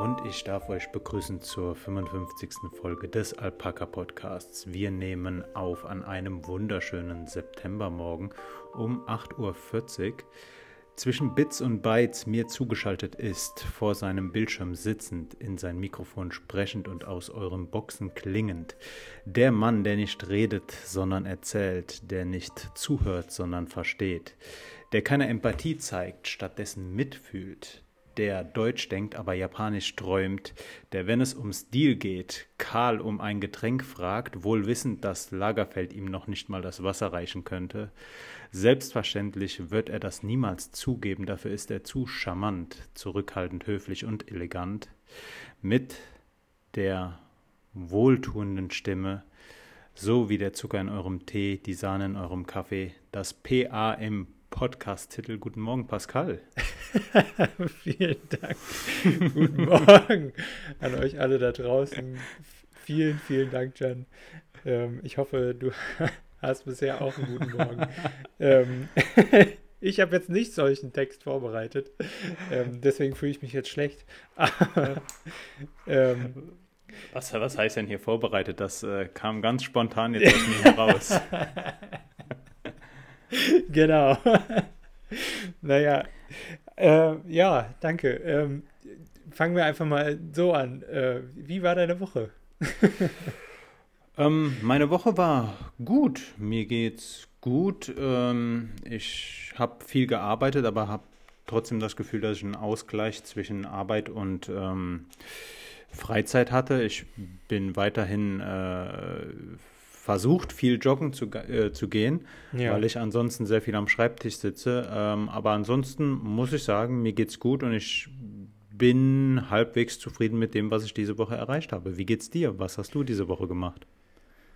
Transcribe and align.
und 0.00 0.24
ich 0.24 0.44
darf 0.44 0.70
euch 0.70 0.90
begrüßen 0.92 1.42
zur 1.42 1.76
55. 1.76 2.70
Folge 2.80 3.06
des 3.06 3.34
Alpaka 3.34 3.84
Podcasts. 3.84 4.72
Wir 4.72 4.90
nehmen 4.90 5.44
auf 5.54 5.84
an 5.84 6.02
einem 6.02 6.46
wunderschönen 6.46 7.26
Septembermorgen 7.26 8.32
um 8.72 9.06
8.40 9.06 10.08
Uhr. 10.08 10.16
Zwischen 10.96 11.34
Bits 11.34 11.60
und 11.60 11.82
Bytes 11.82 12.26
mir 12.26 12.48
zugeschaltet 12.48 13.14
ist, 13.14 13.60
vor 13.60 13.94
seinem 13.94 14.32
Bildschirm 14.32 14.74
sitzend, 14.74 15.34
in 15.34 15.58
sein 15.58 15.78
Mikrofon 15.78 16.32
sprechend 16.32 16.88
und 16.88 17.04
aus 17.04 17.28
euren 17.28 17.68
Boxen 17.68 18.14
klingend. 18.14 18.76
Der 19.26 19.52
Mann, 19.52 19.84
der 19.84 19.96
nicht 19.96 20.30
redet, 20.30 20.70
sondern 20.70 21.26
erzählt, 21.26 22.10
der 22.10 22.24
nicht 22.24 22.70
zuhört, 22.74 23.32
sondern 23.32 23.66
versteht, 23.66 24.34
der 24.92 25.02
keine 25.02 25.28
Empathie 25.28 25.76
zeigt, 25.76 26.26
stattdessen 26.26 26.94
mitfühlt, 26.94 27.84
der 28.16 28.44
Deutsch 28.44 28.88
denkt, 28.88 29.14
aber 29.14 29.34
Japanisch 29.34 29.94
träumt, 29.96 30.54
der, 30.92 31.06
wenn 31.06 31.20
es 31.20 31.34
um 31.34 31.52
Stil 31.52 31.96
geht, 31.96 32.46
Karl 32.58 33.00
um 33.00 33.20
ein 33.20 33.40
Getränk 33.40 33.84
fragt, 33.84 34.44
wohl 34.44 34.66
wissend, 34.66 35.04
dass 35.04 35.30
Lagerfeld 35.30 35.92
ihm 35.92 36.04
noch 36.04 36.26
nicht 36.26 36.48
mal 36.48 36.62
das 36.62 36.82
Wasser 36.82 37.12
reichen 37.12 37.44
könnte. 37.44 37.90
Selbstverständlich 38.50 39.70
wird 39.70 39.88
er 39.88 40.00
das 40.00 40.22
niemals 40.22 40.72
zugeben, 40.72 41.26
dafür 41.26 41.52
ist 41.52 41.70
er 41.70 41.84
zu 41.84 42.06
charmant, 42.06 42.76
zurückhaltend, 42.94 43.66
höflich 43.66 44.04
und 44.04 44.30
elegant. 44.30 44.88
Mit 45.62 45.96
der 46.74 47.18
wohltuenden 47.72 48.70
Stimme, 48.70 49.22
so 49.94 50.28
wie 50.28 50.38
der 50.38 50.52
Zucker 50.52 50.80
in 50.80 50.88
eurem 50.88 51.26
Tee, 51.26 51.58
die 51.58 51.74
Sahne 51.74 52.06
in 52.06 52.16
eurem 52.16 52.46
Kaffee, 52.46 52.92
das 53.12 53.34
PAM 53.34 54.26
Podcast-Titel. 54.50 55.38
Guten 55.38 55.60
Morgen, 55.60 55.86
Pascal. 55.86 56.40
Vielen 57.82 58.18
Dank. 58.28 58.56
Guten 59.34 59.64
Morgen 59.64 60.32
an 60.80 60.94
euch 60.96 61.18
alle 61.18 61.38
da 61.38 61.52
draußen. 61.52 62.18
Vielen, 62.84 63.18
vielen 63.18 63.50
Dank, 63.50 63.78
Jan. 63.78 64.06
Ähm, 64.66 65.00
ich 65.02 65.16
hoffe, 65.18 65.54
du 65.58 65.70
hast 66.42 66.64
bisher 66.64 67.00
auch 67.00 67.16
einen 67.16 67.38
guten 67.38 67.56
Morgen. 67.56 67.86
ähm, 68.40 68.88
ich 69.80 70.00
habe 70.00 70.16
jetzt 70.16 70.28
nicht 70.28 70.52
solchen 70.52 70.92
Text 70.92 71.22
vorbereitet. 71.22 71.92
Ähm, 72.50 72.80
deswegen 72.80 73.14
fühle 73.14 73.30
ich 73.30 73.42
mich 73.42 73.52
jetzt 73.52 73.68
schlecht. 73.68 74.04
Ähm, 75.86 76.52
was, 77.12 77.32
was 77.32 77.56
heißt 77.56 77.76
denn 77.76 77.86
hier 77.86 78.00
vorbereitet? 78.00 78.60
Das 78.60 78.82
äh, 78.82 79.06
kam 79.06 79.42
ganz 79.42 79.62
spontan 79.62 80.14
jetzt 80.14 80.34
aus 80.34 80.48
mir 80.48 80.64
heraus. 80.64 81.20
genau. 83.70 84.16
naja, 85.62 86.04
äh, 86.76 87.14
ja, 87.28 87.74
danke. 87.80 88.08
Ähm, 88.08 88.62
fangen 89.30 89.56
wir 89.56 89.64
einfach 89.64 89.86
mal 89.86 90.18
so 90.32 90.52
an. 90.52 90.82
Äh, 90.82 91.22
wie 91.34 91.62
war 91.62 91.74
deine 91.74 92.00
Woche? 92.00 92.30
ähm, 94.18 94.56
meine 94.62 94.90
Woche 94.90 95.16
war 95.16 95.72
gut. 95.84 96.22
Mir 96.36 96.66
geht's 96.66 97.28
gut. 97.40 97.92
Ähm, 97.98 98.70
ich 98.84 99.52
habe 99.56 99.84
viel 99.84 100.06
gearbeitet, 100.06 100.64
aber 100.64 100.88
habe 100.88 101.04
trotzdem 101.46 101.80
das 101.80 101.96
Gefühl, 101.96 102.20
dass 102.20 102.38
ich 102.38 102.44
einen 102.44 102.54
Ausgleich 102.54 103.24
zwischen 103.24 103.66
Arbeit 103.66 104.08
und 104.08 104.48
ähm, 104.48 105.06
Freizeit 105.90 106.52
hatte. 106.52 106.82
Ich 106.82 107.06
bin 107.48 107.76
weiterhin 107.76 108.40
äh, 108.40 109.22
versucht, 110.10 110.52
viel 110.52 110.80
joggen 110.82 111.12
zu, 111.12 111.26
äh, 111.26 111.70
zu 111.72 111.88
gehen, 111.88 112.26
ja. 112.52 112.72
weil 112.72 112.82
ich 112.82 112.98
ansonsten 112.98 113.46
sehr 113.46 113.62
viel 113.62 113.76
am 113.76 113.86
Schreibtisch 113.86 114.38
sitze. 114.38 114.90
Ähm, 114.92 115.28
aber 115.28 115.52
ansonsten 115.52 116.10
muss 116.10 116.52
ich 116.52 116.64
sagen, 116.64 117.00
mir 117.00 117.12
geht's 117.12 117.38
gut 117.38 117.62
und 117.62 117.72
ich 117.72 118.08
bin 118.72 119.48
halbwegs 119.50 120.00
zufrieden 120.00 120.36
mit 120.36 120.52
dem, 120.52 120.68
was 120.72 120.82
ich 120.84 120.94
diese 120.94 121.16
Woche 121.16 121.36
erreicht 121.36 121.72
habe. 121.72 121.96
Wie 121.96 122.06
geht's 122.06 122.28
dir? 122.28 122.58
Was 122.58 122.76
hast 122.76 122.92
du 122.92 123.04
diese 123.04 123.28
Woche 123.28 123.46
gemacht? 123.46 123.86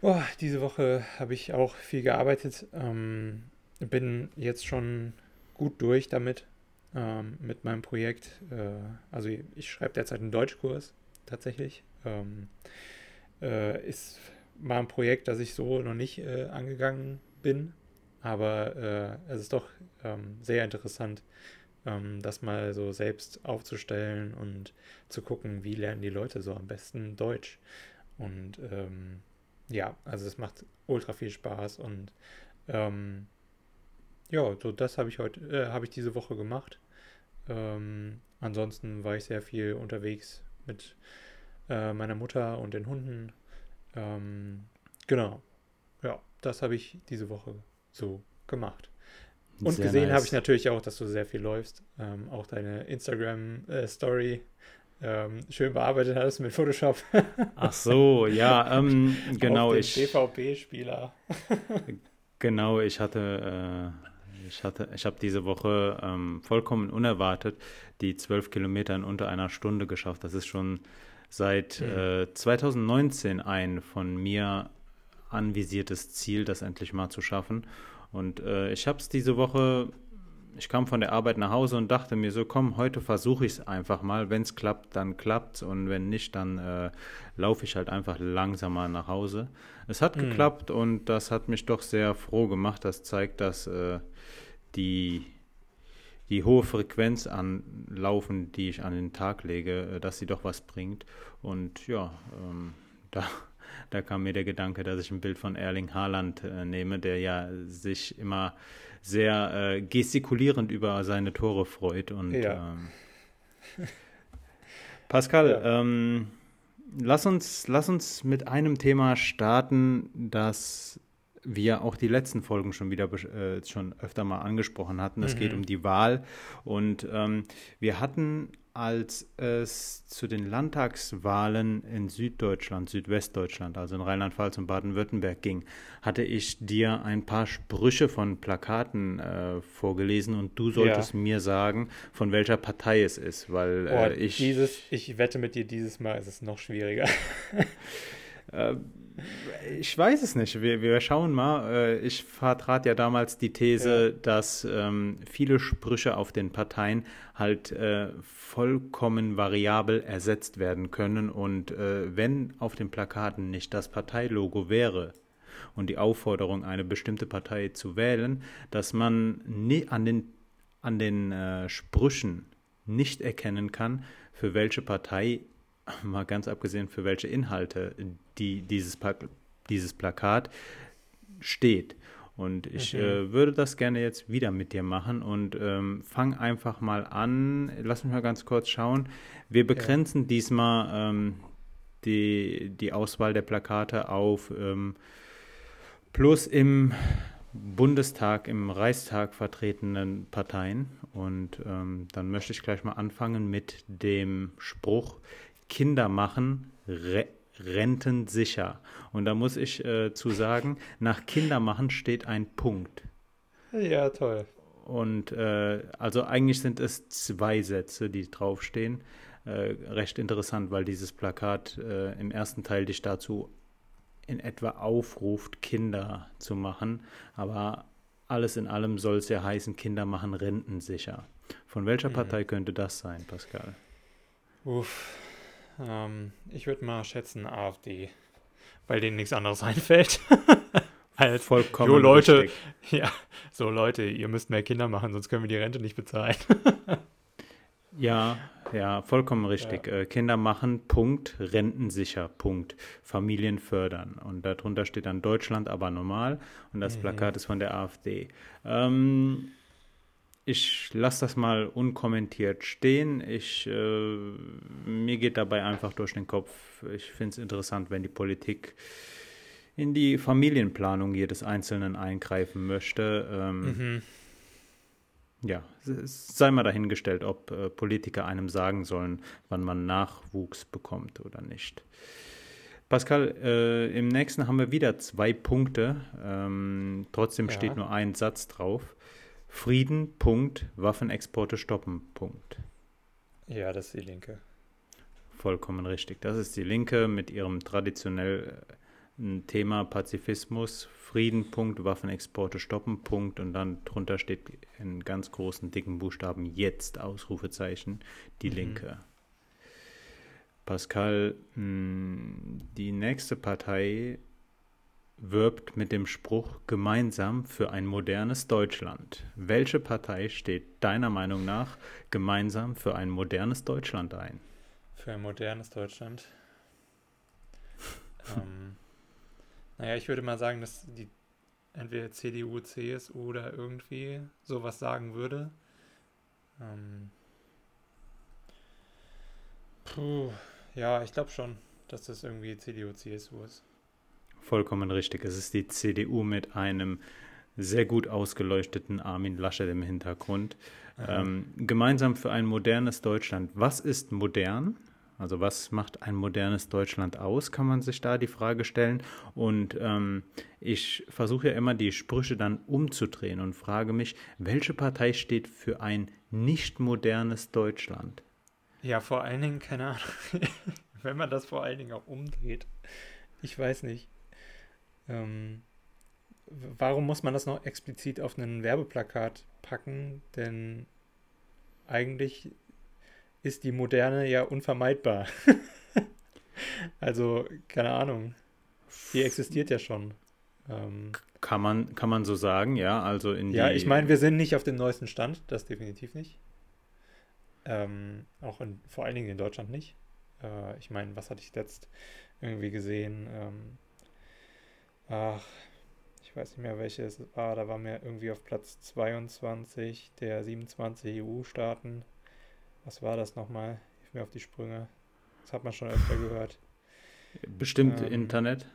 Oh, 0.03 0.21
diese 0.41 0.61
Woche 0.61 1.05
habe 1.21 1.35
ich 1.35 1.55
auch 1.55 1.77
viel 1.77 2.03
gearbeitet. 2.03 2.67
Ähm, 2.73 3.45
bin 3.79 4.31
jetzt 4.35 4.67
schon 4.67 5.13
gut 5.55 5.81
durch 5.81 6.09
damit, 6.09 6.49
ähm, 6.97 7.39
mit 7.41 7.63
meinem 7.63 7.83
Projekt. 7.83 8.43
Äh, 8.51 8.73
also 9.13 9.29
ich 9.29 9.71
schreibe 9.71 9.95
derzeit 9.95 10.21
einen 10.21 10.33
Deutschkurs 10.33 10.95
tatsächlich. 11.27 11.85
Ähm, 12.05 12.49
äh, 13.41 13.87
ist 13.89 14.19
mal 14.61 14.79
ein 14.79 14.89
Projekt, 14.89 15.29
das 15.29 15.39
ich 15.41 15.55
so 15.55 15.81
noch 15.83 15.95
nicht 15.95 16.19
äh, 16.19 16.45
angegangen 16.45 17.21
bin. 17.43 17.73
Aber 18.23 18.77
äh, 19.29 19.33
es 19.33 19.41
ist 19.43 19.53
doch 19.53 19.69
ähm, 20.03 20.39
sehr 20.41 20.65
interessant, 20.65 21.23
ähm, 21.87 22.23
das 22.23 22.43
mal 22.43 22.73
so 22.73 22.93
selbst 22.93 23.45
aufzustellen 23.45 24.35
und 24.35 24.73
zu 25.09 25.23
gucken, 25.23 25.65
wie 25.65 25.75
lernen 25.75 26.03
die 26.03 26.11
Leute 26.11 26.43
so 26.43 26.55
am 26.55 26.67
besten 26.67 27.17
Deutsch. 27.17 27.59
Und 28.17 28.59
ähm, 28.71 29.21
ja, 29.69 29.97
also 30.05 30.27
es 30.27 30.39
macht 30.39 30.65
ultra 30.87 31.13
viel 31.13 31.31
Spaß 31.31 31.79
und 31.79 32.13
ähm, 32.69 33.27
ja, 34.31 34.57
so 34.61 34.73
das 34.73 34.99
habe 34.99 35.09
ich 35.09 35.19
heute, 35.19 35.41
äh, 35.51 35.67
habe 35.69 35.85
ich 35.85 35.91
diese 35.91 36.15
Woche 36.15 36.37
gemacht. 36.37 36.81
Ähm, 37.49 38.21
ansonsten 38.41 39.05
war 39.05 39.17
ich 39.17 39.25
sehr 39.25 39.43
viel 39.43 39.75
unterwegs 39.75 40.43
mit 40.67 40.97
äh, 41.69 41.93
meiner 41.93 42.15
Mutter 42.15 42.59
und 42.59 42.75
den 42.75 42.87
Hunden 42.87 43.33
ähm, 43.97 44.67
genau. 45.07 45.43
Ja, 46.03 46.21
das 46.41 46.63
habe 46.63 46.75
ich 46.75 46.99
diese 47.09 47.29
Woche 47.29 47.55
so 47.93 48.23
gemacht. 48.47 48.91
Und 49.61 49.73
sehr 49.73 49.87
gesehen 49.87 50.09
nice. 50.09 50.15
habe 50.15 50.27
ich 50.27 50.33
natürlich 50.33 50.69
auch, 50.69 50.83
dass 50.83 50.97
du 50.99 51.07
sehr 51.07 51.27
viel 51.27 51.41
läufst. 51.41 51.83
Ähm, 51.99 52.29
auch 52.31 52.47
deine 52.47 52.83
Instagram-Story 52.85 54.33
äh, 54.33 54.41
ähm, 55.03 55.41
schön 55.49 55.73
bearbeitet 55.73 56.17
hast 56.17 56.41
mit 56.41 56.53
Photoshop. 56.53 56.97
Ach 57.57 57.73
so, 57.73 58.27
ja, 58.27 58.79
ähm, 58.79 59.17
genau. 59.39 59.71
Auf 59.71 59.77
ich 59.77 59.95
PvP-Spieler. 59.95 61.15
genau, 62.39 62.81
ich 62.81 63.01
hatte. 63.01 63.93
Äh, 64.03 64.05
ich 64.47 64.63
hatte, 64.63 64.91
ich 64.95 65.07
habe 65.07 65.17
diese 65.19 65.47
Woche 65.47 65.99
ähm, 66.03 66.43
vollkommen 66.43 66.91
unerwartet 66.91 67.57
die 68.03 68.15
zwölf 68.17 68.51
Kilometer 68.51 68.95
in 68.95 69.03
unter 69.03 69.27
einer 69.29 69.49
Stunde 69.49 69.87
geschafft. 69.87 70.23
Das 70.23 70.35
ist 70.35 70.45
schon 70.45 70.81
seit 71.37 71.81
mhm. 71.81 71.99
äh, 71.99 72.35
2019 72.35 73.41
ein 73.41 73.81
von 73.81 74.17
mir 74.17 74.71
anvisiertes 75.31 76.11
Ziel, 76.11 76.45
das 76.45 76.63
endlich 76.63 76.93
mal 76.93 77.11
zu 77.11 77.23
schaffen. 77.23 77.67
Und 78.13 78.39
äh, 78.39 78.73
ich 78.73 78.87
habe 78.87 79.01
es 79.01 79.09
diese 79.09 79.37
Woche, 79.37 79.89
ich 80.57 80.69
kam 80.69 80.87
von 80.87 81.01
der 81.01 81.11
Arbeit 81.11 81.37
nach 81.37 81.51
Hause 81.51 81.77
und 81.77 81.91
dachte 81.91 82.15
mir 82.15 82.31
so, 82.31 82.45
komm, 82.45 82.77
heute 82.77 83.01
versuche 83.01 83.45
ich 83.45 83.55
es 83.55 83.67
einfach 83.67 84.03
mal. 84.03 84.31
Wenn 84.31 84.43
es 84.43 84.55
klappt, 84.55 84.95
dann 84.95 85.17
klappt 85.17 85.57
es 85.57 85.63
und 85.65 85.89
wenn 85.89 86.09
nicht, 86.09 86.37
dann 86.37 86.59
äh, 86.59 86.93
laufe 87.37 87.65
ich 87.65 87.75
halt 87.75 87.89
einfach 87.89 88.21
langsamer 88.21 88.87
nach 88.87 89.09
Hause. 89.09 89.49
Es 89.89 90.03
hat 90.03 90.17
mhm. 90.17 90.21
geklappt 90.21 90.71
und 90.71 91.07
das 91.07 91.33
hat 91.33 91.49
mich 91.49 91.67
doch 91.67 91.83
sehr 91.83 92.15
froh 92.15 92.47
gemacht. 92.47 92.85
Das 92.85 93.03
zeigt, 93.03 93.41
dass 93.41 93.67
äh, 93.67 93.99
die 94.77 95.27
die 96.31 96.45
hohe 96.45 96.63
Frequenz 96.63 97.27
an 97.27 97.63
Laufen, 97.89 98.51
die 98.53 98.69
ich 98.69 98.83
an 98.83 98.95
den 98.95 99.13
Tag 99.13 99.45
lege, 99.45 99.97
äh, 99.97 100.01
dass 100.01 100.19
sie 100.19 100.27
doch 100.27 100.45
was 100.45 100.61
bringt. 100.61 101.05
Und 101.43 101.87
ja, 101.87 102.13
ähm, 102.43 102.75
da, 103.11 103.25
da 103.91 104.03
kam 104.03 104.23
mir 104.23 104.33
der 104.33 104.45
Gedanke, 104.45 104.83
dass 104.83 105.01
ich 105.01 105.11
ein 105.11 105.21
Bild 105.21 105.39
von 105.39 105.57
Erling 105.57 105.93
Haaland 105.95 106.43
äh, 106.45 106.65
nehme, 106.65 106.99
der 106.99 107.19
ja 107.19 107.49
sich 107.67 108.19
immer 108.19 108.55
sehr 109.03 109.53
äh, 109.55 109.83
gestikulierend 109.83 110.73
über 110.73 111.05
seine 111.05 111.33
Tore 111.33 111.67
freut. 111.67 112.11
Und 112.11 112.33
ja. 112.33 112.73
ähm, 112.73 113.87
Pascal, 115.09 115.51
ja. 115.51 115.81
ähm, 115.81 116.29
lass, 116.99 117.27
uns, 117.27 117.69
lass 117.69 117.91
uns 117.91 118.25
mit 118.25 118.49
einem 118.49 118.79
Thema 118.79 119.17
starten, 119.17 120.11
das 120.15 120.99
wir 121.45 121.83
auch 121.83 121.97
die 121.97 122.09
letzten 122.09 122.43
Folgen 122.43 122.73
schon 122.73 122.91
wieder 122.91 123.11
äh, 123.13 123.65
schon 123.65 123.95
öfter 124.01 124.25
mal 124.25 124.41
angesprochen 124.41 125.01
hatten. 125.01 125.23
Es 125.23 125.35
mhm. 125.35 125.39
geht 125.39 125.53
um 125.53 125.63
die 125.65 125.85
Wahl 125.85 126.25
und 126.65 127.07
ähm, 127.11 127.45
wir 127.81 128.01
hatten, 128.01 128.49
als 128.73 129.31
es 129.37 130.05
zu 130.07 130.27
den 130.27 130.51
Landtagswahlen 130.51 131.85
in 131.85 132.09
Süddeutschland, 132.09 132.91
Südwestdeutschland, 132.91 133.79
also 133.79 133.95
in 133.95 134.01
Rheinland-Pfalz 134.01 134.59
und 134.59 134.67
Baden-Württemberg 134.67 135.41
ging, 135.43 135.65
hatte 136.03 136.25
ich 136.25 136.59
dir 136.59 137.05
ein 137.05 137.25
paar 137.25 137.47
Sprüche 137.47 138.09
von 138.09 138.41
Plakaten 138.41 139.21
äh, 139.21 139.61
vorgelesen 139.61 140.35
und 140.35 140.59
du 140.59 140.73
solltest 140.73 141.15
ja. 141.15 141.21
mir 141.21 141.41
sagen, 141.41 141.89
von 142.13 142.33
welcher 142.33 142.57
Partei 142.57 143.03
es 143.03 143.17
ist, 143.17 143.53
weil 143.53 143.87
äh, 143.87 144.11
oh, 144.11 144.21
ich 144.21 144.39
dieses, 144.39 144.77
ich 144.91 145.19
wette 145.19 145.39
mit 145.39 145.55
dir, 145.55 145.65
dieses 145.65 146.01
Mal 146.01 146.15
ist 146.15 146.27
es 146.27 146.43
noch 146.43 146.59
schwieriger. 146.59 147.09
ich 149.79 149.97
weiß 149.97 150.23
es 150.23 150.35
nicht. 150.35 150.61
Wir, 150.61 150.83
wir 150.83 151.01
schauen 151.01 151.33
mal. 151.33 151.73
Äh, 151.73 151.99
ich 152.01 152.25
vertrat 152.25 152.85
ja 152.87 152.95
damals 152.95 153.39
die 153.39 153.53
These, 153.53 154.07
ja. 154.07 154.21
dass 154.23 154.65
ähm, 154.65 155.19
viele 155.31 155.59
Sprüche 155.59 156.17
auf 156.17 156.33
den 156.33 156.51
Parteien 156.51 157.05
halt 157.35 157.71
äh, 157.73 158.09
vollkommen 158.23 159.37
variabel 159.37 160.03
ersetzt 160.03 160.59
werden 160.59 160.91
können. 160.91 161.31
Und 161.31 161.71
äh, 161.71 162.17
wenn 162.17 162.55
auf 162.59 162.75
den 162.75 162.91
Plakaten 162.91 163.51
nicht 163.51 163.73
das 163.73 163.89
Parteilogo 163.89 164.69
wäre 164.69 165.13
und 165.77 165.89
die 165.91 165.99
Aufforderung, 165.99 166.65
eine 166.65 166.85
bestimmte 166.85 167.27
Partei 167.27 167.69
zu 167.69 167.97
wählen, 167.97 168.43
dass 168.71 168.93
man 168.93 169.43
nie 169.47 169.89
an 169.89 170.05
den, 170.05 170.33
an 170.81 170.99
den 170.99 171.31
äh, 171.31 171.69
Sprüchen 171.69 172.47
nicht 172.85 173.21
erkennen 173.21 173.71
kann, 173.71 174.05
für 174.33 174.55
welche 174.55 174.83
Partei, 174.83 175.41
mal 176.03 176.25
ganz 176.25 176.49
abgesehen 176.49 176.89
für 176.89 177.05
welche 177.05 177.29
Inhalte, 177.29 177.95
die 178.39 178.63
dieses, 178.63 178.99
dieses 179.69 179.93
Plakat 179.93 180.51
steht. 181.41 181.97
Und 182.37 182.67
ich 182.67 182.95
mhm. 182.95 183.01
äh, 183.01 183.33
würde 183.33 183.53
das 183.53 183.77
gerne 183.77 184.01
jetzt 184.01 184.29
wieder 184.29 184.51
mit 184.51 184.73
dir 184.73 184.83
machen 184.83 185.23
und 185.23 185.57
ähm, 185.61 186.03
fang 186.03 186.35
einfach 186.35 186.81
mal 186.81 187.07
an. 187.07 187.71
Lass 187.83 188.03
mich 188.03 188.13
mal 188.13 188.23
ganz 188.23 188.45
kurz 188.45 188.69
schauen. 188.69 189.09
Wir 189.49 189.67
begrenzen 189.67 190.23
ja. 190.23 190.29
diesmal 190.29 191.11
ähm, 191.11 191.35
die, 192.05 192.71
die 192.71 192.93
Auswahl 192.93 193.33
der 193.33 193.43
Plakate 193.43 194.09
auf 194.09 194.53
ähm, 194.57 194.97
plus 196.13 196.49
im 196.49 196.93
Bundestag, 197.53 198.49
im 198.49 198.69
Reichstag 198.69 199.33
vertretenen 199.33 200.27
Parteien. 200.33 200.89
Und 201.13 201.61
ähm, 201.65 202.09
dann 202.13 202.31
möchte 202.31 202.53
ich 202.53 202.63
gleich 202.63 202.83
mal 202.83 202.93
anfangen 202.93 203.49
mit 203.49 203.85
dem 203.87 204.51
Spruch, 204.59 205.21
Kinder 205.69 206.09
machen, 206.09 206.73
re 206.89 207.29
Renten 207.59 208.27
sicher. 208.27 208.81
Und 209.13 209.25
da 209.25 209.35
muss 209.35 209.57
ich 209.57 209.85
äh, 209.85 210.13
zu 210.13 210.31
sagen, 210.31 210.79
nach 210.99 211.27
Kinder 211.27 211.61
machen 211.61 211.91
steht 211.91 212.27
ein 212.27 212.47
Punkt. 212.57 213.03
Ja, 213.73 214.11
toll. 214.11 214.47
Und 214.85 215.33
äh, 215.33 215.83
also 215.99 216.25
eigentlich 216.25 216.61
sind 216.61 216.79
es 216.79 217.09
zwei 217.09 217.63
Sätze, 217.63 218.11
die 218.11 218.31
draufstehen. 218.31 219.03
Äh, 219.45 219.77
recht 219.89 220.19
interessant, 220.19 220.71
weil 220.71 220.85
dieses 220.85 221.13
Plakat 221.13 221.79
äh, 221.79 222.13
im 222.19 222.31
ersten 222.31 222.63
Teil 222.63 222.85
dich 222.85 223.03
dazu 223.03 223.51
in 224.27 224.41
etwa 224.41 224.71
aufruft, 224.71 225.63
Kinder 225.63 226.31
zu 226.39 226.55
machen. 226.55 227.03
Aber 227.35 227.87
alles 228.29 228.57
in 228.57 228.67
allem 228.67 228.99
soll 228.99 229.19
es 229.19 229.29
ja 229.29 229.43
heißen, 229.43 229.77
Kinder 229.77 230.05
machen 230.05 230.35
Renten 230.35 230.81
sicher. 230.81 231.29
Von 231.67 231.87
welcher 231.87 232.09
mhm. 232.09 232.15
Partei 232.15 232.45
könnte 232.45 232.73
das 232.73 232.99
sein, 232.99 233.25
Pascal? 233.27 233.75
Uff, 234.65 235.19
ähm, 235.81 236.33
ich 236.51 236.67
würde 236.67 236.85
mal 236.85 237.05
schätzen 237.05 237.47
AfD, 237.47 238.11
weil 238.87 239.01
denen 239.01 239.17
nichts 239.17 239.33
anderes 239.33 239.63
einfällt. 239.63 240.21
Halt, 241.17 241.43
Vollkommen 241.43 241.93
jo, 241.93 241.99
Leute, 241.99 242.43
richtig. 242.43 242.59
ja, 242.91 243.13
so 243.53 243.71
Leute, 243.71 244.03
ihr 244.03 244.27
müsst 244.27 244.51
mehr 244.51 244.65
Kinder 244.65 244.89
machen, 244.89 245.13
sonst 245.13 245.29
können 245.29 245.45
wir 245.45 245.49
die 245.49 245.57
Rente 245.57 245.79
nicht 245.79 245.95
bezahlen. 245.95 246.35
ja, 247.97 248.37
ja, 248.73 249.03
vollkommen 249.03 249.45
richtig. 249.45 249.87
Ja. 249.87 250.01
Äh, 250.01 250.07
Kinder 250.07 250.37
machen, 250.37 250.89
Punkt, 250.89 251.37
rentensicher, 251.39 252.27
Punkt, 252.27 252.75
Familien 253.05 253.61
fördern. 253.61 254.15
Und 254.25 254.45
darunter 254.45 254.85
steht 254.85 255.07
dann 255.07 255.23
Deutschland 255.23 255.69
aber 255.69 255.93
normal 255.93 256.41
und 256.73 256.81
das 256.81 256.97
mhm. 256.97 257.03
Plakat 257.03 257.37
ist 257.37 257.45
von 257.45 257.61
der 257.61 257.75
AfD. 257.75 258.29
Ähm, 258.65 259.53
ich 260.45 260.93
lasse 260.93 261.21
das 261.21 261.37
mal 261.37 261.67
unkommentiert 261.67 262.65
stehen. 262.65 263.23
Ich, 263.27 263.67
äh, 263.67 264.17
mir 264.87 265.17
geht 265.17 265.37
dabei 265.37 265.65
einfach 265.65 265.93
durch 265.93 266.13
den 266.13 266.27
Kopf. 266.27 266.51
Ich 266.95 267.11
finde 267.13 267.31
es 267.31 267.39
interessant, 267.39 267.91
wenn 267.91 268.03
die 268.03 268.09
Politik 268.09 268.75
in 269.77 269.95
die 269.95 270.19
Familienplanung 270.19 271.15
jedes 271.15 271.43
Einzelnen 271.43 271.97
eingreifen 271.97 272.67
möchte. 272.67 273.29
Ähm, 273.31 273.61
mhm. 273.61 274.03
Ja, 275.43 275.63
sei 275.83 276.51
mal 276.51 276.63
dahingestellt, 276.63 277.23
ob 277.23 277.51
äh, 277.51 277.69
Politiker 277.69 278.25
einem 278.25 278.49
sagen 278.49 278.85
sollen, 278.85 279.21
wann 279.49 279.63
man 279.63 279.85
Nachwuchs 279.85 280.65
bekommt 280.65 281.21
oder 281.21 281.43
nicht. 281.43 281.85
Pascal, 282.89 283.35
äh, 283.43 283.99
im 283.99 284.09
nächsten 284.09 284.47
haben 284.47 284.59
wir 284.59 284.73
wieder 284.73 284.99
zwei 284.99 285.33
Punkte. 285.33 285.97
Ähm, 286.23 287.07
trotzdem 287.13 287.49
ja. 287.49 287.53
steht 287.53 287.77
nur 287.77 287.91
ein 287.91 288.15
Satz 288.15 288.47
drauf. 288.47 288.95
Frieden, 289.55 290.19
Punkt, 290.19 290.67
Waffenexporte 290.77 291.57
stoppen, 291.57 292.03
Punkt. 292.13 292.59
Ja, 293.47 293.73
das 293.73 293.87
ist 293.87 293.95
die 293.95 294.01
Linke. 294.01 294.41
Vollkommen 295.39 295.87
richtig. 295.87 296.21
Das 296.21 296.37
ist 296.37 296.57
die 296.57 296.65
Linke 296.65 297.07
mit 297.07 297.31
ihrem 297.31 297.61
traditionell 297.61 298.63
äh, 299.17 299.41
Thema 299.47 299.85
Pazifismus, 299.85 300.89
Frieden, 300.93 301.51
Punkt, 301.53 301.83
Waffenexporte 301.83 302.59
stoppen, 302.59 303.05
Punkt. 303.05 303.39
Und 303.39 303.53
dann 303.55 303.83
drunter 303.85 304.19
steht 304.19 304.41
in 304.79 305.05
ganz 305.05 305.31
großen, 305.31 305.71
dicken 305.71 305.99
Buchstaben 305.99 306.45
jetzt, 306.45 307.01
Ausrufezeichen, 307.01 308.01
die 308.43 308.51
mhm. 308.51 308.57
Linke. 308.57 309.01
Pascal, 310.67 311.37
die 311.57 312.93
nächste 312.93 313.37
Partei 313.37 314.19
wirbt 315.31 315.77
mit 315.77 315.93
dem 315.93 316.07
Spruch 316.07 316.61
gemeinsam 316.67 317.45
für 317.45 317.71
ein 317.71 317.87
modernes 317.87 318.47
Deutschland. 318.47 319.25
Welche 319.37 319.81
Partei 319.81 320.29
steht 320.29 320.83
deiner 320.83 321.11
Meinung 321.11 321.45
nach 321.45 321.79
gemeinsam 322.11 322.77
für 322.77 322.95
ein 322.95 323.11
modernes 323.11 323.65
Deutschland 323.65 324.15
ein? 324.15 324.41
Für 324.95 325.13
ein 325.13 325.23
modernes 325.23 325.71
Deutschland? 325.71 326.29
ähm, 328.37 328.77
naja, 329.79 329.97
ich 329.97 330.09
würde 330.09 330.23
mal 330.23 330.39
sagen, 330.39 330.61
dass 330.61 330.87
die 330.87 331.09
entweder 331.73 332.11
CDU, 332.11 332.61
CSU 332.61 333.31
oder 333.31 333.53
irgendwie 333.53 334.21
sowas 334.43 334.79
sagen 334.79 335.15
würde. 335.15 335.51
Ähm, 336.61 337.11
puh, 339.85 340.33
ja, 340.75 341.03
ich 341.03 341.13
glaube 341.13 341.31
schon, 341.31 341.59
dass 341.89 342.03
das 342.03 342.23
irgendwie 342.23 342.57
CDU, 342.57 342.93
CSU 342.93 343.43
ist. 343.43 343.65
Vollkommen 344.45 344.91
richtig. 344.91 345.25
Es 345.25 345.39
ist 345.39 345.55
die 345.55 345.67
CDU 345.69 346.23
mit 346.23 346.55
einem 346.55 347.01
sehr 347.57 347.87
gut 347.87 348.09
ausgeleuchteten 348.09 349.01
Armin 349.01 349.39
Laschet 349.39 349.69
im 349.69 349.83
Hintergrund. 349.83 350.57
Ähm, 350.99 351.47
gemeinsam 351.57 352.15
für 352.15 352.31
ein 352.31 352.45
modernes 352.45 353.01
Deutschland. 353.01 353.51
Was 353.55 353.81
ist 353.81 354.13
modern? 354.13 354.77
Also 355.17 355.41
was 355.41 355.71
macht 355.71 356.03
ein 356.03 356.15
modernes 356.15 356.69
Deutschland 356.69 357.19
aus, 357.19 357.53
kann 357.53 357.67
man 357.67 357.81
sich 357.81 358.01
da 358.01 358.19
die 358.19 358.27
Frage 358.27 358.65
stellen. 358.65 359.03
Und 359.35 359.79
ähm, 359.81 360.25
ich 360.61 361.07
versuche 361.09 361.49
ja 361.49 361.55
immer 361.55 361.75
die 361.75 361.93
Sprüche 361.93 362.37
dann 362.37 362.59
umzudrehen 362.67 363.41
und 363.41 363.55
frage 363.55 363.93
mich, 363.93 364.15
welche 364.39 364.75
Partei 364.75 365.13
steht 365.13 365.49
für 365.49 365.81
ein 365.81 366.11
nicht 366.31 366.81
modernes 366.81 367.51
Deutschland? 367.51 368.23
Ja, 368.83 369.01
vor 369.01 369.23
allen 369.25 369.41
Dingen, 369.41 369.59
keine 369.61 369.87
Ahnung, 369.87 370.01
wenn 371.03 371.17
man 371.17 371.31
das 371.31 371.47
vor 371.47 371.63
allen 371.63 371.79
Dingen 371.79 371.93
auch 371.93 372.07
umdreht. 372.07 372.67
Ich 373.41 373.59
weiß 373.59 373.85
nicht. 373.85 374.09
Ähm, 375.09 375.63
warum 376.47 377.07
muss 377.07 377.23
man 377.23 377.35
das 377.35 377.47
noch 377.47 377.65
explizit 377.65 378.21
auf 378.21 378.39
ein 378.39 378.63
Werbeplakat 378.63 379.45
packen? 379.63 380.23
Denn 380.37 380.87
eigentlich 381.87 382.51
ist 383.43 383.65
die 383.65 383.73
Moderne 383.73 384.29
ja 384.29 384.43
unvermeidbar. 384.43 385.27
also, 387.01 387.47
keine 387.69 387.91
Ahnung. 387.91 388.35
Die 389.13 389.23
existiert 389.23 389.71
ja 389.71 389.79
schon. 389.79 390.15
Ähm, 390.69 391.13
kann, 391.41 391.61
man, 391.61 391.95
kann 391.95 392.09
man 392.09 392.25
so 392.25 392.35
sagen, 392.35 392.77
ja. 392.77 393.03
Also 393.03 393.33
in 393.33 393.51
ja, 393.51 393.71
ich 393.71 393.87
meine, 393.87 394.09
wir 394.09 394.17
sind 394.17 394.37
nicht 394.37 394.57
auf 394.57 394.65
dem 394.65 394.77
neuesten 394.77 395.07
Stand, 395.07 395.43
das 395.49 395.67
definitiv 395.67 396.15
nicht. 396.15 396.39
Ähm, 397.67 398.27
auch 398.41 398.61
in, 398.61 398.81
vor 398.89 399.05
allen 399.05 399.15
Dingen 399.15 399.29
in 399.29 399.39
Deutschland 399.39 399.71
nicht. 399.71 399.95
Äh, 400.43 400.79
ich 400.79 400.91
meine, 400.91 401.15
was 401.17 401.31
hatte 401.31 401.43
ich 401.43 401.55
jetzt 401.55 401.89
irgendwie 402.41 402.71
gesehen? 402.71 403.29
Ähm, 403.31 403.79
ach, 405.09 405.45
ich 406.23 406.35
weiß 406.35 406.51
nicht 406.51 406.63
mehr, 406.63 406.79
welches 406.79 407.21
es 407.21 407.37
war. 407.37 407.57
Da 407.57 407.69
war 407.69 407.79
mir 407.79 408.01
irgendwie 408.03 408.31
auf 408.31 408.43
Platz 408.45 408.81
22 408.81 410.13
der 410.21 410.45
27 410.45 411.23
EU-Staaten. 411.23 412.05
Was 412.85 413.03
war 413.03 413.17
das 413.17 413.37
nochmal? 413.37 413.81
Ich 414.05 414.15
mir 414.15 414.23
auf 414.23 414.31
die 414.31 414.41
Sprünge. 414.41 414.89
Das 415.43 415.53
hat 415.53 415.65
man 415.65 415.73
schon 415.73 415.89
öfter 415.89 416.17
gehört. 416.17 416.59
Bestimmt 417.47 418.01
ähm, 418.01 418.13
Internet. 418.13 418.67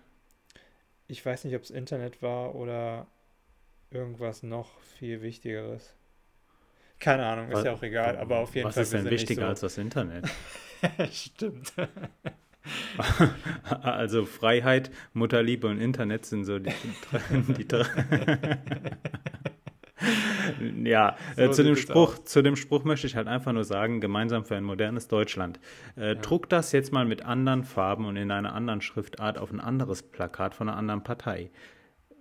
Ich 1.07 1.25
weiß 1.25 1.43
nicht, 1.45 1.55
ob 1.55 1.63
es 1.63 1.71
Internet 1.71 2.21
war 2.21 2.55
oder 2.55 3.07
irgendwas 3.91 4.43
noch 4.43 4.79
viel 4.81 5.21
Wichtigeres. 5.21 5.95
Keine 7.00 7.25
Ahnung, 7.25 7.48
ist 7.48 7.55
was, 7.55 7.65
ja 7.65 7.74
auch 7.74 7.81
egal, 7.81 8.17
aber 8.17 8.39
auf 8.39 8.53
jeden 8.55 8.67
was 8.67 8.75
Fall. 8.75 8.83
Was 8.83 8.93
ist 8.93 8.93
denn 8.93 9.09
wichtiger 9.09 9.41
so 9.41 9.48
als 9.48 9.59
das 9.62 9.77
Internet? 9.77 10.25
Stimmt. 11.12 11.74
also 13.82 14.25
Freiheit, 14.25 14.92
Mutterliebe 15.13 15.68
und 15.68 15.80
Internet 15.80 16.25
sind 16.25 16.46
so 16.46 16.60
die, 16.60 16.72
die 17.58 17.68
drei. 17.68 17.88
ja, 20.84 21.18
so 21.36 21.42
äh, 21.42 21.51
zu, 21.51 21.63
dem 21.63 21.75
Spruch, 21.75 22.20
zu 22.20 22.42
dem 22.42 22.56
Spruch 22.56 22.84
möchte 22.84 23.08
ich 23.08 23.16
halt 23.16 23.28
einfach 23.28 23.51
nur 23.51 23.63
sagen, 23.63 24.01
gemeinsam 24.01 24.46
für 24.46 24.56
ein 24.56 24.63
modernes 24.63 25.08
Deutschland. 25.08 25.60
Äh, 25.96 26.10
ja. 26.10 26.16
Druck 26.16 26.50
das 26.50 26.72
jetzt 26.72 26.92
mal 26.92 27.06
mit 27.06 27.25
anderen 27.25 27.63
Farben 27.63 28.06
und 28.06 28.18
in 28.18 28.32
einer 28.32 28.54
anderen 28.54 28.82
Schriftart 28.82 29.38
auf 29.38 29.51
ein 29.51 29.60
anderes 29.60 30.04
Plakat 30.04 30.56
von 30.56 30.70
einer 30.70 30.78
anderen 30.78 31.04
Partei. 31.04 31.51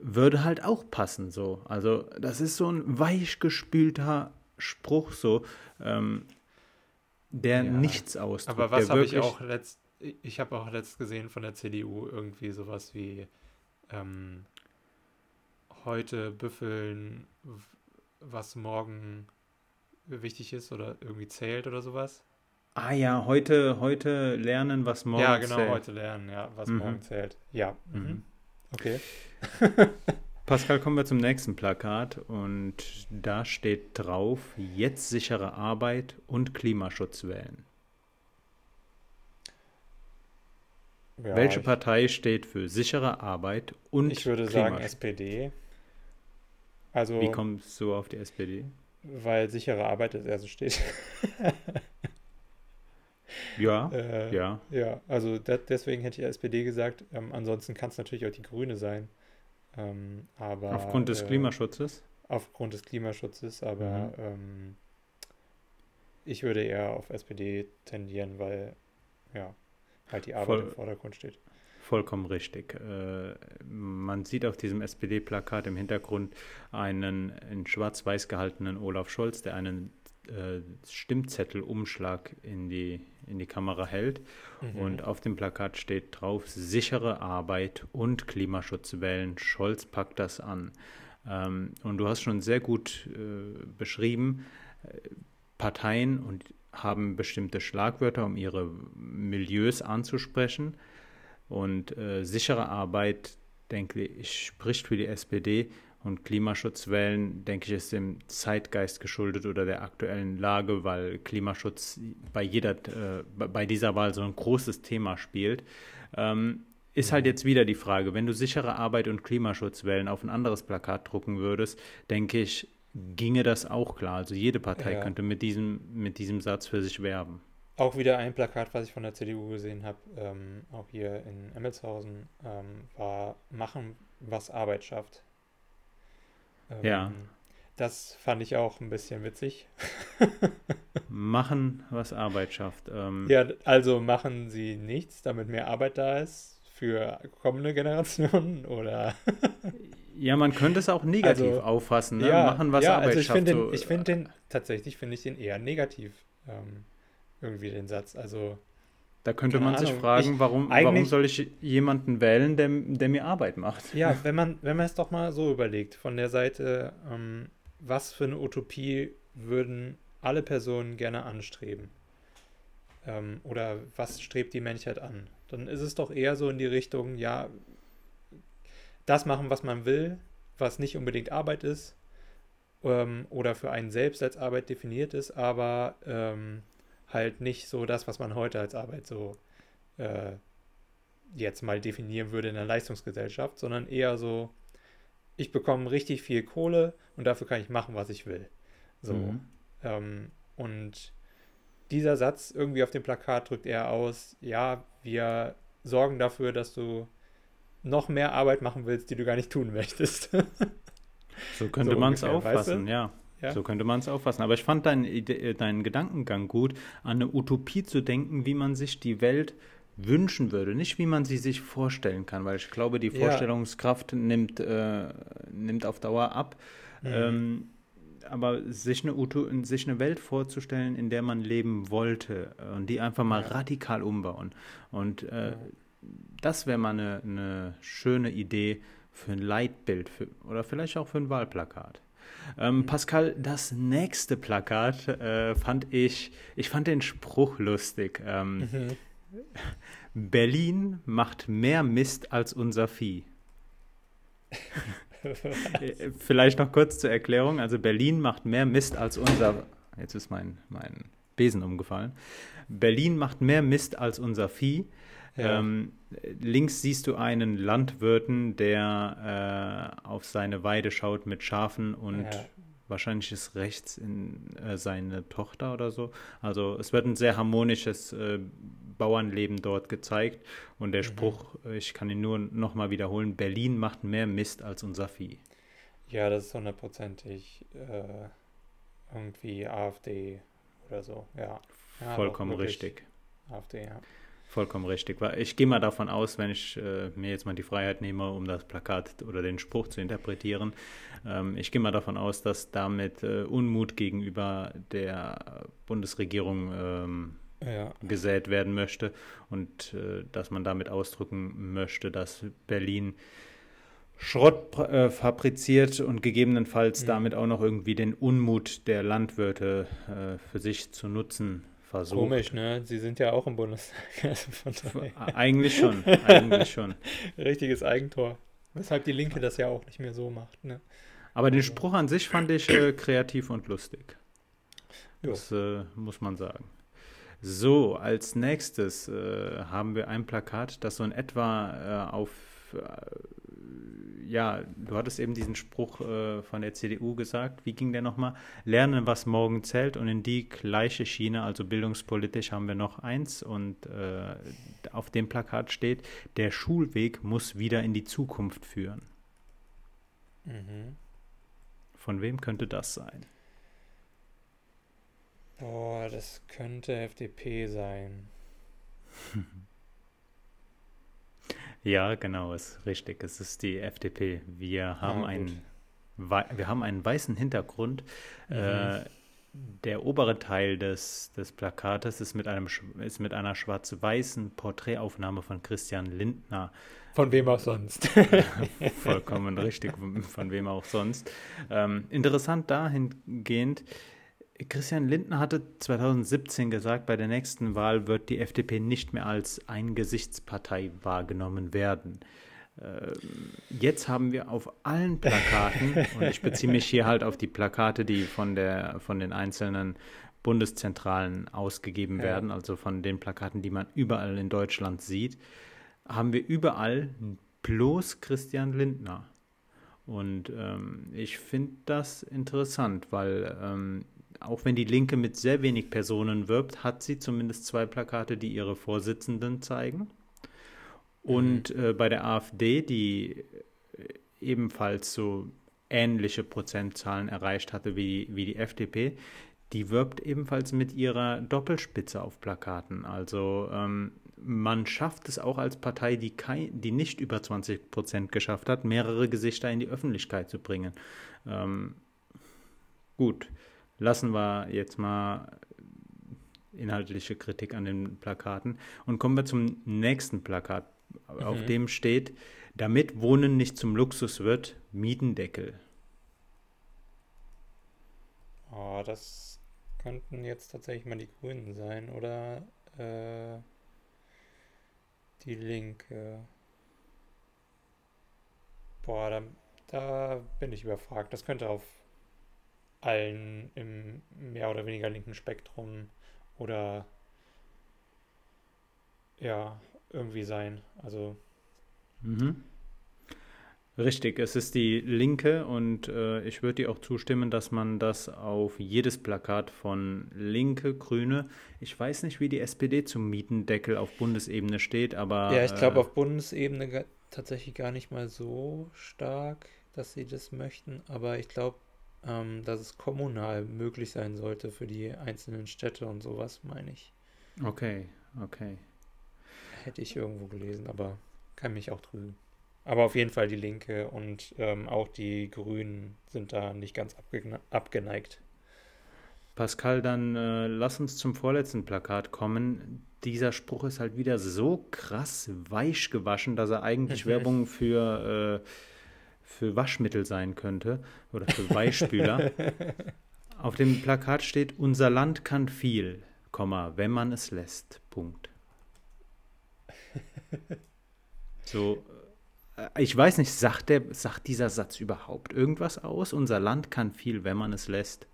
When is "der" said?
7.30-7.64, 11.42-11.54, 79.40-79.54, 109.64-109.82, 129.04-129.14, 162.56-162.68, 162.68-163.08, 166.16-166.28, 192.54-192.64, 231.10-231.22, 268.56-269.94, 280.92-281.02, 304.90-305.66, 318.88-319.02, 346.62-346.74, 347.92-348.02, 356.36-356.50, 379.84-380.04, 397.16-397.28, 408.56-408.98, 432.08-432.24, 553.88-554.02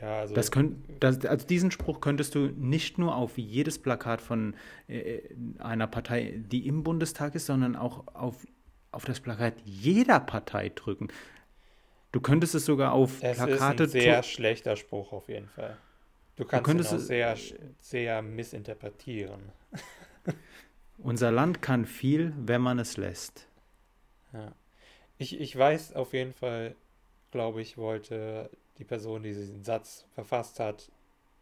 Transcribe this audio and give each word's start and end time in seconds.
Ja, 0.00 0.20
also, 0.20 0.34
das 0.34 0.50
könnt, 0.50 0.76
das, 1.00 1.24
also 1.26 1.46
diesen 1.46 1.70
Spruch 1.70 2.00
könntest 2.00 2.34
du 2.34 2.46
nicht 2.56 2.96
nur 2.98 3.14
auf 3.14 3.36
jedes 3.36 3.78
Plakat 3.78 4.20
von 4.20 4.54
äh, 4.88 5.20
einer 5.58 5.86
Partei, 5.86 6.34
die 6.36 6.66
im 6.66 6.82
Bundestag 6.82 7.34
ist, 7.34 7.46
sondern 7.46 7.76
auch 7.76 8.06
auf, 8.14 8.46
auf 8.92 9.04
das 9.04 9.20
Plakat 9.20 9.54
jeder 9.64 10.20
Partei 10.20 10.70
drücken. 10.74 11.08
Du 12.12 12.20
könntest 12.20 12.54
es 12.54 12.64
sogar 12.64 12.92
auf 12.92 13.22
es 13.22 13.36
Plakate. 13.36 13.76
Das 13.76 13.88
ist 13.88 13.94
ein 13.94 14.00
sehr 14.00 14.22
schlechter 14.22 14.76
Spruch 14.76 15.12
auf 15.12 15.28
jeden 15.28 15.48
Fall. 15.48 15.76
Du 16.36 16.44
kannst 16.44 16.68
du 16.68 16.72
ihn 16.72 16.80
auch 16.80 16.98
sehr, 16.98 17.36
sehr 17.78 18.22
missinterpretieren. 18.22 19.52
Unser 20.98 21.30
Land 21.30 21.60
kann 21.60 21.84
viel, 21.84 22.32
wenn 22.38 22.62
man 22.62 22.78
es 22.78 22.96
lässt. 22.96 23.46
Ja. 24.32 24.52
Ich, 25.18 25.38
ich 25.38 25.56
weiß 25.56 25.92
auf 25.92 26.14
jeden 26.14 26.32
Fall, 26.32 26.74
glaube 27.30 27.60
ich, 27.60 27.76
wollte 27.76 28.50
die 28.80 28.84
Person, 28.84 29.22
die 29.22 29.34
diesen 29.34 29.62
Satz 29.62 30.06
verfasst 30.14 30.58
hat, 30.58 30.90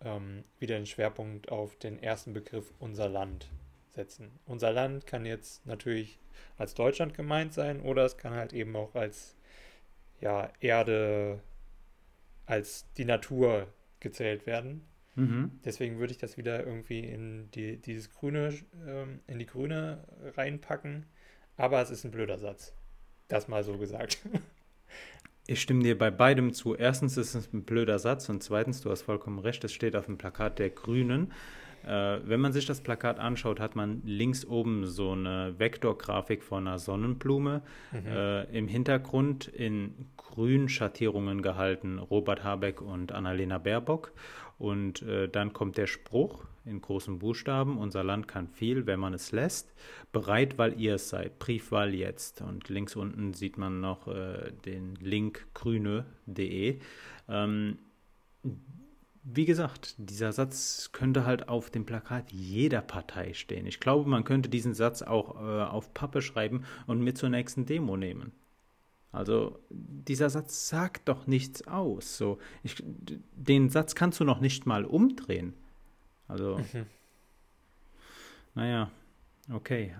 ähm, 0.02 0.44
wieder 0.58 0.76
den 0.76 0.86
Schwerpunkt 0.86 1.50
auf 1.50 1.76
den 1.76 2.02
ersten 2.02 2.32
Begriff 2.32 2.72
unser 2.78 3.08
Land 3.08 3.48
setzen. 3.90 4.30
Unser 4.44 4.72
Land 4.72 5.06
kann 5.06 5.24
jetzt 5.24 5.64
natürlich 5.64 6.18
als 6.58 6.74
Deutschland 6.74 7.14
gemeint 7.14 7.54
sein 7.54 7.80
oder 7.80 8.04
es 8.04 8.18
kann 8.18 8.34
halt 8.34 8.52
eben 8.52 8.76
auch 8.76 8.94
als 8.94 9.36
ja, 10.20 10.52
Erde, 10.60 11.40
als 12.46 12.86
die 12.96 13.04
Natur 13.04 13.68
gezählt 14.00 14.46
werden. 14.46 14.84
Mhm. 15.14 15.60
Deswegen 15.64 15.98
würde 15.98 16.12
ich 16.12 16.18
das 16.18 16.36
wieder 16.36 16.64
irgendwie 16.64 17.00
in 17.00 17.50
die, 17.52 17.76
dieses 17.76 18.10
Grüne, 18.10 18.52
ähm, 18.86 19.20
in 19.26 19.38
die 19.38 19.46
Grüne 19.46 20.04
reinpacken. 20.36 21.06
Aber 21.56 21.80
es 21.80 21.90
ist 21.90 22.04
ein 22.04 22.10
blöder 22.10 22.38
Satz. 22.38 22.72
Das 23.28 23.48
mal 23.48 23.64
so 23.64 23.78
gesagt. 23.78 24.18
Ich 25.50 25.62
stimme 25.62 25.82
dir 25.82 25.96
bei 25.96 26.10
beidem 26.10 26.52
zu. 26.52 26.74
Erstens 26.74 27.16
ist 27.16 27.34
es 27.34 27.54
ein 27.54 27.62
blöder 27.62 27.98
Satz 27.98 28.28
und 28.28 28.42
zweitens, 28.42 28.82
du 28.82 28.90
hast 28.90 29.00
vollkommen 29.00 29.38
recht, 29.38 29.64
es 29.64 29.72
steht 29.72 29.96
auf 29.96 30.04
dem 30.04 30.18
Plakat 30.18 30.58
der 30.58 30.68
Grünen. 30.68 31.32
Äh, 31.86 32.20
wenn 32.24 32.40
man 32.40 32.52
sich 32.52 32.66
das 32.66 32.80
Plakat 32.80 33.18
anschaut, 33.18 33.60
hat 33.60 33.76
man 33.76 34.02
links 34.04 34.44
oben 34.44 34.86
so 34.86 35.12
eine 35.12 35.54
Vektorgrafik 35.58 36.42
von 36.42 36.66
einer 36.66 36.78
Sonnenblume. 36.78 37.62
Mhm. 37.92 38.06
Äh, 38.06 38.42
Im 38.56 38.68
Hintergrund 38.68 39.48
in 39.48 39.94
grün 40.16 40.68
Schattierungen 40.68 41.42
gehalten 41.42 41.98
Robert 41.98 42.44
Habeck 42.44 42.80
und 42.80 43.12
Annalena 43.12 43.58
Baerbock. 43.58 44.12
Und 44.58 45.02
äh, 45.02 45.28
dann 45.28 45.52
kommt 45.52 45.76
der 45.76 45.86
Spruch 45.86 46.44
in 46.64 46.80
großen 46.80 47.18
Buchstaben, 47.18 47.78
unser 47.78 48.04
Land 48.04 48.28
kann 48.28 48.48
viel, 48.48 48.86
wenn 48.86 49.00
man 49.00 49.14
es 49.14 49.32
lässt. 49.32 49.72
Bereit, 50.12 50.58
weil 50.58 50.78
ihr 50.78 50.96
es 50.96 51.08
seid. 51.08 51.38
Briefwahl 51.38 51.94
jetzt. 51.94 52.42
Und 52.42 52.68
links 52.68 52.94
unten 52.96 53.32
sieht 53.34 53.56
man 53.56 53.80
noch 53.80 54.06
äh, 54.08 54.52
den 54.66 54.96
Link 54.96 55.46
grüne.de. 55.54 56.78
Ähm, 57.28 57.78
wie 59.30 59.44
gesagt, 59.44 59.94
dieser 59.98 60.32
Satz 60.32 60.90
könnte 60.92 61.26
halt 61.26 61.48
auf 61.48 61.70
dem 61.70 61.84
Plakat 61.84 62.32
jeder 62.32 62.80
Partei 62.80 63.34
stehen. 63.34 63.66
Ich 63.66 63.78
glaube, 63.78 64.08
man 64.08 64.24
könnte 64.24 64.48
diesen 64.48 64.74
Satz 64.74 65.02
auch 65.02 65.36
äh, 65.36 65.64
auf 65.64 65.92
Pappe 65.92 66.22
schreiben 66.22 66.64
und 66.86 67.00
mit 67.00 67.18
zur 67.18 67.28
nächsten 67.28 67.66
Demo 67.66 67.96
nehmen. 67.96 68.32
Also 69.12 69.58
dieser 69.70 70.30
Satz 70.30 70.68
sagt 70.68 71.08
doch 71.08 71.26
nichts 71.26 71.66
aus. 71.66 72.16
So, 72.16 72.38
ich, 72.62 72.82
den 72.82 73.68
Satz 73.68 73.94
kannst 73.94 74.20
du 74.20 74.24
noch 74.24 74.40
nicht 74.40 74.66
mal 74.66 74.84
umdrehen. 74.84 75.54
Also, 76.26 76.58
mhm. 76.58 76.86
naja, 78.54 78.90
okay. 79.52 79.94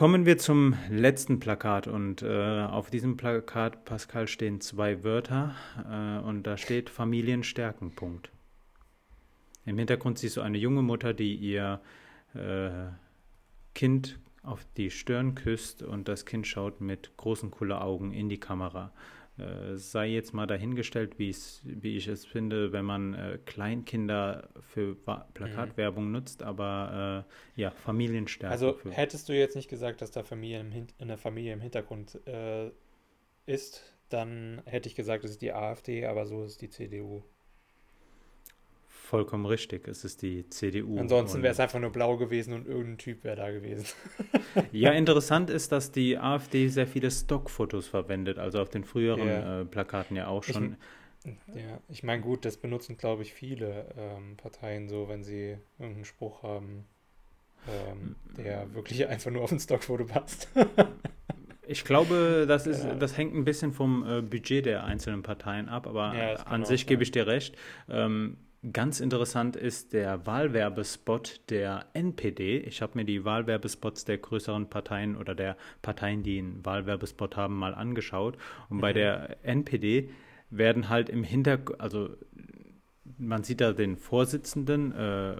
Kommen 0.00 0.24
wir 0.24 0.38
zum 0.38 0.76
letzten 0.88 1.40
Plakat 1.40 1.86
und 1.86 2.22
äh, 2.22 2.62
auf 2.62 2.88
diesem 2.88 3.18
Plakat, 3.18 3.84
Pascal, 3.84 4.28
stehen 4.28 4.62
zwei 4.62 5.04
Wörter 5.04 5.54
äh, 5.76 6.26
und 6.26 6.44
da 6.44 6.56
steht 6.56 6.88
Familienstärken. 6.88 7.90
Punkt. 7.90 8.30
Im 9.66 9.76
Hintergrund 9.76 10.18
siehst 10.18 10.38
du 10.38 10.40
eine 10.40 10.56
junge 10.56 10.80
Mutter, 10.80 11.12
die 11.12 11.34
ihr 11.34 11.82
äh, 12.32 12.70
Kind 13.74 14.18
auf 14.42 14.64
die 14.78 14.90
Stirn 14.90 15.34
küsst 15.34 15.82
und 15.82 16.08
das 16.08 16.24
Kind 16.24 16.46
schaut 16.46 16.80
mit 16.80 17.14
großen 17.18 17.50
Kulleraugen 17.50 18.10
in 18.14 18.30
die 18.30 18.40
Kamera. 18.40 18.92
Äh, 19.40 19.76
sei 19.76 20.08
jetzt 20.08 20.34
mal 20.34 20.46
dahingestellt, 20.46 21.18
wie 21.18 21.30
ich 21.30 22.08
es 22.08 22.26
finde, 22.26 22.72
wenn 22.72 22.84
man 22.84 23.14
äh, 23.14 23.38
Kleinkinder 23.44 24.48
für 24.60 24.94
Plakatwerbung 24.94 26.06
mhm. 26.06 26.12
nutzt, 26.12 26.42
aber 26.42 27.26
äh, 27.56 27.60
ja, 27.60 27.70
Familienstärke. 27.70 28.52
Also 28.52 28.78
hättest 28.90 29.28
du 29.28 29.32
jetzt 29.32 29.56
nicht 29.56 29.68
gesagt, 29.68 30.02
dass 30.02 30.10
da 30.10 30.22
Familie 30.22 30.60
im 30.60 30.86
eine 30.98 31.16
Familie 31.16 31.52
im 31.52 31.60
Hintergrund 31.60 32.20
äh, 32.26 32.70
ist, 33.46 33.82
dann 34.08 34.62
hätte 34.66 34.88
ich 34.88 34.94
gesagt, 34.94 35.24
es 35.24 35.32
ist 35.32 35.42
die 35.42 35.52
AfD, 35.52 36.06
aber 36.06 36.26
so 36.26 36.44
ist 36.44 36.60
die 36.60 36.68
CDU. 36.68 37.22
Vollkommen 39.10 39.44
richtig, 39.44 39.88
es 39.88 40.04
ist 40.04 40.22
die 40.22 40.48
CDU. 40.50 40.96
Ansonsten 40.96 41.42
wäre 41.42 41.50
es 41.50 41.58
einfach 41.58 41.80
nur 41.80 41.90
blau 41.90 42.16
gewesen 42.16 42.54
und 42.54 42.68
irgendein 42.68 42.98
Typ 42.98 43.24
wäre 43.24 43.34
da 43.34 43.50
gewesen. 43.50 43.84
ja, 44.72 44.92
interessant 44.92 45.50
ist, 45.50 45.72
dass 45.72 45.90
die 45.90 46.16
AfD 46.16 46.68
sehr 46.68 46.86
viele 46.86 47.10
Stockfotos 47.10 47.88
verwendet, 47.88 48.38
also 48.38 48.60
auf 48.60 48.68
den 48.68 48.84
früheren 48.84 49.26
yeah. 49.26 49.62
äh, 49.62 49.64
Plakaten 49.64 50.16
ja 50.16 50.28
auch 50.28 50.44
schon. 50.44 50.76
Ich, 51.24 51.56
ja, 51.56 51.80
ich 51.88 52.04
meine, 52.04 52.22
gut, 52.22 52.44
das 52.44 52.56
benutzen, 52.56 52.98
glaube 52.98 53.22
ich, 53.22 53.32
viele 53.32 53.86
ähm, 53.98 54.36
Parteien 54.36 54.88
so, 54.88 55.08
wenn 55.08 55.24
sie 55.24 55.56
irgendeinen 55.80 56.04
Spruch 56.04 56.44
haben, 56.44 56.84
ähm, 57.68 58.14
der 58.36 58.72
wirklich 58.74 59.04
einfach 59.08 59.32
nur 59.32 59.42
auf 59.42 59.50
ein 59.50 59.58
Stockfoto 59.58 60.04
passt. 60.04 60.48
Ich 61.66 61.82
glaube, 61.82 62.44
das, 62.46 62.68
ist, 62.68 62.84
ja. 62.84 62.94
das 62.94 63.16
hängt 63.16 63.34
ein 63.34 63.44
bisschen 63.44 63.72
vom 63.72 64.08
äh, 64.08 64.22
Budget 64.22 64.66
der 64.66 64.84
einzelnen 64.84 65.24
Parteien 65.24 65.68
ab, 65.68 65.88
aber 65.88 66.14
ja, 66.14 66.34
an 66.44 66.64
sich 66.64 66.86
gebe 66.86 67.02
ich 67.02 67.10
dir 67.10 67.26
recht. 67.26 67.56
Ähm, 67.88 68.36
Ganz 68.72 69.00
interessant 69.00 69.56
ist 69.56 69.94
der 69.94 70.26
Wahlwerbespot 70.26 71.40
der 71.48 71.86
NPD. 71.94 72.58
Ich 72.58 72.82
habe 72.82 72.98
mir 72.98 73.06
die 73.06 73.24
Wahlwerbespots 73.24 74.04
der 74.04 74.18
größeren 74.18 74.68
Parteien 74.68 75.16
oder 75.16 75.34
der 75.34 75.56
Parteien, 75.80 76.22
die 76.22 76.38
einen 76.38 76.62
Wahlwerbespot 76.64 77.38
haben, 77.38 77.56
mal 77.56 77.74
angeschaut. 77.74 78.36
Und 78.68 78.76
mhm. 78.76 78.80
bei 78.82 78.92
der 78.92 79.42
NPD 79.46 80.10
werden 80.50 80.90
halt 80.90 81.08
im 81.08 81.24
Hintergrund, 81.24 81.80
also 81.80 82.10
man 83.16 83.44
sieht 83.44 83.62
da 83.62 83.72
den 83.72 83.96
Vorsitzenden 83.96 84.92
äh, 84.92 85.36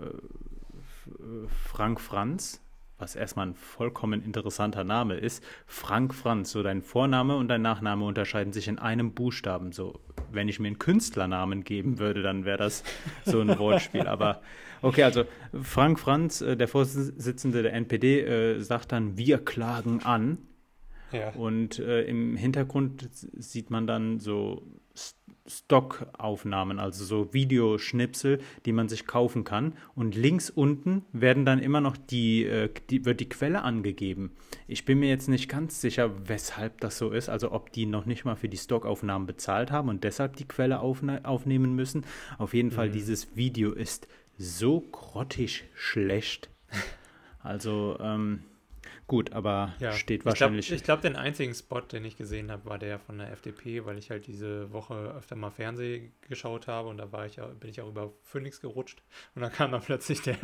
Frank 1.47 2.01
Franz, 2.01 2.63
was 3.01 3.17
erstmal 3.17 3.49
ein 3.49 3.55
vollkommen 3.55 4.23
interessanter 4.23 4.85
Name 4.85 5.15
ist. 5.15 5.43
Frank 5.67 6.15
Franz, 6.15 6.51
so 6.51 6.63
dein 6.63 6.83
Vorname 6.83 7.37
und 7.37 7.49
dein 7.49 7.63
Nachname 7.63 8.05
unterscheiden 8.05 8.53
sich 8.53 8.69
in 8.69 8.79
einem 8.79 9.13
Buchstaben. 9.13 9.73
So, 9.73 10.01
wenn 10.31 10.49
ich 10.49 10.61
mir 10.61 10.69
einen 10.69 10.79
Künstlernamen 10.79 11.65
geben 11.65 11.99
würde, 11.99 12.23
dann 12.23 12.45
wäre 12.45 12.59
das 12.59 12.85
so 13.25 13.41
ein 13.41 13.59
Wortspiel. 13.59 14.07
Aber 14.07 14.43
okay, 14.83 15.03
also 15.05 15.25
Frank 15.63 15.99
Franz, 15.99 16.41
äh, 16.41 16.57
der 16.57 16.69
Vorsitzende 16.69 17.63
der 17.63 17.73
NPD, 17.75 18.21
äh, 18.21 18.61
sagt 18.61 18.93
dann, 18.93 19.17
wir 19.17 19.39
klagen 19.39 20.03
an. 20.03 20.39
Ja. 21.13 21.31
Und 21.31 21.79
äh, 21.81 22.03
im 22.03 22.37
Hintergrund 22.37 23.09
sieht 23.13 23.71
man 23.71 23.87
dann 23.87 24.21
so 24.21 24.63
Stockaufnahmen, 25.51 26.79
also 26.79 27.05
so 27.05 27.35
Videoschnipsel, 27.35 28.39
die 28.65 28.73
man 28.73 28.89
sich 28.89 29.07
kaufen 29.07 29.45
kann. 29.45 29.75
Und 29.95 30.15
links 30.15 30.49
unten 30.49 31.05
werden 31.13 31.45
dann 31.45 31.59
immer 31.59 31.81
noch 31.81 31.97
die, 31.97 32.45
äh, 32.45 32.71
die, 32.89 33.05
wird 33.05 33.21
die 33.21 33.29
Quelle 33.29 33.63
angegeben. 33.63 34.33
Ich 34.69 34.85
bin 34.85 35.01
mir 35.01 35.09
jetzt 35.09 35.29
nicht 35.29 35.49
ganz 35.49 35.81
sicher, 35.81 36.29
weshalb 36.29 36.81
das 36.81 36.97
so 36.99 37.11
ist, 37.11 37.29
also 37.29 37.53
ob 37.53 37.73
die 37.73 37.87
noch 37.87 38.07
nicht 38.07 38.25
mal 38.25 38.37
für 38.37 38.49
die 38.49 38.57
Stockaufnahmen 38.57 39.27
bezahlt 39.27 39.71
haben 39.71 39.89
und 39.89 40.05
deshalb 40.05 40.37
die 40.37 40.47
Quelle 40.47 40.81
aufne 40.81 41.25
aufnehmen 41.25 41.75
müssen. 41.75 42.07
Auf 42.39 42.55
jeden 42.55 42.69
mhm. 42.69 42.75
Fall, 42.75 42.91
dieses 42.91 43.37
Video 43.37 43.73
ist 43.73 44.09
so 44.39 44.81
grottig 44.81 45.65
schlecht. 45.75 46.49
Also, 47.43 47.97
ähm, 48.01 48.45
Gut, 49.11 49.33
aber 49.33 49.75
ja. 49.81 49.91
steht 49.91 50.25
wahrscheinlich. 50.25 50.71
Ich 50.71 50.85
glaube, 50.85 51.01
glaub, 51.01 51.13
den 51.13 51.21
einzigen 51.21 51.53
Spot, 51.53 51.81
den 51.81 52.05
ich 52.05 52.17
gesehen 52.17 52.49
habe, 52.49 52.65
war 52.67 52.79
der 52.79 53.01
von 53.01 53.19
der 53.19 53.33
FDP, 53.33 53.85
weil 53.85 53.99
ich 53.99 54.09
halt 54.09 54.29
diese 54.29 54.73
Woche 54.73 54.95
öfter 55.19 55.35
mal 55.35 55.51
Fernsehen 55.51 56.13
geschaut 56.29 56.69
habe 56.69 56.89
und 56.89 56.99
da 56.99 57.11
war 57.11 57.27
ich, 57.27 57.41
bin 57.59 57.71
ich 57.71 57.81
auch 57.81 57.89
über 57.89 58.13
Phoenix 58.23 58.61
gerutscht 58.61 59.03
und 59.35 59.43
dann 59.43 59.51
kam 59.51 59.73
dann 59.73 59.81
plötzlich 59.81 60.23
der, 60.23 60.37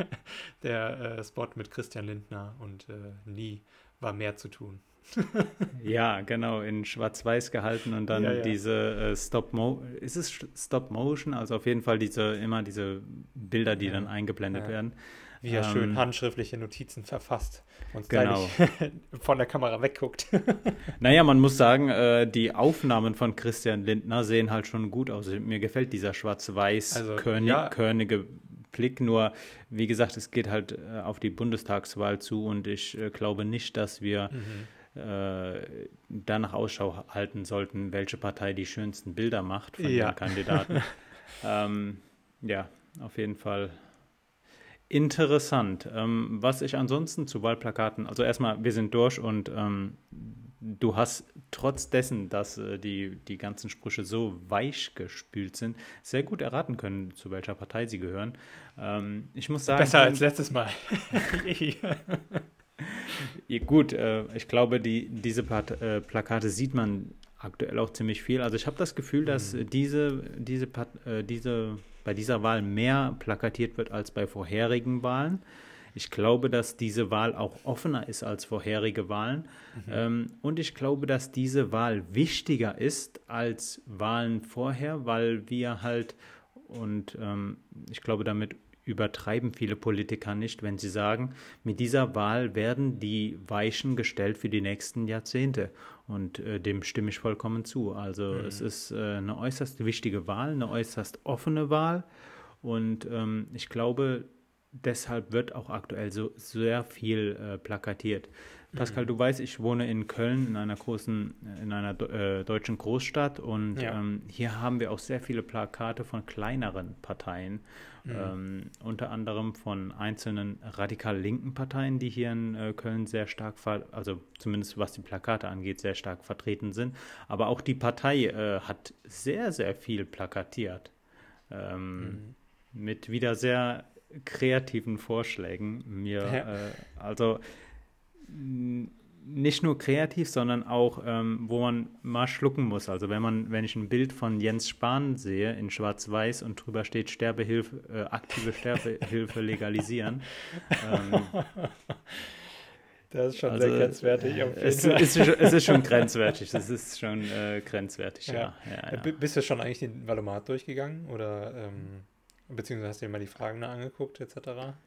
der 0.63 1.17
äh, 1.17 1.23
Spot 1.23 1.47
mit 1.55 1.71
Christian 1.71 2.07
Lindner 2.07 2.57
und 2.59 2.89
äh, 2.89 3.13
nie 3.23 3.61
war 4.01 4.11
mehr 4.11 4.35
zu 4.35 4.49
tun. 4.49 4.81
ja, 5.81 6.19
genau, 6.19 6.59
in 6.59 6.83
Schwarz-Weiß 6.83 7.51
gehalten 7.51 7.93
und 7.93 8.07
dann 8.07 8.23
ja, 8.23 8.33
ja. 8.33 8.41
diese 8.41 9.11
äh, 9.11 9.15
Stop-Motion, 9.15 9.95
ist 9.95 10.17
es 10.17 10.45
Stop-Motion? 10.57 11.33
Also 11.33 11.55
auf 11.55 11.65
jeden 11.65 11.83
Fall 11.83 11.99
diese, 11.99 12.35
immer 12.35 12.63
diese 12.63 13.01
Bilder, 13.33 13.77
die 13.77 13.89
dann 13.91 14.07
eingeblendet 14.07 14.67
werden. 14.67 14.91
Wie 15.41 15.51
er 15.51 15.63
ähm, 15.63 15.71
schön 15.71 15.95
handschriftliche 15.95 16.57
Notizen 16.57 17.03
verfasst 17.03 17.63
und 17.93 18.09
genau. 18.09 18.49
von 19.19 19.37
der 19.37 19.47
Kamera 19.47 19.81
wegguckt. 19.81 20.27
naja, 20.99 21.23
man 21.23 21.39
muss 21.39 21.57
sagen, 21.57 21.89
äh, 21.89 22.29
die 22.29 22.53
Aufnahmen 22.53 23.15
von 23.15 23.35
Christian 23.35 23.83
Lindner 23.83 24.23
sehen 24.23 24.51
halt 24.51 24.67
schon 24.67 24.91
gut 24.91 25.09
aus. 25.09 25.27
Mir 25.27 25.59
gefällt 25.59 25.93
dieser 25.93 26.13
schwarz-weiß-körnige 26.13 28.15
also. 28.15 28.27
Blick. 28.71 29.01
Nur, 29.01 29.33
wie 29.69 29.87
gesagt, 29.87 30.17
es 30.17 30.31
geht 30.31 30.49
halt 30.49 30.73
äh, 30.73 30.99
auf 30.99 31.19
die 31.19 31.29
Bundestagswahl 31.29 32.19
zu 32.19 32.45
und 32.45 32.67
ich 32.67 32.97
äh, 32.97 33.09
glaube 33.09 33.45
nicht, 33.45 33.77
dass 33.77 34.01
wir. 34.01 34.29
Mhm 34.31 34.67
danach 36.09 36.53
Ausschau 36.53 37.05
halten 37.07 37.45
sollten, 37.45 37.93
welche 37.93 38.17
Partei 38.17 38.53
die 38.53 38.65
schönsten 38.65 39.13
Bilder 39.13 39.43
macht 39.43 39.75
von 39.75 39.87
ja. 39.87 40.11
den 40.11 40.15
Kandidaten. 40.15 40.81
ähm, 41.45 41.97
ja, 42.41 42.67
auf 43.01 43.19
jeden 43.19 43.35
Fall 43.35 43.69
Interessant. 44.89 45.89
Ähm, 45.93 46.37
was 46.41 46.61
ich 46.61 46.77
ansonsten 46.77 47.27
zu 47.27 47.43
Wahlplakaten, 47.43 48.07
also 48.07 48.23
erstmal, 48.23 48.63
wir 48.63 48.71
sind 48.71 48.93
durch 48.93 49.19
und 49.19 49.51
ähm, 49.53 49.97
du 50.61 50.95
hast 50.95 51.25
trotz 51.51 51.89
dessen, 51.89 52.29
dass 52.29 52.57
äh, 52.57 52.77
die, 52.79 53.17
die 53.27 53.37
ganzen 53.37 53.69
Sprüche 53.69 54.03
so 54.03 54.39
weich 54.47 54.95
gespült 54.95 55.55
sind, 55.55 55.77
sehr 56.01 56.23
gut 56.23 56.41
erraten 56.41 56.77
können, 56.77 57.13
zu 57.15 57.31
welcher 57.31 57.55
Partei 57.55 57.85
sie 57.85 57.99
gehören. 57.99 58.37
Ähm, 58.77 59.29
ich 59.33 59.49
muss 59.49 59.65
sagen. 59.65 59.79
Besser 59.79 60.01
als 60.01 60.19
letztes 60.19 60.51
Mal. 60.51 60.69
gut, 63.65 63.93
äh, 63.93 64.23
ich 64.35 64.47
glaube, 64.47 64.79
die, 64.79 65.09
diese 65.09 65.43
Part, 65.43 65.81
äh, 65.81 66.01
Plakate 66.01 66.49
sieht 66.49 66.73
man 66.73 67.13
aktuell 67.39 67.79
auch 67.79 67.91
ziemlich 67.91 68.23
viel. 68.23 68.41
Also 68.41 68.55
ich 68.55 68.67
habe 68.67 68.77
das 68.77 68.95
Gefühl, 68.95 69.25
dass 69.25 69.53
mhm. 69.53 69.69
diese, 69.69 70.23
diese, 70.37 70.67
äh, 71.05 71.23
diese 71.23 71.77
bei 72.03 72.13
dieser 72.13 72.41
Wahl 72.41 72.61
mehr 72.61 73.15
plakatiert 73.19 73.77
wird 73.77 73.91
als 73.91 74.11
bei 74.11 74.27
vorherigen 74.27 75.03
Wahlen. 75.03 75.41
Ich 75.93 76.09
glaube, 76.09 76.49
dass 76.49 76.77
diese 76.77 77.11
Wahl 77.11 77.35
auch 77.35 77.57
offener 77.65 78.07
ist 78.07 78.23
als 78.23 78.45
vorherige 78.45 79.09
Wahlen. 79.09 79.47
Mhm. 79.75 79.91
Ähm, 79.91 80.27
und 80.41 80.59
ich 80.59 80.73
glaube, 80.73 81.07
dass 81.07 81.31
diese 81.31 81.71
Wahl 81.71 82.03
wichtiger 82.13 82.77
ist 82.77 83.19
als 83.27 83.81
Wahlen 83.87 84.41
vorher, 84.41 85.05
weil 85.05 85.49
wir 85.49 85.81
halt, 85.81 86.15
und 86.67 87.17
ähm, 87.19 87.57
ich 87.89 88.01
glaube, 88.01 88.23
damit 88.23 88.55
übertreiben 88.87 89.53
viele 89.53 89.75
Politiker 89.75 90.35
nicht, 90.35 90.63
wenn 90.63 90.77
sie 90.77 90.89
sagen, 90.89 91.33
mit 91.63 91.79
dieser 91.79 92.15
Wahl 92.15 92.55
werden 92.55 92.99
die 92.99 93.37
Weichen 93.47 93.95
gestellt 93.95 94.37
für 94.37 94.49
die 94.49 94.61
nächsten 94.61 95.07
Jahrzehnte. 95.07 95.71
Und 96.07 96.39
äh, 96.39 96.59
dem 96.59 96.83
stimme 96.83 97.09
ich 97.09 97.19
vollkommen 97.19 97.65
zu. 97.65 97.93
Also 97.93 98.33
mhm. 98.33 98.45
es 98.45 98.61
ist 98.61 98.91
äh, 98.91 99.17
eine 99.17 99.37
äußerst 99.37 99.83
wichtige 99.83 100.27
Wahl, 100.27 100.51
eine 100.51 100.69
äußerst 100.69 101.19
offene 101.23 101.69
Wahl. 101.69 102.05
Und 102.61 103.07
ähm, 103.11 103.47
ich 103.53 103.69
glaube, 103.69 104.25
deshalb 104.71 105.31
wird 105.31 105.53
auch 105.53 105.69
aktuell 105.69 106.11
so 106.11 106.31
sehr 106.35 106.83
viel 106.83 107.37
äh, 107.39 107.57
plakatiert. 107.57 108.29
Pascal, 108.75 109.03
mhm. 109.03 109.07
du 109.07 109.19
weißt, 109.19 109.39
ich 109.39 109.59
wohne 109.59 109.89
in 109.89 110.07
Köln, 110.07 110.47
in 110.47 110.55
einer 110.57 110.75
großen, 110.75 111.35
in 111.61 111.71
einer 111.71 111.99
äh, 112.01 112.43
deutschen 112.43 112.77
Großstadt 112.77 113.39
und 113.39 113.77
ja. 113.81 113.97
ähm, 113.97 114.23
hier 114.27 114.61
haben 114.61 114.79
wir 114.79 114.91
auch 114.91 114.99
sehr 114.99 115.21
viele 115.21 115.41
Plakate 115.41 116.03
von 116.03 116.25
kleineren 116.25 116.95
Parteien, 117.01 117.61
mhm. 118.03 118.15
ähm, 118.15 118.71
unter 118.83 119.09
anderem 119.09 119.55
von 119.55 119.93
einzelnen 119.93 120.59
radikal 120.63 121.17
linken 121.17 121.53
Parteien, 121.53 121.97
die 121.97 122.09
hier 122.09 122.31
in 122.33 122.55
äh, 122.55 122.73
Köln 122.73 123.07
sehr 123.07 123.27
stark, 123.27 123.55
also 123.91 124.21
zumindest 124.37 124.77
was 124.77 124.91
die 124.91 125.01
Plakate 125.01 125.47
angeht, 125.47 125.79
sehr 125.79 125.95
stark 125.95 126.25
vertreten 126.25 126.73
sind. 126.73 126.95
Aber 127.29 127.47
auch 127.47 127.61
die 127.61 127.75
Partei 127.75 128.25
äh, 128.25 128.59
hat 128.59 128.93
sehr, 129.05 129.53
sehr 129.53 129.75
viel 129.75 130.03
plakatiert. 130.05 130.91
Ähm, 131.49 131.99
mhm. 131.99 132.35
Mit 132.73 133.09
wieder 133.09 133.35
sehr 133.35 133.85
kreativen 134.25 134.97
Vorschlägen. 134.97 135.83
Mir, 135.85 136.25
ja. 136.25 136.67
Äh, 136.67 136.71
also 136.97 137.39
nicht 138.27 139.61
nur 139.61 139.77
kreativ, 139.77 140.29
sondern 140.29 140.63
auch, 140.63 141.03
ähm, 141.05 141.45
wo 141.47 141.61
man 141.61 141.89
mal 142.01 142.27
schlucken 142.27 142.63
muss. 142.63 142.87
Also 142.89 143.09
wenn 143.09 143.21
man, 143.21 143.51
wenn 143.51 143.65
ich 143.65 143.75
ein 143.75 143.89
Bild 143.89 144.13
von 144.13 144.39
Jens 144.39 144.69
Spahn 144.69 145.17
sehe 145.17 145.53
in 145.53 145.69
Schwarz-Weiß 145.69 146.43
und 146.43 146.55
drüber 146.55 146.85
steht 146.85 147.09
Sterbehilfe, 147.09 147.83
äh, 147.93 148.01
aktive 148.03 148.53
Sterbehilfe 148.53 149.41
legalisieren. 149.41 150.21
ähm, 150.91 151.23
das 153.09 153.33
ist 153.33 153.39
schon 153.39 153.51
also, 153.51 153.67
sehr 153.67 153.77
grenzwertig. 153.77 154.37
Es 154.55 154.85
ist, 154.85 155.17
es, 155.17 155.53
ist, 155.53 155.65
schon 155.65 155.83
grenzwertig. 155.83 156.53
Es 156.53 156.69
ist 156.69 156.99
schon 156.99 157.23
äh, 157.23 157.61
grenzwertig, 157.65 158.27
ja. 158.27 158.33
ja. 158.33 158.53
ja, 158.65 158.93
ja. 158.93 159.11
Bist 159.11 159.35
du 159.35 159.41
schon 159.41 159.59
eigentlich 159.59 159.79
den 159.79 160.07
Valomat 160.07 160.47
durchgegangen 160.47 161.05
oder 161.07 161.53
ähm, 161.53 162.03
beziehungsweise 162.49 162.89
hast 162.89 163.01
du 163.01 163.05
dir 163.05 163.11
mal 163.11 163.19
die 163.19 163.27
Fragen 163.27 163.63
angeguckt 163.63 164.19
etc. 164.19 164.35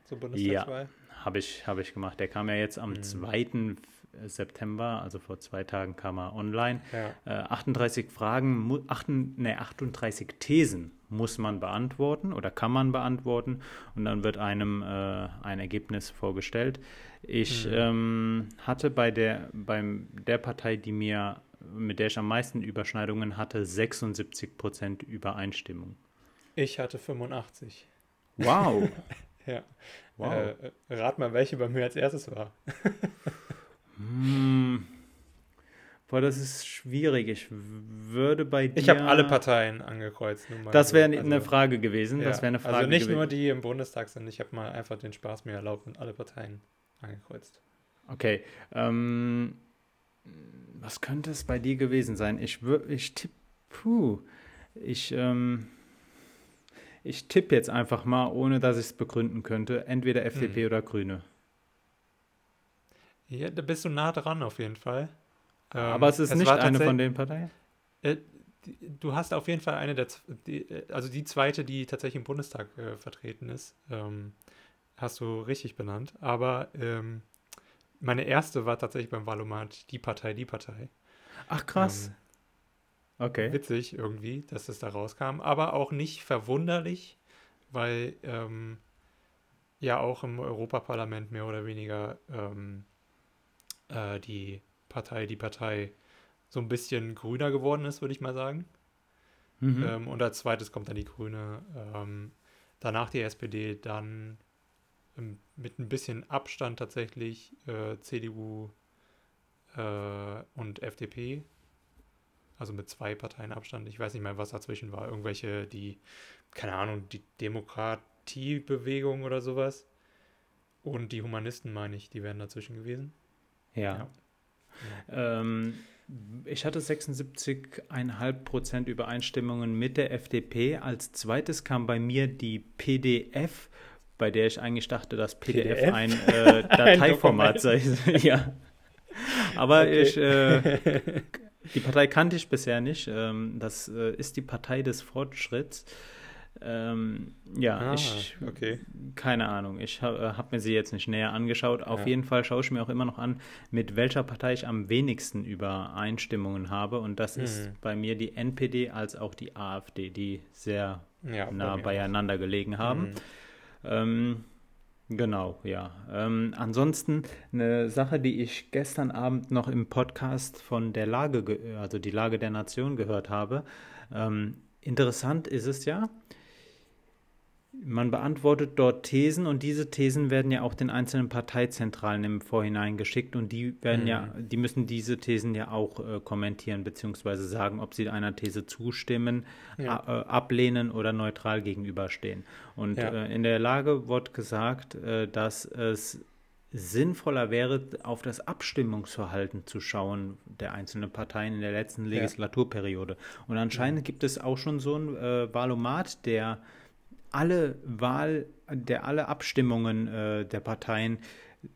zur 0.04 0.18
Bundestagswahl? 0.18 0.82
Ja, 0.82 1.24
habe 1.24 1.38
ich, 1.38 1.66
hab 1.66 1.78
ich 1.78 1.92
gemacht. 1.92 2.18
Der 2.20 2.28
kam 2.28 2.48
ja 2.48 2.54
jetzt 2.54 2.78
am 2.78 2.90
mhm. 2.90 3.02
2. 3.02 3.76
September, 4.26 5.00
also 5.02 5.18
vor 5.18 5.38
zwei 5.38 5.64
Tagen 5.64 5.96
kam 5.96 6.18
er 6.18 6.34
online. 6.34 6.80
Ja. 6.92 7.14
Äh, 7.24 7.44
38 7.44 8.10
Fragen, 8.10 8.84
8, 8.88 9.08
nee, 9.08 9.54
38 9.54 10.34
Thesen 10.38 10.92
muss 11.08 11.38
man 11.38 11.60
beantworten 11.60 12.32
oder 12.32 12.50
kann 12.50 12.70
man 12.70 12.92
beantworten 12.92 13.60
und 13.96 14.04
dann 14.04 14.22
wird 14.22 14.36
einem 14.36 14.82
äh, 14.82 15.28
ein 15.42 15.58
Ergebnis 15.58 16.10
vorgestellt. 16.10 16.80
Ich 17.22 17.66
mhm. 17.66 17.72
ähm, 17.74 18.48
hatte 18.58 18.90
bei 18.90 19.10
der, 19.10 19.48
beim, 19.52 20.08
der 20.12 20.38
Partei, 20.38 20.76
die 20.76 20.92
mir, 20.92 21.40
mit 21.72 21.98
der 21.98 22.06
ich 22.06 22.18
am 22.18 22.28
meisten 22.28 22.62
Überschneidungen 22.62 23.36
hatte, 23.36 23.66
76 23.66 24.56
Prozent 24.56 25.02
Übereinstimmung. 25.02 25.96
Ich 26.60 26.78
hatte 26.78 26.98
85. 26.98 27.88
Wow. 28.36 28.90
ja. 29.46 29.62
Wow. 30.18 30.54
Äh, 30.88 30.94
rat 30.94 31.18
mal, 31.18 31.32
welche 31.32 31.56
bei 31.56 31.68
mir 31.68 31.84
als 31.84 31.96
erstes 31.96 32.30
war. 32.30 32.52
hm. 33.96 34.86
Boah, 36.08 36.20
das 36.20 36.36
ist 36.36 36.66
schwierig. 36.66 37.28
Ich 37.28 37.46
würde 37.50 38.44
bei 38.44 38.68
dir. 38.68 38.78
Ich 38.78 38.90
habe 38.90 39.02
alle 39.02 39.24
Parteien 39.24 39.80
angekreuzt. 39.80 40.48
das 40.70 40.92
wäre 40.92 41.08
also, 41.08 41.24
eine 41.24 41.40
Frage 41.40 41.78
gewesen. 41.78 42.20
Ja, 42.20 42.28
das 42.28 42.42
wäre 42.42 42.48
eine 42.48 42.58
Frage 42.58 42.76
Also 42.76 42.90
nicht 42.90 43.08
nur 43.08 43.26
die 43.26 43.48
im 43.48 43.62
Bundestag 43.62 44.10
sind. 44.10 44.28
Ich 44.28 44.38
habe 44.38 44.54
mal 44.54 44.70
einfach 44.70 44.98
den 44.98 45.14
Spaß 45.14 45.46
mir 45.46 45.52
erlaubt 45.52 45.86
und 45.86 45.98
alle 45.98 46.12
Parteien 46.12 46.60
angekreuzt. 47.00 47.62
Okay. 48.06 48.44
Ähm, 48.72 49.56
was 50.74 51.00
könnte 51.00 51.30
es 51.30 51.44
bei 51.44 51.58
dir 51.58 51.76
gewesen 51.76 52.16
sein? 52.16 52.38
Ich 52.38 52.62
würde, 52.62 52.92
ich 52.92 53.14
tippe, 53.14 53.34
puh, 53.70 54.20
ich, 54.74 55.12
ähm, 55.12 55.68
ich 57.02 57.28
tippe 57.28 57.54
jetzt 57.54 57.70
einfach 57.70 58.04
mal, 58.04 58.28
ohne 58.28 58.60
dass 58.60 58.76
ich 58.76 58.86
es 58.86 58.92
begründen 58.92 59.42
könnte, 59.42 59.86
entweder 59.86 60.24
FDP 60.24 60.62
hm. 60.62 60.66
oder 60.66 60.82
Grüne. 60.82 61.22
Ja, 63.28 63.48
da 63.50 63.62
bist 63.62 63.84
du 63.84 63.88
nah 63.88 64.12
dran 64.12 64.42
auf 64.42 64.58
jeden 64.58 64.76
Fall. 64.76 65.08
Ähm, 65.74 65.80
Aber 65.80 66.08
es 66.08 66.18
ist 66.18 66.32
es 66.32 66.38
nicht 66.38 66.50
eine 66.50 66.80
von 66.80 66.98
den 66.98 67.14
Parteien? 67.14 67.50
Äh, 68.02 68.16
du 69.00 69.14
hast 69.14 69.32
auf 69.32 69.48
jeden 69.48 69.60
Fall 69.60 69.74
eine 69.74 69.94
der, 69.94 70.08
die, 70.46 70.66
also 70.90 71.08
die 71.08 71.24
zweite, 71.24 71.64
die 71.64 71.86
tatsächlich 71.86 72.16
im 72.16 72.24
Bundestag 72.24 72.76
äh, 72.76 72.96
vertreten 72.96 73.48
ist, 73.48 73.76
ähm, 73.90 74.32
hast 74.96 75.20
du 75.20 75.40
richtig 75.40 75.76
benannt. 75.76 76.14
Aber 76.20 76.68
ähm, 76.74 77.22
meine 78.00 78.24
erste 78.24 78.66
war 78.66 78.78
tatsächlich 78.78 79.10
beim 79.10 79.26
Valomat 79.26 79.90
die 79.90 79.98
Partei, 79.98 80.34
die 80.34 80.44
Partei. 80.44 80.88
Ach 81.48 81.64
krass. 81.64 82.10
Okay. 83.20 83.52
Witzig 83.52 83.92
irgendwie, 83.98 84.44
dass 84.46 84.66
das 84.66 84.78
da 84.78 84.88
rauskam, 84.88 85.40
aber 85.40 85.74
auch 85.74 85.92
nicht 85.92 86.24
verwunderlich, 86.24 87.18
weil 87.70 88.16
ähm, 88.22 88.78
ja 89.78 90.00
auch 90.00 90.24
im 90.24 90.40
Europaparlament 90.40 91.30
mehr 91.30 91.46
oder 91.46 91.66
weniger 91.66 92.18
ähm, 92.32 92.86
äh, 93.88 94.18
die 94.20 94.62
Partei, 94.88 95.26
die 95.26 95.36
Partei 95.36 95.92
so 96.48 96.60
ein 96.60 96.68
bisschen 96.68 97.14
grüner 97.14 97.50
geworden 97.50 97.84
ist, 97.84 98.00
würde 98.00 98.12
ich 98.12 98.22
mal 98.22 98.32
sagen. 98.32 98.64
Mhm. 99.60 99.82
Ähm, 99.82 100.08
und 100.08 100.22
als 100.22 100.38
zweites 100.38 100.72
kommt 100.72 100.88
dann 100.88 100.96
die 100.96 101.04
Grüne, 101.04 101.62
ähm, 101.94 102.32
danach 102.80 103.10
die 103.10 103.20
SPD, 103.20 103.74
dann 103.74 104.38
mit 105.56 105.78
ein 105.78 105.90
bisschen 105.90 106.28
Abstand 106.30 106.78
tatsächlich 106.78 107.54
äh, 107.66 107.98
CDU 108.00 108.70
äh, 109.76 110.42
und 110.54 110.82
FDP 110.82 111.42
also 112.60 112.74
mit 112.74 112.90
zwei 112.90 113.14
Parteien 113.14 113.52
Abstand. 113.52 113.88
Ich 113.88 113.98
weiß 113.98 114.12
nicht 114.12 114.22
mehr, 114.22 114.36
was 114.36 114.50
dazwischen 114.50 114.92
war. 114.92 115.08
Irgendwelche, 115.08 115.66
die, 115.66 115.98
keine 116.50 116.74
Ahnung, 116.74 117.08
die 117.08 117.22
Demokratiebewegung 117.40 119.22
oder 119.24 119.40
sowas. 119.40 119.88
Und 120.82 121.12
die 121.12 121.22
Humanisten, 121.22 121.72
meine 121.72 121.96
ich, 121.96 122.10
die 122.10 122.22
wären 122.22 122.38
dazwischen 122.38 122.76
gewesen. 122.76 123.14
Ja. 123.74 124.10
ja. 125.08 125.40
Ähm, 125.42 125.72
ich 126.44 126.66
hatte 126.66 126.80
76,5 126.80 128.32
Prozent 128.44 128.88
Übereinstimmungen 128.88 129.72
mit 129.72 129.96
der 129.96 130.12
FDP. 130.12 130.76
Als 130.76 131.12
zweites 131.12 131.64
kam 131.64 131.86
bei 131.86 131.98
mir 131.98 132.28
die 132.28 132.58
PDF, 132.58 133.70
bei 134.18 134.30
der 134.30 134.46
ich 134.46 134.60
eigentlich 134.60 134.88
dachte, 134.88 135.16
dass 135.16 135.40
PDF, 135.40 135.78
PDF? 135.78 135.94
ein 135.94 136.12
äh, 136.28 136.62
Dateiformat 136.68 137.58
sei. 137.62 137.80
ja. 138.18 138.52
Aber 139.56 139.80
okay. 139.80 140.02
ich 140.02 140.16
äh, 140.18 141.22
Die 141.74 141.80
Partei 141.80 142.06
kannte 142.06 142.36
ich 142.36 142.48
bisher 142.48 142.80
nicht. 142.80 143.08
Ähm, 143.12 143.56
das 143.58 143.88
äh, 143.88 144.14
ist 144.14 144.36
die 144.36 144.42
Partei 144.42 144.82
des 144.82 145.02
Fortschritts. 145.02 145.84
Ähm, 146.62 147.34
ja, 147.56 147.78
ah, 147.78 147.94
ich, 147.94 148.36
okay. 148.46 148.80
keine 149.14 149.48
Ahnung. 149.48 149.80
Ich 149.80 150.02
habe 150.02 150.18
äh, 150.18 150.36
hab 150.36 150.52
mir 150.52 150.60
sie 150.60 150.74
jetzt 150.74 150.92
nicht 150.92 151.08
näher 151.08 151.32
angeschaut. 151.32 151.82
Auf 151.82 152.00
ja. 152.00 152.08
jeden 152.08 152.24
Fall 152.24 152.44
schaue 152.44 152.60
ich 152.60 152.70
mir 152.70 152.82
auch 152.82 152.88
immer 152.88 153.04
noch 153.04 153.18
an, 153.18 153.40
mit 153.70 153.96
welcher 153.96 154.22
Partei 154.22 154.52
ich 154.52 154.66
am 154.66 154.88
wenigsten 154.88 155.44
Übereinstimmungen 155.44 156.70
habe. 156.70 157.00
Und 157.00 157.20
das 157.20 157.36
mhm. 157.36 157.44
ist 157.44 157.80
bei 157.80 157.96
mir 157.96 158.16
die 158.16 158.36
NPD 158.36 158.90
als 158.90 159.16
auch 159.16 159.34
die 159.34 159.56
AfD, 159.56 160.10
die 160.10 160.42
sehr 160.52 161.04
ja, 161.22 161.50
nah 161.50 161.76
bei 161.76 161.82
beieinander 161.82 162.34
auch. 162.34 162.38
gelegen 162.38 162.78
haben. 162.78 163.00
Mhm. 163.00 163.14
Ähm, 163.84 164.44
Genau, 165.12 165.58
ja. 165.64 165.90
Ähm, 166.12 166.54
ansonsten 166.56 167.24
eine 167.52 167.90
Sache, 167.90 168.20
die 168.20 168.40
ich 168.40 168.70
gestern 168.70 169.10
Abend 169.10 169.50
noch 169.50 169.66
im 169.66 169.86
Podcast 169.86 170.62
von 170.62 170.92
der 170.92 171.06
Lage, 171.06 171.58
also 171.80 171.98
die 171.98 172.12
Lage 172.12 172.38
der 172.38 172.50
Nation 172.50 172.94
gehört 172.94 173.28
habe. 173.28 173.64
Ähm, 174.14 174.58
interessant 174.80 175.48
ist 175.48 175.66
es 175.66 175.84
ja, 175.84 176.08
man 177.72 178.10
beantwortet 178.10 178.72
dort 178.76 179.04
Thesen 179.04 179.46
und 179.46 179.62
diese 179.62 179.90
Thesen 179.90 180.30
werden 180.30 180.50
ja 180.50 180.62
auch 180.62 180.74
den 180.74 180.90
einzelnen 180.90 181.28
Parteizentralen 181.28 182.24
im 182.24 182.40
Vorhinein 182.40 182.96
geschickt 182.96 183.36
und 183.36 183.52
die 183.52 183.80
werden 183.82 184.02
mhm. 184.02 184.06
ja, 184.08 184.34
die 184.38 184.56
müssen 184.56 184.86
diese 184.86 185.18
Thesen 185.18 185.54
ja 185.54 185.70
auch 185.70 186.00
äh, 186.00 186.20
kommentieren 186.20 186.82
beziehungsweise 186.82 187.46
sagen, 187.46 187.80
ob 187.80 187.94
sie 187.94 188.08
einer 188.08 188.34
These 188.34 188.66
zustimmen, 188.66 189.46
ja. 189.78 190.02
äh, 190.06 190.26
ablehnen 190.26 190.90
oder 190.90 191.12
neutral 191.12 191.62
gegenüberstehen. 191.62 192.44
Und 192.74 192.98
ja. 192.98 193.10
äh, 193.10 193.34
in 193.34 193.44
der 193.44 193.58
Lage 193.58 194.08
wird 194.08 194.34
gesagt, 194.34 194.96
äh, 194.96 195.28
dass 195.28 195.64
es 195.64 196.24
sinnvoller 196.72 197.50
wäre, 197.50 197.82
auf 198.02 198.22
das 198.22 198.46
Abstimmungsverhalten 198.46 199.66
zu 199.66 199.80
schauen 199.80 200.38
der 200.44 200.72
einzelnen 200.72 201.10
Parteien 201.10 201.54
in 201.54 201.60
der 201.60 201.72
letzten 201.72 202.04
Legislaturperiode. 202.04 203.16
Und 203.48 203.58
anscheinend 203.58 204.00
mhm. 204.00 204.04
gibt 204.04 204.24
es 204.24 204.38
auch 204.38 204.56
schon 204.56 204.80
so 204.80 204.96
ein 204.96 205.16
äh, 205.16 205.52
Valomat, 205.52 206.24
der 206.26 206.60
alle 207.30 207.78
Wahl, 207.84 208.46
der 208.70 209.04
alle 209.04 209.28
Abstimmungen 209.28 210.08
äh, 210.08 210.46
der 210.46 210.60
Parteien 210.60 211.18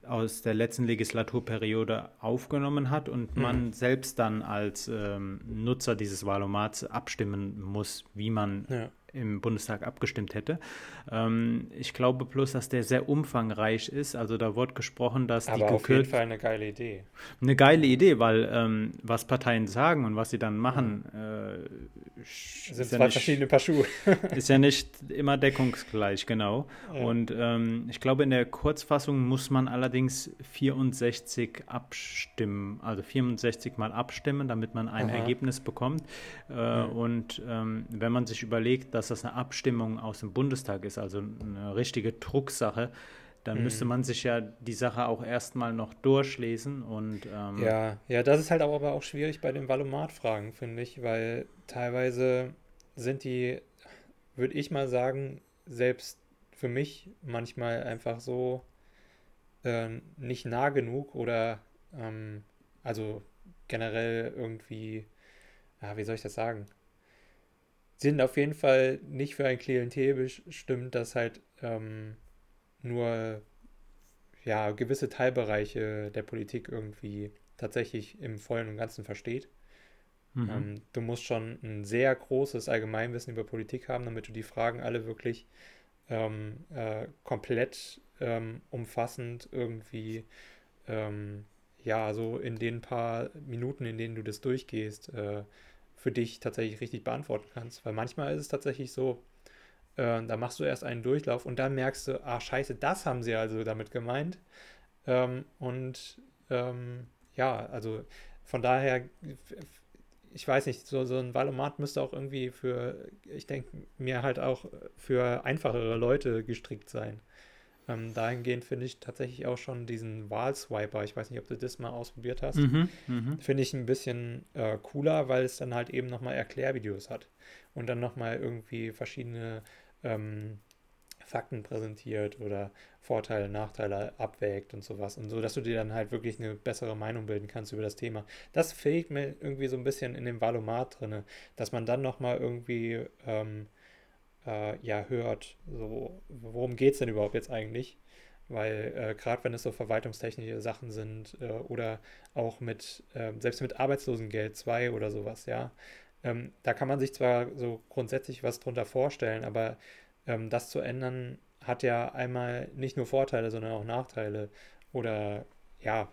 aus 0.07 0.43
der 0.43 0.55
letzten 0.55 0.85
Legislaturperiode 0.85 2.11
aufgenommen 2.19 2.91
hat 2.91 3.09
und 3.09 3.37
mhm. 3.37 3.43
man 3.43 3.73
selbst 3.73 4.19
dann 4.19 4.43
als 4.43 4.89
ähm, 4.89 5.41
Nutzer 5.47 5.95
dieses 5.95 6.25
Wahlomats 6.25 6.85
abstimmen 6.85 7.61
muss, 7.61 8.05
wie 8.15 8.31
man 8.31 8.67
ja. 8.71 8.91
Im 9.15 9.41
Bundestag 9.41 9.87
abgestimmt 9.87 10.35
hätte. 10.35 10.59
Ähm, 11.11 11.69
ich 11.79 11.95
glaube 11.95 12.25
bloß, 12.25 12.53
dass 12.53 12.69
der 12.69 12.83
sehr 12.83 13.09
umfangreich 13.09 13.89
ist. 13.89 14.17
Also 14.17 14.37
da 14.37 14.57
wird 14.57 14.75
gesprochen, 14.75 15.29
dass 15.29 15.49
Aber 15.49 15.59
die 15.59 15.65
auf 15.65 15.89
jeden 15.89 16.05
Fall 16.05 16.21
eine 16.21 16.39
geile 16.39 16.69
Idee. 16.69 17.05
Eine 17.41 17.57
geile 17.57 17.87
Idee, 17.87 18.19
weil 18.19 18.49
ähm, 18.53 18.93
was 19.03 19.27
Parteien 19.27 19.67
sagen 19.67 20.05
und 20.05 20.17
was 20.17 20.31
sie 20.31 20.39
dann 20.39 20.59
machen, 20.59 21.05
äh, 21.15 22.25
sind 22.25 22.87
zwei 22.87 23.05
ja 23.05 23.11
verschiedene 23.11 23.47
Paar 23.47 23.59
Schuhe. 23.59 23.85
ist 24.35 24.49
ja 24.49 24.59
nicht 24.59 24.89
immer 25.11 25.37
deckungsgleich, 25.37 26.27
genau. 26.27 26.67
Ja. 26.93 27.05
Und 27.05 27.33
ähm, 27.37 27.87
ich 27.91 28.01
glaube, 28.01 28.23
in 28.23 28.31
der 28.31 28.45
Kurzfassung 28.45 29.27
muss 29.27 29.51
man 29.51 29.69
allerdings 29.69 30.31
64 30.53 31.65
abstimmen, 31.67 32.81
also 32.83 33.03
64 33.03 33.77
mal 33.77 33.93
abstimmen, 33.93 34.49
damit 34.49 34.75
man 34.75 34.89
ein 34.89 35.09
Aha. 35.09 35.17
Ergebnis 35.17 35.61
bekommt. 35.61 36.03
Äh, 36.51 36.55
ja. 36.55 36.85
Und 36.85 37.43
ähm, 37.49 37.87
wenn 37.91 38.13
man 38.13 38.27
sich 38.27 38.43
überlegt, 38.43 38.95
dass 38.95 39.04
das 39.09 39.25
eine 39.25 39.35
Abstimmung 39.35 39.99
aus 39.99 40.21
dem 40.21 40.33
Bundestag 40.33 40.85
ist, 40.85 40.99
also 40.99 41.19
eine 41.19 41.75
richtige 41.77 42.13
Drucksache, 42.13 42.91
dann 43.45 43.59
mhm. 43.59 43.65
müsste 43.65 43.85
man 43.85 44.03
sich 44.03 44.25
ja 44.25 44.41
die 44.41 44.73
Sache 44.73 45.07
auch 45.07 45.23
erstmal 45.25 45.73
noch 45.73 45.95
durchlesen 45.95 46.83
und 46.83 47.27
ähm 47.27 47.59
ja, 47.59 47.99
ja, 48.09 48.23
das 48.23 48.41
ist 48.41 48.51
halt 48.51 48.63
auch 48.63 48.75
aber 48.75 48.93
auch 48.93 49.03
schwierig 49.03 49.41
bei 49.41 49.53
den 49.53 49.69
Valomat-Fragen, 49.69 50.53
finde 50.53 50.83
ich, 50.83 51.03
weil 51.03 51.47
teilweise 51.67 52.55
sind 52.97 53.25
die, 53.25 53.61
würde 54.37 54.55
ich 54.55 54.71
mal 54.71 54.89
sagen, 54.89 55.41
selbst 55.67 56.19
für 56.53 56.69
mich 56.69 57.11
manchmal 57.23 57.83
einfach 57.83 58.21
so 58.21 58.65
äh, 59.65 60.01
nicht 60.17 60.47
nah 60.47 60.71
genug 60.71 61.15
oder 61.15 61.61
ähm, 61.97 62.45
also 62.83 63.23
generell 63.69 64.33
irgendwie, 64.37 65.07
ja, 65.83 65.97
wie 65.97 66.05
soll 66.05 66.15
ich 66.15 66.23
das 66.23 66.35
sagen? 66.35 66.67
Sind 67.97 68.21
auf 68.21 68.37
jeden 68.37 68.55
Fall 68.55 69.01
nicht 69.05 69.37
für 69.37 69.47
ein 69.47 69.59
Klientel 69.59 70.15
bestimmt, 70.15 70.95
das 70.95 71.15
halt 71.15 71.41
ähm, 71.63 72.17
nur 72.83 73.43
ja, 74.45 74.73
gewisse 74.73 75.09
Teilbereiche 75.09 76.11
der 76.11 76.23
Politik 76.23 76.69
irgendwie 76.69 77.33
tatsächlich 77.57 78.21
im 78.21 78.39
Vollen 78.39 78.69
und 78.69 78.77
Ganzen 78.77 79.05
versteht. 79.05 79.49
Mhm. 80.35 80.51
Ähm, 80.51 80.83
du 80.93 81.01
musst 81.01 81.25
schon 81.25 81.59
ein 81.63 81.85
sehr 81.85 82.15
großes 82.15 82.69
Allgemeinwissen 82.69 83.33
über 83.33 83.45
Politik 83.45 83.89
haben, 83.89 84.05
damit 84.05 84.29
du 84.29 84.33
die 84.33 84.43
Fragen 84.43 84.81
alle 84.81 85.07
wirklich 85.07 85.47
ähm, 86.09 86.65
äh, 86.75 87.07
komplett 87.23 88.01
ähm, 88.21 88.61
umfassend 88.71 89.49
irgendwie, 89.53 90.25
ähm, 90.87 91.45
ja, 91.83 92.13
so 92.15 92.39
in 92.39 92.57
den 92.57 92.81
paar 92.81 93.31
Minuten, 93.47 93.87
in 93.87 93.99
denen 93.99 94.15
du 94.15 94.23
das 94.23 94.41
durchgehst, 94.41 95.13
äh, 95.15 95.45
für 95.97 96.13
dich 96.13 96.41
tatsächlich 96.41 96.81
richtig 96.81 97.05
beantworten 97.05 97.49
kannst. 97.55 97.85
Weil 97.85 97.93
manchmal 97.93 98.35
ist 98.35 98.41
es 98.43 98.49
tatsächlich 98.49 98.93
so, 98.93 99.23
äh, 99.97 100.23
da 100.25 100.37
machst 100.37 100.61
du 100.61 100.65
erst 100.65 100.85
einen 100.85 101.03
Durchlauf 101.03 101.47
und 101.47 101.59
dann 101.59 101.75
merkst 101.75 102.09
du, 102.09 102.25
ah, 102.25 102.41
scheiße, 102.41 102.75
das 102.77 103.07
haben 103.07 103.23
sie 103.23 103.35
also 103.35 103.65
damit 103.65 103.91
gemeint. 103.91 104.39
Ähm, 105.07 105.45
und 105.59 106.21
ähm, 106.51 107.07
ja, 107.37 107.67
also 107.67 108.05
von 108.45 108.63
daher, 108.63 109.05
ich 110.33 110.47
weiß 110.47 110.67
nicht, 110.67 110.87
so, 110.87 111.05
so 111.05 111.19
ein 111.19 111.35
Valomat 111.35 111.79
müsste 111.79 112.03
auch 112.03 112.13
irgendwie 112.13 112.51
für, 112.51 113.09
ich 113.25 113.47
denke 113.47 113.71
mir 113.99 114.23
halt 114.23 114.39
auch 114.39 114.67
für 114.97 115.45
einfachere 115.45 115.97
Leute 115.97 116.45
gestrickt 116.45 116.91
sein. 116.91 117.21
Ähm, 117.89 118.15
dahingehend 118.15 118.65
finde 118.65 118.87
ich 118.87 118.99
tatsächlich 118.99 119.47
auch 119.47 119.59
schon 119.59 119.87
diesen 119.87 120.31
Wahlswiper, 120.31 121.05
ich 121.05 121.17
weiß 121.17 121.31
nicht, 121.31 121.41
ob 121.41 121.49
du 121.49 121.57
das 121.57 121.79
mal 121.79 121.91
ausprobiert 121.91 122.43
hast, 122.43 122.57
mhm, 122.57 122.89
mhm. 123.07 123.39
finde 123.41 123.63
ich 123.63 123.75
ein 123.75 123.87
bisschen 123.87 124.47
äh, 124.55 124.79
cooler, 124.83 125.29
weil 125.29 125.45
es 125.45 125.59
dann 125.59 125.75
halt 125.75 125.91
eben 125.91 126.09
nochmal 126.09 126.35
Erklärvideos 126.35 127.11
hat 127.11 127.29
und 127.75 127.87
dann 127.87 128.01
nochmal 128.01 128.39
irgendwie 128.39 128.91
verschiedene 128.91 129.63
ähm, 130.03 130.61
Fakten 131.27 131.63
präsentiert 131.63 132.41
oder 132.41 132.71
Vorteile, 133.01 133.49
Nachteile 133.49 134.19
abwägt 134.19 134.75
und 134.75 134.85
sowas. 134.85 135.19
Und 135.19 135.31
so, 135.31 135.41
dass 135.41 135.55
du 135.55 135.61
dir 135.61 135.77
dann 135.77 135.93
halt 135.93 136.11
wirklich 136.11 136.39
eine 136.39 136.55
bessere 136.55 136.97
Meinung 136.97 137.27
bilden 137.27 137.49
kannst 137.49 137.73
über 137.73 137.83
das 137.83 137.97
Thema. 137.97 138.25
Das 138.53 138.73
fehlt 138.73 139.11
mir 139.11 139.35
irgendwie 139.41 139.69
so 139.69 139.77
ein 139.77 139.85
bisschen 139.85 140.15
in 140.15 140.25
dem 140.25 140.41
Valomat 140.41 141.01
drin, 141.01 141.25
dass 141.57 141.73
man 141.73 141.87
dann 141.87 142.03
nochmal 142.03 142.39
irgendwie 142.39 143.07
ähm, 143.27 143.67
äh, 144.47 144.79
ja 144.81 145.07
hört, 145.09 145.57
so, 145.67 146.21
worum 146.29 146.77
geht 146.77 146.95
es 146.95 146.99
denn 146.99 147.09
überhaupt 147.09 147.35
jetzt 147.35 147.51
eigentlich? 147.51 147.99
Weil 148.49 148.93
äh, 148.95 149.15
gerade 149.15 149.43
wenn 149.45 149.55
es 149.55 149.63
so 149.63 149.73
verwaltungstechnische 149.73 150.61
Sachen 150.61 150.91
sind 150.91 151.37
äh, 151.41 151.51
oder 151.51 152.01
auch 152.35 152.61
mit, 152.61 153.03
ähm, 153.15 153.41
selbst 153.41 153.63
mit 153.63 153.81
Arbeitslosengeld 153.81 154.57
2 154.57 154.91
oder 154.91 155.11
sowas, 155.11 155.47
ja, 155.47 155.71
ähm, 156.23 156.53
da 156.63 156.75
kann 156.75 156.89
man 156.89 156.99
sich 156.99 157.15
zwar 157.15 157.55
so 157.57 157.83
grundsätzlich 157.89 158.43
was 158.43 158.61
drunter 158.61 158.87
vorstellen, 158.87 159.45
aber 159.45 159.77
ähm, 160.27 160.51
das 160.51 160.71
zu 160.71 160.81
ändern 160.81 161.39
hat 161.63 161.83
ja 161.83 162.13
einmal 162.13 162.69
nicht 162.75 162.97
nur 162.97 163.07
Vorteile, 163.07 163.51
sondern 163.51 163.73
auch 163.73 163.85
Nachteile. 163.85 164.51
Oder 164.93 165.47
ja. 165.81 166.09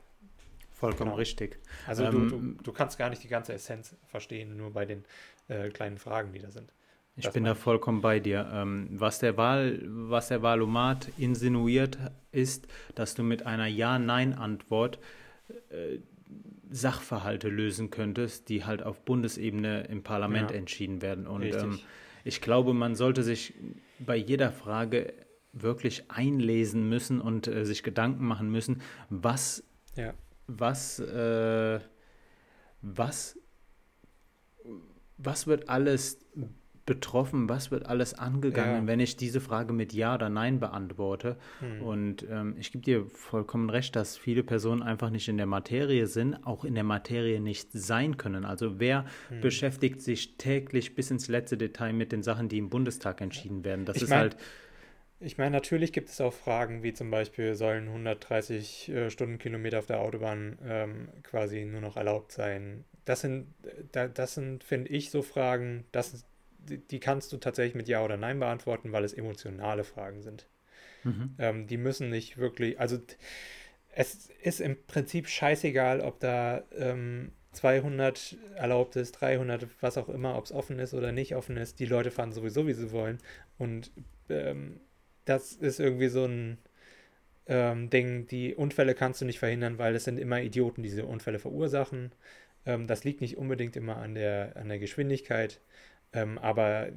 Vollkommen 0.72 1.12
genau. 1.12 1.18
richtig. 1.18 1.60
Also 1.88 2.06
ähm, 2.06 2.12
du, 2.12 2.40
du, 2.40 2.64
du, 2.64 2.74
kannst 2.74 2.98
gar 2.98 3.10
nicht 3.10 3.24
die 3.24 3.28
ganze 3.28 3.54
Essenz 3.54 3.96
verstehen, 4.08 4.58
nur 4.58 4.72
bei 4.72 4.86
den 4.86 5.06
äh, 5.48 5.70
kleinen 5.70 5.98
Fragen, 5.98 6.34
die 6.34 6.40
da 6.40 6.50
sind. 6.50 6.74
Ich 7.16 7.26
das 7.26 7.34
bin 7.34 7.44
da 7.44 7.56
vollkommen 7.56 8.02
bei 8.02 8.20
dir. 8.20 8.50
Ähm, 8.54 8.88
was 8.92 9.20
der 9.20 9.38
Wahl, 9.38 9.82
was 9.84 10.30
der 10.30 10.42
Wahlomat 10.42 11.10
insinuiert, 11.18 11.98
ist, 12.32 12.68
dass 12.96 13.16
du 13.16 13.24
mit 13.24 13.46
einer 13.46 13.68
Ja-Nein-Antwort 13.68 15.00
äh, 15.70 16.00
Sachverhalte 16.70 17.50
lösen 17.50 17.90
könntest, 17.90 18.48
die 18.48 18.64
halt 18.64 18.82
auf 18.82 19.04
Bundesebene 19.04 19.84
im 19.84 20.04
Parlament 20.04 20.52
ja. 20.52 20.58
entschieden 20.58 21.02
werden. 21.02 21.28
Und 21.28 21.44
ähm, 21.44 21.80
ich 22.24 22.40
glaube, 22.40 22.74
man 22.74 22.96
sollte 22.96 23.24
sich 23.24 23.54
bei 24.00 24.16
jeder 24.16 24.52
Frage 24.52 25.14
wirklich 25.52 26.10
einlesen 26.10 26.88
müssen 26.88 27.20
und 27.20 27.48
äh, 27.48 27.66
sich 27.66 27.84
Gedanken 27.84 28.26
machen 28.26 28.50
müssen, 28.50 28.82
was, 29.10 29.66
ja. 29.96 30.14
was, 30.48 31.00
äh, 31.00 31.82
was, 32.82 33.38
was 35.18 35.48
wird 35.48 35.68
alles 35.68 36.20
betroffen, 36.92 37.48
was 37.48 37.72
wird 37.72 37.86
alles 37.86 38.14
angegangen, 38.14 38.82
ja. 38.82 38.88
wenn 38.88 39.00
ich 39.00 39.16
diese 39.16 39.40
Frage 39.40 39.72
mit 39.72 39.94
Ja 39.94 40.16
oder 40.16 40.28
Nein 40.28 40.60
beantworte. 40.60 41.38
Hm. 41.62 41.82
Und 41.82 42.28
ähm, 42.30 42.56
ich 42.60 42.74
gebe 42.74 42.84
dir 42.84 43.06
vollkommen 43.06 43.70
recht, 43.70 43.96
dass 43.96 44.18
viele 44.18 44.44
Personen 44.44 44.84
einfach 44.84 45.10
nicht 45.10 45.30
in 45.30 45.38
der 45.38 45.46
Materie 45.46 46.06
sind, 46.08 46.46
auch 46.46 46.66
in 46.66 46.76
der 46.76 46.84
Materie 46.84 47.40
nicht 47.40 47.72
sein 47.72 48.18
können. 48.18 48.44
Also 48.44 48.82
wer 48.82 49.06
hm. 49.30 49.40
beschäftigt 49.40 50.02
sich 50.02 50.36
täglich 50.36 50.94
bis 50.94 51.12
ins 51.12 51.30
letzte 51.30 51.56
Detail 51.56 51.94
mit 51.94 52.12
den 52.12 52.24
Sachen, 52.24 52.50
die 52.50 52.58
im 52.58 52.70
Bundestag 52.70 53.22
entschieden 53.22 53.64
werden? 53.64 53.86
Das 53.86 53.96
ich 53.96 54.04
ist 54.04 54.10
mein, 54.10 54.20
halt. 54.20 54.38
Ich 55.22 55.38
meine, 55.38 55.52
natürlich 55.52 55.94
gibt 55.94 56.10
es 56.10 56.20
auch 56.20 56.34
Fragen, 56.34 56.84
wie 56.84 56.92
zum 56.92 57.10
Beispiel, 57.10 57.56
sollen 57.56 57.88
130 57.88 58.90
äh, 58.90 59.10
Stundenkilometer 59.10 59.80
auf 59.80 59.86
der 59.86 60.02
Autobahn 60.02 60.58
ähm, 60.66 61.08
quasi 61.24 61.64
nur 61.64 61.80
noch 61.80 61.96
erlaubt 61.96 62.34
sein? 62.34 62.84
Das 63.06 63.22
sind, 63.22 63.48
da, 63.94 64.10
das 64.10 64.34
sind, 64.34 64.66
finde 64.66 64.90
ich, 64.90 65.10
so 65.10 65.22
Fragen, 65.22 65.86
das 65.94 66.26
die 66.66 67.00
kannst 67.00 67.34
du 67.34 67.38
tatsächlich 67.38 67.76
mit 67.76 67.88
Ja 67.88 68.04
oder 68.04 68.18
Nein 68.18 68.40
beantworten, 68.40 68.92
weil 68.92 69.04
es 69.04 69.14
emotionale 69.14 69.84
Fragen 69.84 70.22
sind. 70.22 70.48
Mhm. 71.04 71.36
Ähm, 71.40 71.68
die 71.68 71.78
müssen 71.78 72.10
nicht 72.10 72.38
wirklich, 72.38 72.80
also 72.80 73.00
es 73.94 74.30
ist 74.42 74.62
im 74.62 74.78
Prinzip 74.88 75.28
scheißegal, 75.28 76.02
ob 76.02 76.20
da 76.20 76.64
ähm, 76.78 77.32
200 77.54 78.38
erlaubt 78.56 78.96
ist, 78.96 79.14
300, 79.14 79.68
was 79.82 79.98
auch 79.98 80.08
immer, 80.08 80.38
ob 80.38 80.46
es 80.46 80.52
offen 80.52 80.80
ist 80.80 80.94
oder 80.94 81.12
nicht 81.12 81.36
offen 81.36 81.58
ist. 81.58 81.80
Die 81.80 81.86
Leute 81.86 82.12
fahren 82.12 82.32
sowieso, 82.32 82.68
wie 82.68 82.74
sie 82.74 82.92
wollen. 82.92 83.18
Und 83.58 83.92
ähm, 84.30 84.80
das 85.26 85.54
ist 85.54 85.80
irgendwie 85.80 86.08
so 86.08 86.26
ein 86.26 86.58
ähm, 87.48 87.90
Ding, 87.90 88.28
die 88.28 88.56
Unfälle 88.56 88.96
kannst 88.96 89.20
du 89.22 89.26
nicht 89.26 89.40
verhindern, 89.40 89.78
weil 89.78 89.96
es 89.96 90.06
sind 90.06 90.18
immer 90.18 90.42
Idioten, 90.42 90.84
die 90.84 90.90
diese 90.90 91.06
Unfälle 91.06 91.40
verursachen. 91.40 92.14
Ähm, 92.66 92.88
das 92.88 93.04
liegt 93.04 93.20
nicht 93.20 93.38
unbedingt 93.38 93.76
immer 93.76 93.98
an 93.98 94.16
der, 94.16 94.54
an 94.56 94.70
der 94.70 94.80
Geschwindigkeit. 94.80 95.60
Ähm, 96.14 96.38
aber 96.40 96.90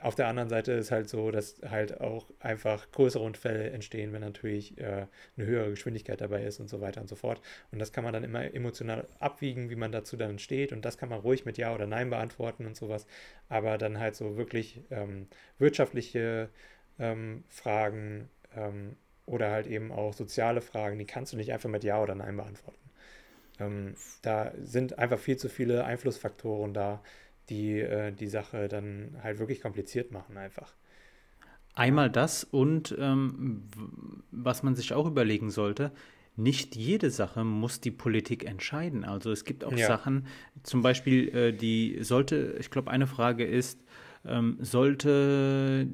auf 0.00 0.14
der 0.14 0.28
anderen 0.28 0.48
Seite 0.48 0.72
ist 0.72 0.90
halt 0.90 1.08
so, 1.08 1.30
dass 1.30 1.60
halt 1.68 2.00
auch 2.00 2.26
einfach 2.40 2.90
größere 2.92 3.22
Unfälle 3.22 3.70
entstehen, 3.70 4.12
wenn 4.12 4.20
natürlich 4.20 4.78
äh, 4.78 5.06
eine 5.36 5.46
höhere 5.46 5.70
Geschwindigkeit 5.70 6.20
dabei 6.20 6.44
ist 6.44 6.60
und 6.60 6.68
so 6.68 6.80
weiter 6.80 7.00
und 7.00 7.08
so 7.08 7.16
fort. 7.16 7.40
Und 7.72 7.78
das 7.78 7.92
kann 7.92 8.04
man 8.04 8.12
dann 8.12 8.24
immer 8.24 8.54
emotional 8.54 9.06
abwiegen, 9.18 9.70
wie 9.70 9.76
man 9.76 9.92
dazu 9.92 10.16
dann 10.16 10.38
steht. 10.38 10.72
Und 10.72 10.84
das 10.84 10.98
kann 10.98 11.08
man 11.08 11.20
ruhig 11.20 11.44
mit 11.44 11.58
Ja 11.58 11.74
oder 11.74 11.86
Nein 11.86 12.10
beantworten 12.10 12.66
und 12.66 12.76
sowas. 12.76 13.06
Aber 13.48 13.78
dann 13.78 13.98
halt 13.98 14.16
so 14.16 14.36
wirklich 14.36 14.80
ähm, 14.90 15.28
wirtschaftliche 15.58 16.50
ähm, 16.98 17.44
Fragen 17.48 18.28
ähm, 18.54 18.96
oder 19.24 19.50
halt 19.50 19.66
eben 19.66 19.92
auch 19.92 20.12
soziale 20.12 20.60
Fragen, 20.60 20.98
die 20.98 21.06
kannst 21.06 21.32
du 21.32 21.36
nicht 21.36 21.52
einfach 21.52 21.70
mit 21.70 21.84
Ja 21.84 22.00
oder 22.02 22.14
Nein 22.14 22.36
beantworten. 22.36 22.78
Ähm, 23.58 23.94
da 24.22 24.52
sind 24.62 24.98
einfach 24.98 25.18
viel 25.18 25.36
zu 25.36 25.48
viele 25.48 25.84
Einflussfaktoren 25.84 26.74
da, 26.74 27.02
die 27.48 27.80
äh, 27.80 28.12
die 28.12 28.28
Sache 28.28 28.68
dann 28.68 29.16
halt 29.22 29.38
wirklich 29.38 29.60
kompliziert 29.60 30.12
machen 30.12 30.36
einfach. 30.36 30.74
Einmal 31.74 32.10
das 32.10 32.42
und 32.44 32.96
ähm, 32.98 33.64
was 34.30 34.62
man 34.62 34.74
sich 34.74 34.94
auch 34.94 35.06
überlegen 35.06 35.50
sollte, 35.50 35.92
nicht 36.36 36.76
jede 36.76 37.10
Sache 37.10 37.44
muss 37.44 37.80
die 37.80 37.90
Politik 37.90 38.44
entscheiden. 38.44 39.04
Also 39.04 39.30
es 39.30 39.44
gibt 39.44 39.64
auch 39.64 39.72
ja. 39.72 39.86
Sachen, 39.86 40.26
zum 40.62 40.82
Beispiel, 40.82 41.28
äh, 41.34 41.52
die 41.52 41.98
sollte, 42.02 42.56
ich 42.58 42.70
glaube, 42.70 42.90
eine 42.90 43.06
Frage 43.06 43.44
ist, 43.44 43.80
ähm, 44.24 44.58
sollte 44.60 45.88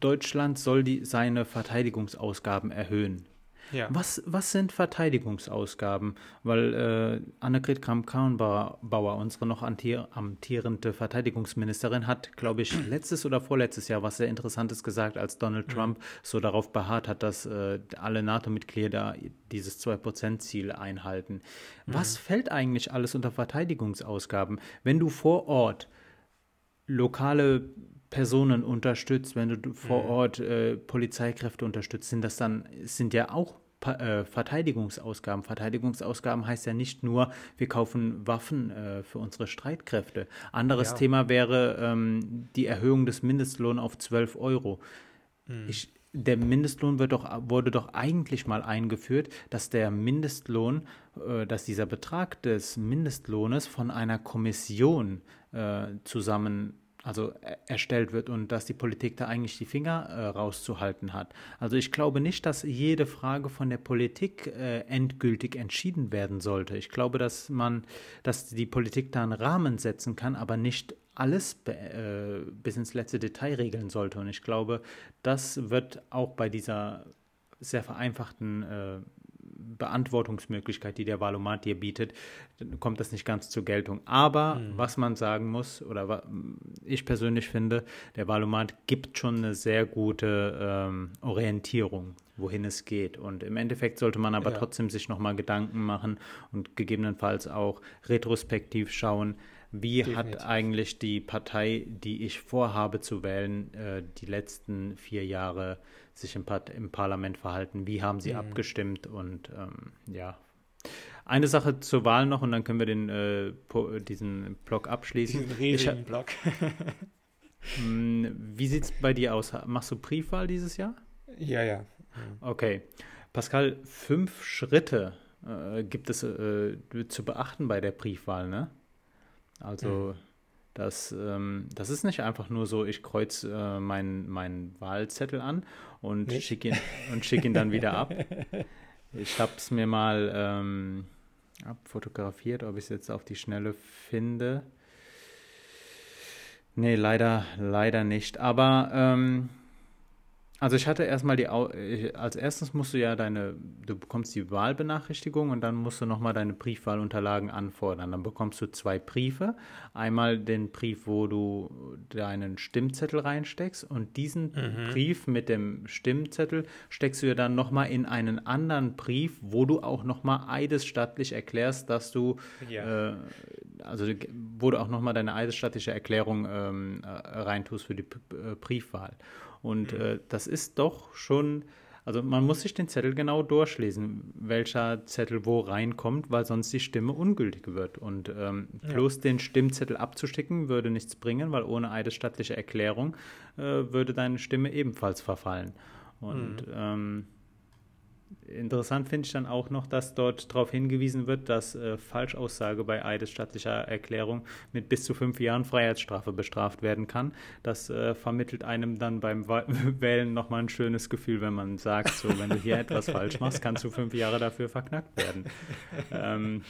Deutschland 0.00 0.58
soll 0.58 0.84
die, 0.84 1.04
seine 1.04 1.44
Verteidigungsausgaben 1.44 2.70
erhöhen. 2.70 3.24
Ja. 3.72 3.88
Was, 3.90 4.22
was 4.26 4.52
sind 4.52 4.72
Verteidigungsausgaben? 4.72 6.14
Weil 6.42 6.74
äh, 6.74 7.30
Annegret 7.40 7.82
Kramp-Karrenbauer, 7.82 9.16
unsere 9.16 9.46
noch 9.46 9.62
amtierende 9.62 10.92
Verteidigungsministerin, 10.92 12.06
hat, 12.06 12.36
glaube 12.36 12.62
ich, 12.62 12.72
letztes 12.88 13.26
oder 13.26 13.40
vorletztes 13.40 13.88
Jahr 13.88 14.02
was 14.02 14.18
sehr 14.18 14.28
Interessantes 14.28 14.82
gesagt, 14.82 15.18
als 15.18 15.38
Donald 15.38 15.68
mhm. 15.68 15.72
Trump 15.72 15.98
mhm. 15.98 16.02
so 16.22 16.40
darauf 16.40 16.72
beharrt 16.72 17.08
hat, 17.08 17.22
dass 17.22 17.46
äh, 17.46 17.80
alle 17.96 18.22
NATO-Mitglieder 18.22 19.14
dieses 19.52 19.84
2%-Ziel 19.84 20.72
einhalten. 20.72 21.42
Mhm. 21.86 21.94
Was 21.94 22.16
fällt 22.16 22.50
eigentlich 22.50 22.92
alles 22.92 23.14
unter 23.14 23.30
Verteidigungsausgaben? 23.30 24.60
Wenn 24.84 24.98
du 24.98 25.08
vor 25.08 25.48
Ort 25.48 25.88
lokale 26.86 27.68
Personen 28.16 28.64
unterstützt, 28.64 29.36
wenn 29.36 29.60
du 29.60 29.74
vor 29.74 30.04
mhm. 30.04 30.08
Ort 30.08 30.40
äh, 30.40 30.78
Polizeikräfte 30.78 31.66
unterstützt, 31.66 32.08
sind 32.08 32.22
das 32.22 32.38
dann, 32.38 32.66
sind 32.84 33.12
ja 33.12 33.30
auch 33.30 33.56
äh, 33.84 34.24
Verteidigungsausgaben. 34.24 35.44
Verteidigungsausgaben 35.44 36.46
heißt 36.46 36.64
ja 36.64 36.72
nicht 36.72 37.02
nur, 37.02 37.30
wir 37.58 37.68
kaufen 37.68 38.26
Waffen 38.26 38.70
äh, 38.70 39.02
für 39.02 39.18
unsere 39.18 39.46
Streitkräfte. 39.46 40.28
Anderes 40.50 40.92
ja. 40.92 40.96
Thema 40.96 41.28
wäre 41.28 41.76
ähm, 41.78 42.48
die 42.56 42.64
Erhöhung 42.64 43.04
des 43.04 43.22
Mindestlohns 43.22 43.80
auf 43.80 43.98
12 43.98 44.36
Euro. 44.36 44.80
Mhm. 45.46 45.66
Ich, 45.68 45.92
der 46.14 46.38
Mindestlohn 46.38 46.98
wird 46.98 47.12
doch, 47.12 47.30
wurde 47.50 47.70
doch 47.70 47.92
eigentlich 47.92 48.46
mal 48.46 48.62
eingeführt, 48.62 49.28
dass 49.50 49.68
der 49.68 49.90
Mindestlohn, 49.90 50.86
äh, 51.28 51.46
dass 51.46 51.66
dieser 51.66 51.84
Betrag 51.84 52.40
des 52.40 52.78
Mindestlohnes 52.78 53.66
von 53.66 53.90
einer 53.90 54.18
Kommission 54.18 55.20
äh, 55.52 55.88
zusammen 56.04 56.80
also 57.06 57.32
erstellt 57.68 58.12
wird 58.12 58.28
und 58.28 58.50
dass 58.50 58.64
die 58.64 58.74
Politik 58.74 59.16
da 59.16 59.26
eigentlich 59.26 59.58
die 59.58 59.64
Finger 59.64 60.08
äh, 60.08 60.26
rauszuhalten 60.26 61.12
hat. 61.12 61.32
Also 61.60 61.76
ich 61.76 61.92
glaube 61.92 62.20
nicht, 62.20 62.44
dass 62.46 62.64
jede 62.64 63.06
Frage 63.06 63.48
von 63.48 63.70
der 63.70 63.78
Politik 63.78 64.48
äh, 64.48 64.80
endgültig 64.88 65.54
entschieden 65.54 66.10
werden 66.10 66.40
sollte. 66.40 66.76
Ich 66.76 66.88
glaube, 66.88 67.18
dass 67.18 67.48
man, 67.48 67.84
dass 68.24 68.48
die 68.48 68.66
Politik 68.66 69.12
da 69.12 69.22
einen 69.22 69.32
Rahmen 69.32 69.78
setzen 69.78 70.16
kann, 70.16 70.34
aber 70.34 70.56
nicht 70.56 70.96
alles 71.14 71.56
äh, 71.66 72.40
bis 72.50 72.76
ins 72.76 72.92
letzte 72.92 73.20
Detail 73.20 73.54
regeln 73.54 73.88
sollte. 73.88 74.18
Und 74.18 74.26
ich 74.26 74.42
glaube, 74.42 74.82
das 75.22 75.70
wird 75.70 76.02
auch 76.10 76.34
bei 76.34 76.48
dieser 76.48 77.06
sehr 77.60 77.84
vereinfachten 77.84 78.64
äh, 78.64 78.98
Beantwortungsmöglichkeit, 79.78 80.98
die 80.98 81.04
der 81.04 81.20
Valomat 81.20 81.64
dir 81.64 81.78
bietet, 81.78 82.12
kommt 82.80 83.00
das 83.00 83.12
nicht 83.12 83.24
ganz 83.24 83.50
zur 83.50 83.64
Geltung. 83.64 84.00
Aber 84.04 84.56
mhm. 84.56 84.72
was 84.76 84.96
man 84.96 85.16
sagen 85.16 85.46
muss, 85.50 85.82
oder 85.82 86.22
ich 86.84 87.04
persönlich 87.04 87.48
finde, 87.48 87.84
der 88.16 88.28
Valomat 88.28 88.74
gibt 88.86 89.18
schon 89.18 89.36
eine 89.38 89.54
sehr 89.54 89.86
gute 89.86 90.58
ähm, 90.60 91.10
Orientierung, 91.20 92.14
wohin 92.36 92.64
es 92.64 92.84
geht. 92.84 93.18
Und 93.18 93.42
im 93.42 93.56
Endeffekt 93.56 93.98
sollte 93.98 94.18
man 94.18 94.34
aber 94.34 94.52
ja. 94.52 94.58
trotzdem 94.58 94.90
sich 94.90 95.08
nochmal 95.08 95.36
Gedanken 95.36 95.80
machen 95.80 96.18
und 96.52 96.76
gegebenenfalls 96.76 97.48
auch 97.48 97.80
retrospektiv 98.04 98.90
schauen, 98.90 99.36
wie 99.72 99.98
Definitiv. 99.98 100.16
hat 100.16 100.46
eigentlich 100.46 100.98
die 100.98 101.20
Partei, 101.20 101.86
die 101.88 102.24
ich 102.24 102.40
vorhabe 102.40 103.00
zu 103.00 103.22
wählen, 103.22 103.72
äh, 103.74 104.02
die 104.18 104.26
letzten 104.26 104.96
vier 104.96 105.26
Jahre 105.26 105.78
sich 106.18 106.34
im, 106.36 106.44
Par 106.44 106.62
im 106.74 106.90
Parlament 106.90 107.38
verhalten? 107.38 107.86
Wie 107.86 108.02
haben 108.02 108.20
sie 108.20 108.32
mhm. 108.32 108.38
abgestimmt? 108.38 109.06
Und 109.06 109.50
ähm, 109.56 109.92
ja. 110.06 110.38
Eine 111.24 111.48
Sache 111.48 111.80
zur 111.80 112.04
Wahl 112.04 112.26
noch 112.26 112.42
und 112.42 112.52
dann 112.52 112.62
können 112.62 112.78
wir 112.78 112.86
den, 112.86 113.08
äh, 113.08 113.52
diesen 114.00 114.56
Blog 114.64 114.88
abschließen. 114.88 115.40
Diesen 115.40 115.56
riesigen 115.56 116.00
ich, 116.00 116.06
Block. 116.06 116.26
Hm, 117.78 118.36
wie 118.56 118.68
sieht 118.68 118.84
es 118.84 118.92
bei 118.92 119.12
dir 119.12 119.34
aus? 119.34 119.52
Machst 119.66 119.90
du 119.90 119.96
Briefwahl 119.96 120.46
dieses 120.46 120.76
Jahr? 120.76 120.94
Ja, 121.36 121.64
ja. 121.64 121.84
Okay. 122.40 122.82
Pascal, 123.32 123.78
fünf 123.82 124.44
Schritte 124.44 125.14
äh, 125.44 125.82
gibt 125.82 126.08
es 126.08 126.22
äh, 126.22 126.78
zu 127.08 127.24
beachten 127.24 127.66
bei 127.66 127.80
der 127.80 127.90
Briefwahl, 127.90 128.48
ne? 128.48 128.70
Also 129.58 129.88
mhm. 129.88 130.14
Das, 130.76 131.10
ähm, 131.12 131.68
das 131.74 131.88
ist 131.88 132.04
nicht 132.04 132.20
einfach 132.20 132.50
nur 132.50 132.66
so, 132.66 132.84
ich 132.84 133.02
kreuze 133.02 133.50
äh, 133.50 133.80
meinen 133.80 134.28
mein 134.28 134.74
Wahlzettel 134.78 135.40
an 135.40 135.64
und 136.02 136.30
schicke 136.30 136.68
ihn, 136.68 137.22
schick 137.22 137.44
ihn 137.46 137.54
dann 137.54 137.72
wieder 137.72 137.94
ab. 137.94 138.14
Ich 139.12 139.38
habe 139.38 139.52
es 139.56 139.70
mir 139.70 139.86
mal 139.86 140.30
ähm, 140.34 141.06
abfotografiert, 141.64 142.64
ob 142.64 142.76
ich 142.76 142.84
es 142.84 142.88
jetzt 142.90 143.08
auf 143.08 143.24
die 143.24 143.36
Schnelle 143.36 143.72
finde. 143.72 144.62
Nee, 146.74 146.96
leider, 146.96 147.46
leider 147.56 148.04
nicht. 148.04 148.38
Aber 148.38 148.90
ähm, 148.92 149.48
also 150.58 150.76
ich 150.76 150.86
hatte 150.86 151.04
erstmal 151.04 151.36
die, 151.36 151.46
als 151.48 152.36
erstes 152.36 152.72
musst 152.72 152.94
du 152.94 152.98
ja 152.98 153.14
deine, 153.14 153.54
du 153.84 153.98
bekommst 153.98 154.34
die 154.34 154.50
Wahlbenachrichtigung 154.50 155.50
und 155.50 155.60
dann 155.60 155.74
musst 155.74 156.00
du 156.00 156.06
nochmal 156.06 156.32
deine 156.32 156.54
Briefwahlunterlagen 156.54 157.50
anfordern. 157.50 158.12
Dann 158.12 158.22
bekommst 158.22 158.60
du 158.62 158.66
zwei 158.70 158.98
Briefe. 158.98 159.54
Einmal 159.92 160.38
den 160.38 160.72
Brief, 160.72 161.06
wo 161.06 161.26
du 161.26 161.98
deinen 162.08 162.56
Stimmzettel 162.56 163.20
reinsteckst 163.20 163.84
und 163.84 164.16
diesen 164.16 164.52
mhm. 164.52 164.92
Brief 164.92 165.26
mit 165.26 165.50
dem 165.50 165.86
Stimmzettel 165.86 166.64
steckst 166.88 167.22
du 167.22 167.26
ja 167.26 167.34
dann 167.34 167.54
nochmal 167.54 167.90
in 167.90 168.06
einen 168.06 168.46
anderen 168.46 168.96
Brief, 168.96 169.38
wo 169.42 169.66
du 169.66 169.80
auch 169.80 170.04
nochmal 170.04 170.44
eidesstattlich 170.48 171.32
erklärst, 171.32 171.90
dass 171.90 172.12
du, 172.12 172.36
ja. 172.70 173.10
äh, 173.10 173.16
also 173.82 174.06
wo 174.58 174.70
du 174.70 174.80
auch 174.80 174.88
nochmal 174.88 175.12
deine 175.12 175.34
eidesstattliche 175.34 175.92
Erklärung 175.92 176.46
ähm, 176.50 177.02
äh, 177.04 177.08
reintust 177.08 177.86
für 177.86 177.94
die 177.94 178.02
P 178.02 178.18
äh, 178.32 178.54
Briefwahl. 178.54 179.16
Und 179.62 179.92
mhm. 179.92 180.00
äh, 180.00 180.18
das 180.28 180.46
ist 180.46 180.78
doch 180.78 181.14
schon, 181.14 181.64
also 182.04 182.22
man 182.22 182.44
muss 182.44 182.60
sich 182.60 182.74
den 182.74 182.88
Zettel 182.88 183.14
genau 183.14 183.42
durchlesen, 183.42 184.32
welcher 184.34 185.04
Zettel 185.06 185.44
wo 185.44 185.60
reinkommt, 185.60 186.30
weil 186.30 186.44
sonst 186.44 186.72
die 186.72 186.80
Stimme 186.80 187.12
ungültig 187.12 187.74
wird. 187.74 187.98
Und 187.98 188.28
ähm, 188.28 188.68
ja. 188.82 188.92
bloß 188.92 189.20
den 189.20 189.38
Stimmzettel 189.38 189.96
abzusticken 189.96 190.68
würde 190.68 190.90
nichts 190.90 191.16
bringen, 191.16 191.52
weil 191.52 191.64
ohne 191.64 191.90
eidesstattliche 191.90 192.56
Erklärung 192.56 193.16
äh, 193.56 193.62
würde 193.62 194.14
deine 194.14 194.38
Stimme 194.38 194.72
ebenfalls 194.72 195.20
verfallen. 195.20 195.72
Und 196.20 196.66
mhm. 196.66 196.72
ähm, 196.74 197.26
Interessant 198.48 199.08
finde 199.08 199.26
ich 199.26 199.32
dann 199.32 199.46
auch 199.46 199.70
noch, 199.70 199.86
dass 199.86 200.14
dort 200.14 200.52
darauf 200.52 200.70
hingewiesen 200.70 201.26
wird, 201.26 201.48
dass 201.48 201.74
äh, 201.74 201.96
Falschaussage 201.96 202.84
bei 202.84 203.04
eidesstattlicher 203.04 203.70
Erklärung 203.70 204.44
mit 204.72 204.88
bis 204.88 205.04
zu 205.04 205.14
fünf 205.14 205.40
Jahren 205.40 205.64
Freiheitsstrafe 205.64 206.32
bestraft 206.32 206.82
werden 206.82 207.06
kann. 207.06 207.32
Das 207.62 207.90
äh, 207.90 208.14
vermittelt 208.14 208.62
einem 208.62 208.98
dann 208.98 209.20
beim 209.20 209.48
Wählen 210.00 210.32
nochmal 210.32 210.62
ein 210.62 210.68
schönes 210.68 211.10
Gefühl, 211.10 211.40
wenn 211.40 211.54
man 211.54 211.78
sagt, 211.78 212.10
so, 212.10 212.28
wenn 212.38 212.50
du 212.50 212.56
hier 212.56 212.78
etwas 212.78 213.10
falsch 213.10 213.40
machst, 213.40 213.62
kannst 213.62 213.82
du 213.84 213.90
fünf 213.90 214.14
Jahre 214.14 214.38
dafür 214.38 214.68
verknackt 214.68 215.16
werden. 215.16 215.44
Ähm, 216.12 216.62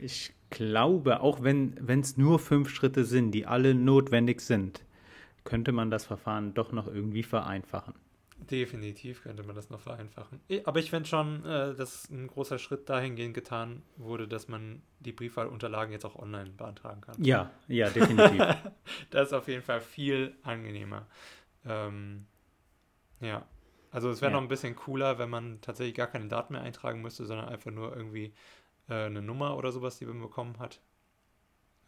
ich 0.00 0.34
glaube, 0.50 1.20
auch 1.20 1.42
wenn 1.42 1.74
es 2.00 2.16
nur 2.16 2.38
fünf 2.38 2.68
Schritte 2.68 3.04
sind, 3.04 3.32
die 3.32 3.46
alle 3.46 3.74
notwendig 3.74 4.40
sind, 4.40 4.84
könnte 5.44 5.72
man 5.72 5.90
das 5.90 6.04
Verfahren 6.04 6.54
doch 6.54 6.72
noch 6.72 6.86
irgendwie 6.86 7.22
vereinfachen. 7.22 7.94
Definitiv 8.38 9.22
könnte 9.22 9.42
man 9.42 9.56
das 9.56 9.70
noch 9.70 9.80
vereinfachen. 9.80 10.40
Aber 10.64 10.78
ich 10.78 10.90
finde 10.90 11.08
schon, 11.08 11.44
äh, 11.44 11.74
dass 11.74 12.08
ein 12.10 12.26
großer 12.26 12.58
Schritt 12.58 12.88
dahingehend 12.88 13.34
getan 13.34 13.82
wurde, 13.96 14.28
dass 14.28 14.46
man 14.46 14.82
die 15.00 15.12
Briefwahlunterlagen 15.12 15.92
jetzt 15.92 16.04
auch 16.04 16.16
online 16.16 16.50
beantragen 16.50 17.00
kann. 17.00 17.22
Ja, 17.22 17.50
ja, 17.66 17.88
definitiv. 17.88 18.40
das 19.10 19.28
ist 19.28 19.32
auf 19.32 19.48
jeden 19.48 19.62
Fall 19.62 19.80
viel 19.80 20.36
angenehmer. 20.42 21.06
Ähm, 21.64 22.26
ja, 23.20 23.46
also 23.90 24.10
es 24.10 24.20
wäre 24.20 24.30
ja. 24.30 24.36
noch 24.36 24.42
ein 24.42 24.48
bisschen 24.48 24.76
cooler, 24.76 25.18
wenn 25.18 25.30
man 25.30 25.60
tatsächlich 25.62 25.94
gar 25.94 26.06
keine 26.06 26.28
Daten 26.28 26.52
mehr 26.52 26.62
eintragen 26.62 27.00
müsste, 27.00 27.24
sondern 27.24 27.48
einfach 27.48 27.70
nur 27.70 27.96
irgendwie 27.96 28.34
äh, 28.88 29.06
eine 29.06 29.22
Nummer 29.22 29.56
oder 29.56 29.72
sowas, 29.72 29.98
die 29.98 30.06
man 30.06 30.20
bekommen 30.20 30.58
hat. 30.58 30.80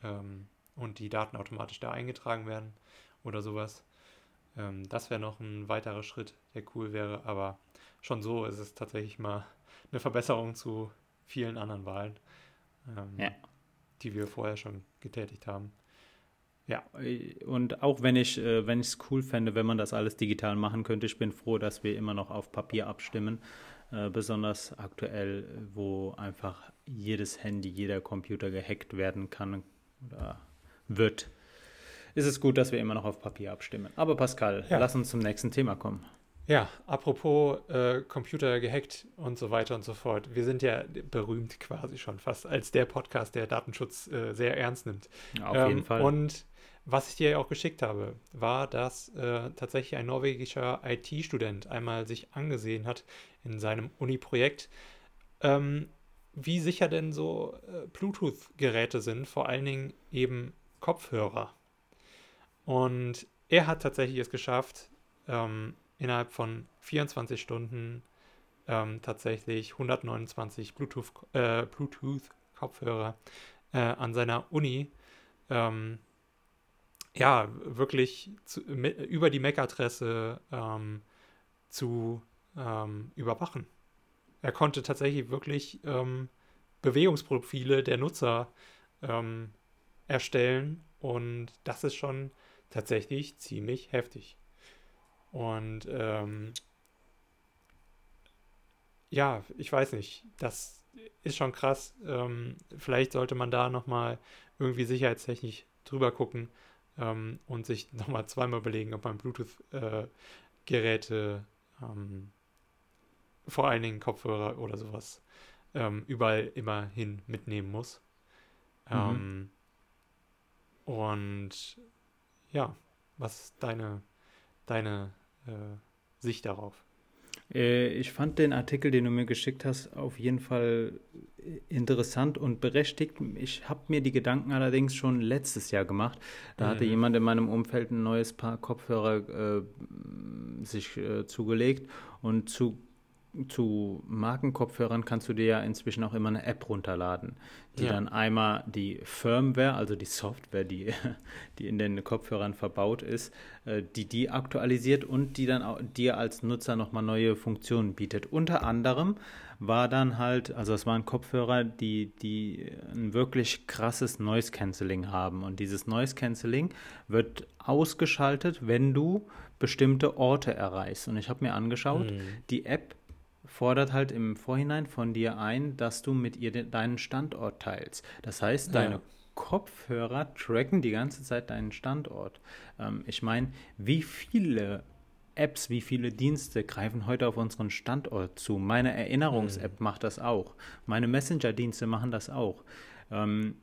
Ähm, 0.03 0.49
und 0.75 0.99
die 0.99 1.09
Daten 1.09 1.37
automatisch 1.37 1.81
da 1.81 1.91
eingetragen 1.91 2.47
werden 2.47 2.73
oder 3.23 3.43
sowas. 3.43 3.85
Ähm, 4.59 4.89
das 4.89 5.09
wäre 5.11 5.21
noch 5.21 5.41
ein 5.41 5.69
weiterer 5.69 6.03
Schritt, 6.03 6.35
der 6.55 6.63
cool 6.75 6.93
wäre, 6.93 7.25
aber 7.25 7.59
schon 8.03 8.23
so 8.23 8.45
ist 8.45 8.59
es 8.59 8.75
tatsächlich 8.75 9.19
mal 9.19 9.47
eine 9.93 10.01
Verbesserung 10.01 10.55
zu 10.55 10.91
vielen 11.27 11.57
anderen 11.57 11.87
Wahlen, 11.87 12.19
ähm, 12.89 13.15
ja. 13.17 13.31
die 14.03 14.15
wir 14.15 14.27
vorher 14.27 14.57
schon 14.57 14.83
getätigt 15.01 15.47
haben. 15.47 15.73
Ja, 16.67 16.83
und 17.47 17.83
auch 17.83 18.03
wenn 18.03 18.15
ich 18.15 18.37
äh, 18.37 18.67
wenn 18.67 18.81
ich 18.81 18.89
es 18.89 18.99
cool 19.11 19.23
fände, 19.23 19.55
wenn 19.55 19.65
man 19.65 19.79
das 19.79 19.95
alles 19.95 20.17
digital 20.17 20.55
machen 20.55 20.83
könnte, 20.85 21.07
ich 21.07 21.17
bin 21.17 21.33
froh, 21.33 21.57
dass 21.57 21.83
wir 21.83 21.97
immer 21.97 22.13
noch 22.13 22.31
auf 22.31 22.53
Papier 22.53 22.89
abstimmen, 22.89 23.41
äh, 23.91 24.11
besonders 24.11 24.79
aktuell, 24.79 25.67
wo 25.73 26.13
einfach 26.19 26.71
jedes 26.85 27.43
Handy, 27.43 27.71
jeder 27.71 28.03
Computer 28.03 28.51
gehackt 28.51 28.99
werden 28.99 29.31
kann 29.31 29.63
oder 30.07 30.39
wird 30.89 31.31
ist 32.15 32.27
es 32.27 32.41
gut, 32.41 32.59
dass 32.59 32.73
wir 32.73 32.79
immer 32.79 32.95
noch 32.95 33.05
auf 33.05 33.21
Papier 33.21 33.53
abstimmen. 33.53 33.93
Aber 33.97 34.17
Pascal, 34.17 34.65
ja. 34.69 34.79
lass 34.79 34.95
uns 34.95 35.11
zum 35.11 35.21
nächsten 35.21 35.51
Thema 35.51 35.77
kommen. 35.77 36.05
Ja, 36.49 36.71
apropos 36.87 37.59
äh, 37.69 38.01
Computer 38.09 38.59
gehackt 38.59 39.07
und 39.17 39.39
so 39.39 39.51
weiter 39.51 39.75
und 39.75 39.85
so 39.85 39.93
fort. 39.93 40.35
Wir 40.35 40.45
sind 40.45 40.63
ja 40.63 40.83
berühmt 41.11 41.61
quasi 41.61 41.99
schon 41.99 42.19
fast 42.19 42.47
als 42.47 42.71
der 42.71 42.87
Podcast, 42.87 43.35
der 43.35 43.47
Datenschutz 43.47 44.09
äh, 44.09 44.33
sehr 44.33 44.57
ernst 44.57 44.87
nimmt. 44.87 45.11
Ja, 45.39 45.49
auf 45.49 45.57
ähm, 45.57 45.69
jeden 45.69 45.85
Fall. 45.85 46.01
Und 46.01 46.47
was 46.87 47.11
ich 47.11 47.17
dir 47.17 47.39
auch 47.39 47.49
geschickt 47.49 47.83
habe, 47.83 48.15
war, 48.33 48.67
dass 48.67 49.11
äh, 49.11 49.51
tatsächlich 49.57 49.97
ein 49.97 50.07
norwegischer 50.07 50.81
IT-Student 50.87 51.67
einmal 51.67 52.07
sich 52.07 52.33
angesehen 52.33 52.87
hat 52.87 53.05
in 53.45 53.61
seinem 53.61 53.91
Uni-Projekt, 53.99 54.71
ähm, 55.43 55.91
wie 56.33 56.61
sicher 56.61 56.89
denn 56.89 57.13
so 57.13 57.59
äh, 57.67 57.89
Bluetooth-Geräte 57.89 59.03
sind, 59.03 59.29
vor 59.29 59.51
allen 59.51 59.67
Dingen 59.67 59.93
eben 60.11 60.55
Kopfhörer. 60.81 61.53
Und 62.69 63.27
er 63.49 63.67
hat 63.67 63.81
tatsächlich 63.81 64.19
es 64.19 64.29
geschafft, 64.29 64.91
ähm, 65.27 65.75
innerhalb 65.97 66.31
von 66.35 66.69
24 66.81 67.41
Stunden 67.41 68.03
ähm, 68.67 69.01
tatsächlich 69.01 69.73
129 69.73 70.75
Bluetooth-Kopfhörer 70.75 71.63
äh, 71.63 71.65
Bluetooth 71.65 73.15
äh, 73.73 73.79
an 73.79 74.13
seiner 74.13 74.53
Uni 74.53 74.93
ähm, 75.49 75.99
ja, 77.15 77.49
wirklich 77.65 78.33
zu, 78.45 78.61
mit, 78.67 78.99
über 78.99 79.31
die 79.31 79.41
MAC-Adresse 79.41 80.39
ähm, 80.53 81.01
zu 81.71 82.21
ähm, 82.55 83.13
überwachen. 83.15 83.67
Er 84.43 84.53
konnte 84.53 84.83
tatsächlich 84.83 85.31
wirklich 85.31 85.81
ähm, 85.85 86.29
Bewegungsprofile 86.83 87.83
der 87.83 87.97
Nutzer 87.97 88.53
ähm, 89.01 89.55
erstellen 90.07 90.85
und 91.01 91.47
das 91.65 91.83
ist 91.83 91.95
schon 91.95 92.31
tatsächlich 92.71 93.39
ziemlich 93.39 93.93
heftig. 93.93 94.39
Und 95.33 95.87
ähm, 95.91 96.53
ja, 99.11 99.45
ich 99.57 99.73
weiß 99.73 99.93
nicht, 99.93 100.25
das 100.39 100.83
ist 101.23 101.37
schon 101.37 101.53
krass. 101.53 101.95
Ähm, 102.05 102.57
vielleicht 102.77 103.13
sollte 103.13 103.35
man 103.35 103.51
da 103.51 103.71
nochmal 103.71 104.19
irgendwie 104.59 104.85
sicherheitstechnisch 104.85 105.65
drüber 105.85 106.13
gucken 106.13 106.51
ähm, 106.99 107.39
und 107.47 107.65
sich 107.67 107.93
nochmal 108.09 108.27
zweimal 108.27 108.61
überlegen, 108.61 108.95
ob 108.95 109.05
man 109.05 109.19
Bluetooth-Geräte, 109.19 111.45
äh, 111.81 111.85
ähm, 111.85 112.33
vor 113.47 113.69
allen 113.69 113.83
Dingen 113.83 114.01
Kopfhörer 114.01 114.59
oder 114.59 114.77
sowas, 114.77 115.23
ähm, 115.75 116.05
überall 116.07 116.51
immerhin 116.55 117.23
mitnehmen 117.27 117.71
muss. 117.71 118.01
Mhm. 118.91 118.97
Ähm, 118.97 119.51
und 120.85 121.79
ja, 122.53 122.77
was 123.17 123.41
ist 123.41 123.63
deine, 123.63 124.03
deine 124.67 125.13
äh, 125.47 125.77
Sicht 126.19 126.47
darauf? 126.47 126.85
Äh, 127.53 127.89
ich 127.89 128.13
fand 128.13 128.39
den 128.39 128.53
Artikel, 128.53 128.91
den 128.91 129.05
du 129.05 129.11
mir 129.11 129.27
geschickt 129.27 129.65
hast, 129.65 129.97
auf 129.97 130.19
jeden 130.19 130.39
Fall 130.39 131.01
interessant 131.69 132.37
und 132.37 132.61
berechtigt. 132.61 133.17
Ich 133.37 133.69
habe 133.69 133.81
mir 133.89 134.01
die 134.01 134.13
Gedanken 134.13 134.53
allerdings 134.53 134.95
schon 134.95 135.21
letztes 135.21 135.71
Jahr 135.71 135.85
gemacht. 135.85 136.19
Da 136.57 136.67
mhm. 136.67 136.71
hatte 136.71 136.85
jemand 136.85 137.17
in 137.17 137.23
meinem 137.23 137.49
Umfeld 137.49 137.91
ein 137.91 138.03
neues 138.03 138.33
Paar 138.33 138.59
Kopfhörer 138.59 139.59
äh, 139.59 140.65
sich 140.65 140.97
äh, 140.97 141.27
zugelegt 141.27 141.89
und 142.21 142.51
zu 142.51 142.79
zu 143.49 144.03
Markenkopfhörern 144.09 145.05
kannst 145.05 145.29
du 145.29 145.33
dir 145.35 145.45
ja 145.45 145.61
inzwischen 145.61 146.03
auch 146.03 146.15
immer 146.15 146.31
eine 146.31 146.45
App 146.45 146.69
runterladen, 146.69 147.37
die 147.79 147.85
ja. 147.85 147.93
dann 147.93 148.09
einmal 148.09 148.65
die 148.67 149.01
Firmware, 149.05 149.75
also 149.75 149.97
die 149.97 150.07
Software, 150.07 150.65
die, 150.65 150.93
die 151.59 151.69
in 151.69 151.79
den 151.79 152.03
Kopfhörern 152.03 152.55
verbaut 152.55 153.03
ist, 153.03 153.33
äh, 153.65 153.83
die 153.83 154.09
die 154.09 154.31
aktualisiert 154.31 155.05
und 155.05 155.37
die 155.37 155.47
dann 155.47 155.63
auch 155.63 155.81
dir 155.83 156.17
als 156.17 156.43
Nutzer 156.43 156.75
nochmal 156.75 157.03
neue 157.03 157.37
Funktionen 157.37 157.95
bietet. 157.95 158.27
Unter 158.27 158.65
anderem 158.65 159.17
war 159.61 159.89
dann 159.89 160.19
halt, 160.19 160.53
also 160.53 160.73
es 160.73 160.87
waren 160.87 161.05
Kopfhörer, 161.05 161.65
die, 161.65 162.13
die 162.23 162.71
ein 162.93 163.13
wirklich 163.13 163.67
krasses 163.67 164.19
Noise 164.19 164.53
Cancelling 164.53 165.11
haben. 165.11 165.43
Und 165.43 165.61
dieses 165.61 165.87
Noise 165.87 166.15
Cancelling 166.15 166.71
wird 167.09 167.47
ausgeschaltet, 167.59 168.67
wenn 168.67 168.95
du 168.95 169.27
bestimmte 169.59 170.17
Orte 170.17 170.55
erreichst. 170.55 171.09
Und 171.09 171.17
ich 171.17 171.29
habe 171.29 171.45
mir 171.45 171.55
angeschaut, 171.55 172.11
mhm. 172.11 172.21
die 172.51 172.65
App 172.67 172.95
fordert 173.59 173.93
halt 173.93 174.13
im 174.13 174.37
Vorhinein 174.37 174.87
von 174.87 175.13
dir 175.13 175.37
ein, 175.37 175.77
dass 175.77 176.03
du 176.03 176.15
mit 176.15 176.37
ihr 176.37 176.53
de 176.53 176.63
deinen 176.63 176.97
Standort 176.97 177.61
teilst. 177.61 178.05
Das 178.23 178.41
heißt, 178.41 178.73
deine 178.73 178.95
ja. 178.95 179.01
Kopfhörer 179.35 180.33
tracken 180.35 180.81
die 180.81 180.93
ganze 180.93 181.25
Zeit 181.25 181.51
deinen 181.51 181.73
Standort. 181.73 182.41
Ähm, 182.79 183.03
ich 183.09 183.21
meine, 183.21 183.49
wie 183.77 184.03
viele 184.03 184.85
Apps, 185.35 185.71
wie 185.71 185.81
viele 185.81 186.13
Dienste 186.13 186.63
greifen 186.63 187.09
heute 187.09 187.27
auf 187.27 187.37
unseren 187.37 187.71
Standort 187.71 188.39
zu? 188.39 188.59
Meine 188.59 188.95
Erinnerungs-App 188.95 189.81
mhm. 189.81 189.85
macht 189.85 190.05
das 190.05 190.21
auch. 190.21 190.55
Meine 190.87 191.09
Messenger-Dienste 191.09 191.89
machen 191.89 192.13
das 192.13 192.31
auch. 192.31 192.63
Ähm, 193.11 193.57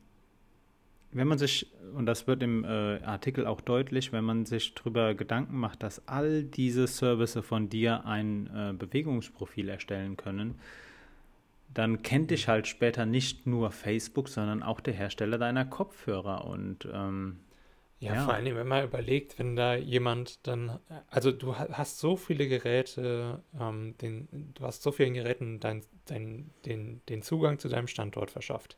wenn 1.16 1.30
man 1.30 1.38
sich, 1.38 1.72
und 1.96 2.06
das 2.08 2.28
wird 2.28 2.44
im 2.44 2.66
äh, 2.66 3.02
Artikel 3.02 3.48
auch 3.48 3.62
deutlich, 3.62 4.12
wenn 4.12 4.26
man 4.26 4.46
sich 4.46 4.76
darüber 4.76 5.16
Gedanken 5.16 5.58
macht, 5.58 5.82
dass 5.82 6.06
all 6.10 6.44
diese 6.44 6.88
Services 6.88 7.46
von 7.46 7.70
dir 7.70 8.06
ein 8.06 8.50
äh, 8.54 8.74
Bewegungsprofil 8.74 9.70
erstellen 9.70 10.18
können, 10.18 10.60
dann 11.74 12.04
kennt 12.04 12.32
dich 12.32 12.50
halt 12.50 12.68
später 12.68 13.06
nicht 13.06 13.48
nur 13.48 13.72
Facebook, 13.72 14.28
sondern 14.28 14.62
auch 14.62 14.82
der 14.82 14.94
Hersteller 14.94 15.38
deiner 15.38 15.64
Kopfhörer. 15.64 16.46
Und 16.46 16.88
ähm, 16.92 17.40
ja, 18.00 18.16
ja, 18.16 18.26
vor 18.26 18.34
allem, 18.34 18.56
wenn 18.58 18.68
man 18.68 18.84
überlegt, 18.84 19.40
wenn 19.40 19.56
da 19.56 19.76
jemand 19.76 20.46
dann, 20.48 20.80
also 21.10 21.32
du 21.32 21.56
hast 21.56 22.00
so 22.00 22.18
viele 22.18 22.50
Geräte, 22.50 23.42
ähm, 23.58 23.96
den, 24.02 24.28
du 24.54 24.66
hast 24.66 24.84
so 24.84 24.92
vielen 24.92 25.14
Geräten 25.14 25.62
dein, 25.62 25.82
dein, 26.08 26.50
den, 26.66 27.02
den 27.08 27.22
Zugang 27.22 27.58
zu 27.58 27.70
deinem 27.70 27.88
Standort 27.88 28.32
verschafft 28.32 28.78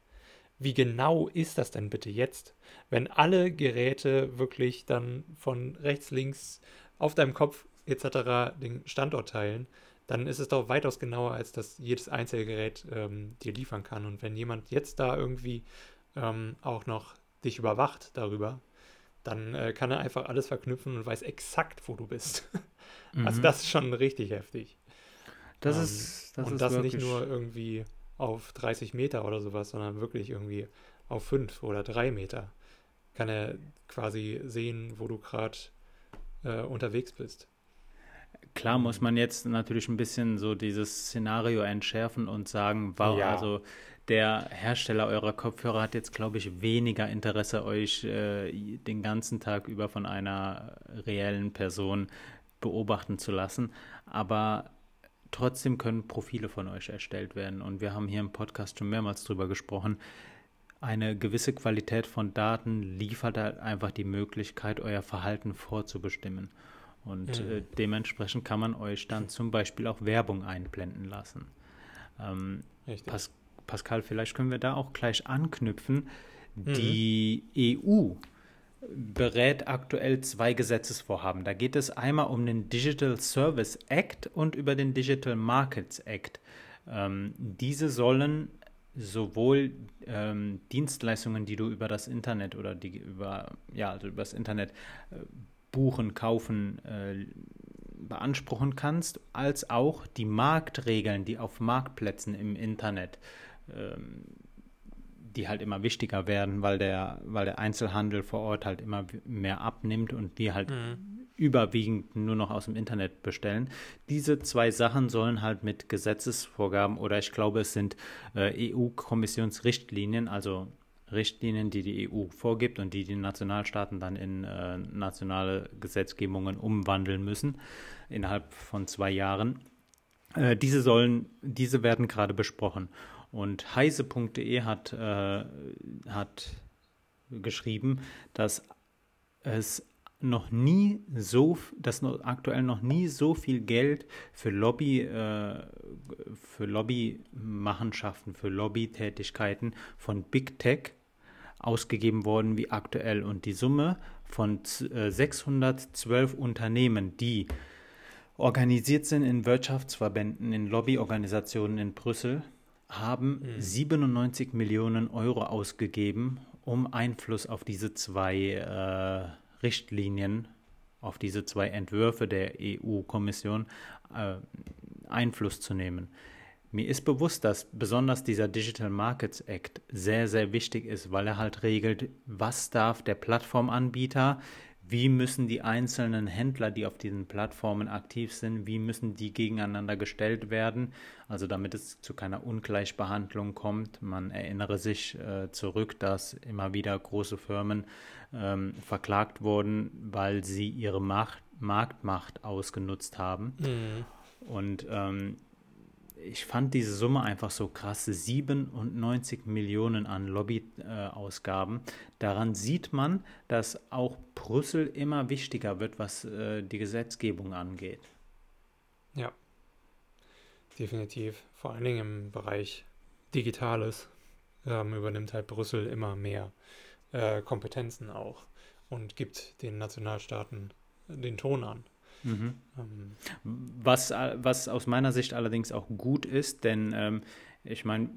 wie 0.59 0.73
genau 0.73 1.27
ist 1.29 1.57
das 1.57 1.71
denn 1.71 1.89
bitte 1.89 2.09
jetzt, 2.09 2.55
wenn 2.89 3.07
alle 3.07 3.51
Geräte 3.51 4.37
wirklich 4.37 4.85
dann 4.85 5.23
von 5.37 5.75
rechts, 5.77 6.11
links 6.11 6.61
auf 6.97 7.15
deinem 7.15 7.33
Kopf 7.33 7.65
etc. 7.85 8.57
den 8.59 8.81
Standort 8.85 9.29
teilen, 9.29 9.67
dann 10.07 10.25
ist 10.25 10.39
es 10.39 10.47
doch 10.47 10.69
weitaus 10.69 10.99
genauer, 10.99 11.31
als 11.33 11.51
dass 11.51 11.77
jedes 11.77 12.09
einzelne 12.09 12.45
Gerät 12.45 12.85
ähm, 12.91 13.35
dir 13.43 13.53
liefern 13.53 13.83
kann. 13.83 14.05
Und 14.05 14.21
wenn 14.21 14.35
jemand 14.35 14.71
jetzt 14.71 14.99
da 14.99 15.15
irgendwie 15.15 15.63
ähm, 16.15 16.55
auch 16.61 16.85
noch 16.85 17.15
dich 17.43 17.59
überwacht 17.59 18.11
darüber, 18.15 18.61
dann 19.23 19.53
äh, 19.53 19.73
kann 19.73 19.91
er 19.91 19.99
einfach 19.99 20.25
alles 20.25 20.47
verknüpfen 20.47 20.95
und 20.95 21.05
weiß 21.05 21.21
exakt, 21.23 21.87
wo 21.87 21.95
du 21.95 22.07
bist. 22.07 22.49
Also 23.13 23.19
mhm. 23.19 23.27
Also 23.27 23.41
das 23.41 23.57
ist 23.57 23.69
schon 23.69 23.93
richtig 23.93 24.31
heftig. 24.31 24.77
Das 25.59 25.75
ähm, 25.75 25.83
ist 25.83 26.37
das 26.37 26.47
und 26.47 26.53
ist 26.53 26.61
das 26.61 26.77
nicht 26.77 26.99
nur 26.99 27.25
irgendwie 27.25 27.83
auf 28.17 28.51
30 28.53 28.93
Meter 28.93 29.25
oder 29.25 29.39
sowas, 29.41 29.69
sondern 29.69 30.01
wirklich 30.01 30.29
irgendwie 30.29 30.67
auf 31.07 31.23
5 31.25 31.63
oder 31.63 31.83
3 31.83 32.11
Meter 32.11 32.51
kann 33.13 33.29
er 33.29 33.55
quasi 33.87 34.41
sehen, 34.43 34.93
wo 34.97 35.07
du 35.07 35.17
gerade 35.17 35.57
äh, 36.43 36.61
unterwegs 36.61 37.11
bist. 37.11 37.47
Klar 38.53 38.77
muss 38.77 39.01
man 39.01 39.17
jetzt 39.17 39.45
natürlich 39.45 39.87
ein 39.87 39.97
bisschen 39.97 40.37
so 40.37 40.55
dieses 40.55 41.07
Szenario 41.07 41.61
entschärfen 41.61 42.27
und 42.27 42.47
sagen, 42.47 42.93
wow, 42.97 43.17
ja. 43.17 43.33
also 43.33 43.61
der 44.07 44.47
Hersteller 44.51 45.07
eurer 45.07 45.33
Kopfhörer 45.33 45.81
hat 45.81 45.93
jetzt, 45.95 46.13
glaube 46.13 46.37
ich, 46.37 46.61
weniger 46.61 47.09
Interesse, 47.09 47.65
euch 47.65 48.03
äh, 48.03 48.77
den 48.77 49.01
ganzen 49.01 49.39
Tag 49.39 49.67
über 49.67 49.89
von 49.89 50.05
einer 50.05 50.77
reellen 51.05 51.51
Person 51.51 52.07
beobachten 52.61 53.17
zu 53.17 53.31
lassen. 53.31 53.73
Aber 54.05 54.71
Trotzdem 55.31 55.77
können 55.77 56.07
Profile 56.07 56.49
von 56.49 56.67
euch 56.67 56.89
erstellt 56.89 57.35
werden. 57.35 57.61
Und 57.61 57.81
wir 57.81 57.93
haben 57.93 58.07
hier 58.07 58.19
im 58.19 58.31
Podcast 58.31 58.79
schon 58.79 58.89
mehrmals 58.89 59.23
drüber 59.23 59.47
gesprochen. 59.47 59.97
Eine 60.79 61.17
gewisse 61.17 61.53
Qualität 61.53 62.05
von 62.05 62.33
Daten 62.33 62.83
liefert 62.83 63.37
halt 63.37 63.59
einfach 63.59 63.91
die 63.91 64.03
Möglichkeit, 64.03 64.79
euer 64.79 65.01
Verhalten 65.01 65.53
vorzubestimmen. 65.53 66.49
Und 67.03 67.43
mhm. 67.43 67.51
äh, 67.51 67.63
dementsprechend 67.77 68.45
kann 68.45 68.59
man 68.59 68.75
euch 68.75 69.07
dann 69.07 69.29
zum 69.29 69.49
Beispiel 69.51 69.87
auch 69.87 70.01
Werbung 70.01 70.43
einblenden 70.43 71.05
lassen. 71.05 71.47
Ähm, 72.19 72.63
Pas 73.05 73.31
Pascal, 73.65 74.01
vielleicht 74.01 74.33
können 74.33 74.49
wir 74.49 74.59
da 74.59 74.75
auch 74.75 74.93
gleich 74.93 75.27
anknüpfen. 75.27 76.07
Mhm. 76.55 76.73
Die 76.73 77.43
EU 77.85 78.13
berät 78.95 79.67
aktuell 79.67 80.21
zwei 80.21 80.53
Gesetzesvorhaben. 80.53 81.43
Da 81.43 81.53
geht 81.53 81.75
es 81.75 81.89
einmal 81.89 82.27
um 82.27 82.45
den 82.45 82.69
Digital 82.69 83.19
Service 83.19 83.77
Act 83.89 84.27
und 84.27 84.55
über 84.55 84.75
den 84.75 84.93
Digital 84.93 85.35
Markets 85.35 85.99
Act. 85.99 86.39
Ähm, 86.87 87.33
diese 87.37 87.89
sollen 87.89 88.49
sowohl 88.95 89.71
ähm, 90.05 90.61
Dienstleistungen, 90.71 91.45
die 91.45 91.55
du 91.55 91.69
über 91.69 91.87
das 91.87 92.07
Internet 92.07 92.55
oder 92.55 92.75
die 92.75 92.97
über 92.97 93.51
ja 93.73 93.91
also 93.91 94.07
über 94.07 94.21
das 94.21 94.33
Internet 94.33 94.71
äh, 95.11 95.17
buchen, 95.71 96.13
kaufen, 96.13 96.79
äh, 96.85 97.25
beanspruchen 97.95 98.75
kannst, 98.75 99.19
als 99.33 99.69
auch 99.69 100.07
die 100.07 100.25
Marktregeln, 100.25 101.25
die 101.25 101.37
auf 101.37 101.59
Marktplätzen 101.59 102.33
im 102.33 102.55
Internet 102.55 103.19
ähm, 103.75 104.23
die 105.37 105.47
halt 105.47 105.61
immer 105.61 105.83
wichtiger 105.83 106.27
werden, 106.27 106.61
weil 106.61 106.77
der, 106.77 107.21
weil 107.23 107.45
der 107.45 107.59
Einzelhandel 107.59 108.23
vor 108.23 108.39
Ort 108.41 108.65
halt 108.65 108.81
immer 108.81 109.05
mehr 109.25 109.61
abnimmt 109.61 110.11
und 110.11 110.37
wir 110.39 110.53
halt 110.53 110.69
mhm. 110.69 111.27
überwiegend 111.35 112.15
nur 112.15 112.35
noch 112.35 112.49
aus 112.49 112.65
dem 112.65 112.75
Internet 112.75 113.23
bestellen. 113.23 113.69
Diese 114.09 114.39
zwei 114.39 114.71
Sachen 114.71 115.09
sollen 115.09 115.41
halt 115.41 115.63
mit 115.63 115.89
Gesetzesvorgaben 115.89 116.97
oder 116.97 117.19
ich 117.19 117.31
glaube, 117.31 117.61
es 117.61 117.73
sind 117.73 117.95
äh, 118.35 118.73
EU-Kommissionsrichtlinien, 118.73 120.27
also 120.27 120.67
Richtlinien, 121.11 121.69
die 121.69 121.83
die 121.83 122.09
EU 122.11 122.27
vorgibt 122.27 122.79
und 122.79 122.93
die 122.93 123.03
die 123.03 123.15
Nationalstaaten 123.15 123.99
dann 123.99 124.15
in 124.15 124.43
äh, 124.43 124.77
nationale 124.77 125.69
Gesetzgebungen 125.79 126.57
umwandeln 126.57 127.23
müssen 127.23 127.59
innerhalb 128.09 128.53
von 128.53 128.87
zwei 128.87 129.11
Jahren. 129.11 129.59
Äh, 130.35 130.55
diese 130.55 130.81
sollen, 130.81 131.29
diese 131.41 131.83
werden 131.83 132.07
gerade 132.07 132.33
besprochen. 132.33 132.89
Und 133.31 133.75
heise.de 133.75 134.61
hat, 134.61 134.93
äh, 134.93 135.45
hat 136.07 136.49
geschrieben, 137.29 137.99
dass 138.33 138.63
es 139.41 139.85
noch 140.19 140.49
nie 140.49 141.03
so, 141.15 141.57
dass 141.77 142.01
noch 142.01 142.21
aktuell 142.23 142.63
noch 142.63 142.81
nie 142.81 143.07
so 143.07 143.35
viel 143.35 143.59
Geld 143.59 144.07
für 144.33 144.49
Lobby, 144.49 145.01
äh, 145.01 145.63
für 146.33 146.65
Lobbymachenschaften, 146.65 148.33
für 148.33 148.49
Lobbytätigkeiten 148.49 149.75
von 149.97 150.23
Big 150.23 150.57
Tech 150.57 150.93
ausgegeben 151.59 152.25
worden 152.25 152.57
wie 152.57 152.71
aktuell. 152.71 153.23
Und 153.23 153.45
die 153.45 153.53
Summe 153.53 153.97
von 154.25 154.61
äh, 154.91 155.11
612 155.11 156.33
Unternehmen, 156.33 157.15
die 157.17 157.47
organisiert 158.37 159.05
sind 159.05 159.23
in 159.23 159.45
Wirtschaftsverbänden, 159.45 160.53
in 160.53 160.67
Lobbyorganisationen 160.67 161.77
in 161.77 161.93
Brüssel, 161.93 162.43
haben 162.89 163.41
mhm. 163.41 163.61
97 163.61 164.53
Millionen 164.53 165.09
Euro 165.09 165.43
ausgegeben, 165.43 166.39
um 166.63 166.93
Einfluss 166.93 167.47
auf 167.47 167.63
diese 167.63 167.93
zwei 167.93 168.53
äh, 168.53 169.63
Richtlinien, 169.63 170.47
auf 171.01 171.17
diese 171.17 171.45
zwei 171.45 171.69
Entwürfe 171.69 172.27
der 172.27 172.53
EU-Kommission 172.61 173.65
äh, 174.13 174.35
Einfluss 175.09 175.59
zu 175.59 175.73
nehmen. 175.73 176.09
Mir 176.71 176.87
ist 176.87 177.05
bewusst, 177.05 177.45
dass 177.45 177.65
besonders 177.71 178.23
dieser 178.23 178.47
Digital 178.47 178.89
Markets 178.89 179.41
Act 179.41 179.81
sehr, 179.89 180.27
sehr 180.27 180.51
wichtig 180.51 180.85
ist, 180.85 181.11
weil 181.11 181.27
er 181.27 181.37
halt 181.37 181.63
regelt, 181.63 182.09
was 182.25 182.69
darf 182.69 183.01
der 183.01 183.15
Plattformanbieter, 183.15 184.41
wie 184.89 185.09
müssen 185.09 185.47
die 185.47 185.61
einzelnen 185.61 186.27
Händler, 186.27 186.71
die 186.71 186.85
auf 186.85 186.97
diesen 186.97 187.25
Plattformen 187.25 187.87
aktiv 187.87 188.33
sind, 188.33 188.67
wie 188.67 188.79
müssen 188.79 189.15
die 189.15 189.33
gegeneinander 189.33 189.97
gestellt 189.97 190.49
werden, 190.49 190.93
also 191.27 191.47
damit 191.47 191.73
es 191.73 192.01
zu 192.01 192.13
keiner 192.13 192.45
Ungleichbehandlung 192.45 193.53
kommt. 193.53 194.01
Man 194.01 194.31
erinnere 194.31 194.77
sich 194.77 195.17
äh, 195.19 195.51
zurück, 195.51 195.99
dass 195.99 196.33
immer 196.33 196.73
wieder 196.73 196.97
große 196.97 197.37
Firmen 197.37 197.85
ähm, 198.33 198.75
verklagt 198.81 199.41
wurden, 199.41 199.91
weil 200.11 200.43
sie 200.43 200.69
ihre 200.69 201.01
Macht, 201.01 201.43
Marktmacht 201.59 202.43
ausgenutzt 202.43 203.17
haben. 203.17 203.55
Mhm. 203.59 204.05
Und 204.47 204.85
ähm, 204.89 205.37
ich 206.27 206.45
fand 206.45 206.73
diese 206.73 206.93
Summe 206.95 207.21
einfach 207.21 207.51
so 207.51 207.67
krass. 207.67 208.05
97 208.05 209.45
Millionen 209.45 210.05
an 210.05 210.27
Lobbyausgaben. 210.27 211.77
Äh, 211.77 211.91
Daran 212.19 212.55
sieht 212.55 212.93
man, 212.93 213.23
dass 213.47 213.79
auch 213.91 214.17
Brüssel 214.35 214.87
immer 214.87 215.29
wichtiger 215.29 215.79
wird, 215.79 215.99
was 215.99 216.25
äh, 216.25 216.63
die 216.63 216.77
Gesetzgebung 216.77 217.53
angeht. 217.53 218.01
Ja, 219.15 219.31
definitiv. 220.77 221.41
Vor 221.53 221.73
allen 221.73 221.83
Dingen 221.83 221.99
im 221.99 222.31
Bereich 222.31 222.85
Digitales 223.33 224.09
ähm, 224.65 224.93
übernimmt 224.93 225.33
halt 225.33 225.47
Brüssel 225.47 225.87
immer 225.87 226.15
mehr 226.15 226.51
äh, 227.11 227.41
Kompetenzen 227.41 228.09
auch 228.09 228.43
und 228.89 229.15
gibt 229.15 229.61
den 229.61 229.77
Nationalstaaten 229.77 230.71
den 231.07 231.37
Ton 231.37 231.63
an. 231.63 231.83
Mhm. 232.23 232.55
Was, 233.43 234.11
was 234.11 234.67
aus 234.67 234.87
meiner 234.87 235.11
Sicht 235.11 235.33
allerdings 235.33 235.71
auch 235.71 235.87
gut 235.87 236.25
ist, 236.25 236.63
denn 236.63 236.93
ähm, 236.95 237.21
ich 237.63 237.85
meine, 237.85 238.09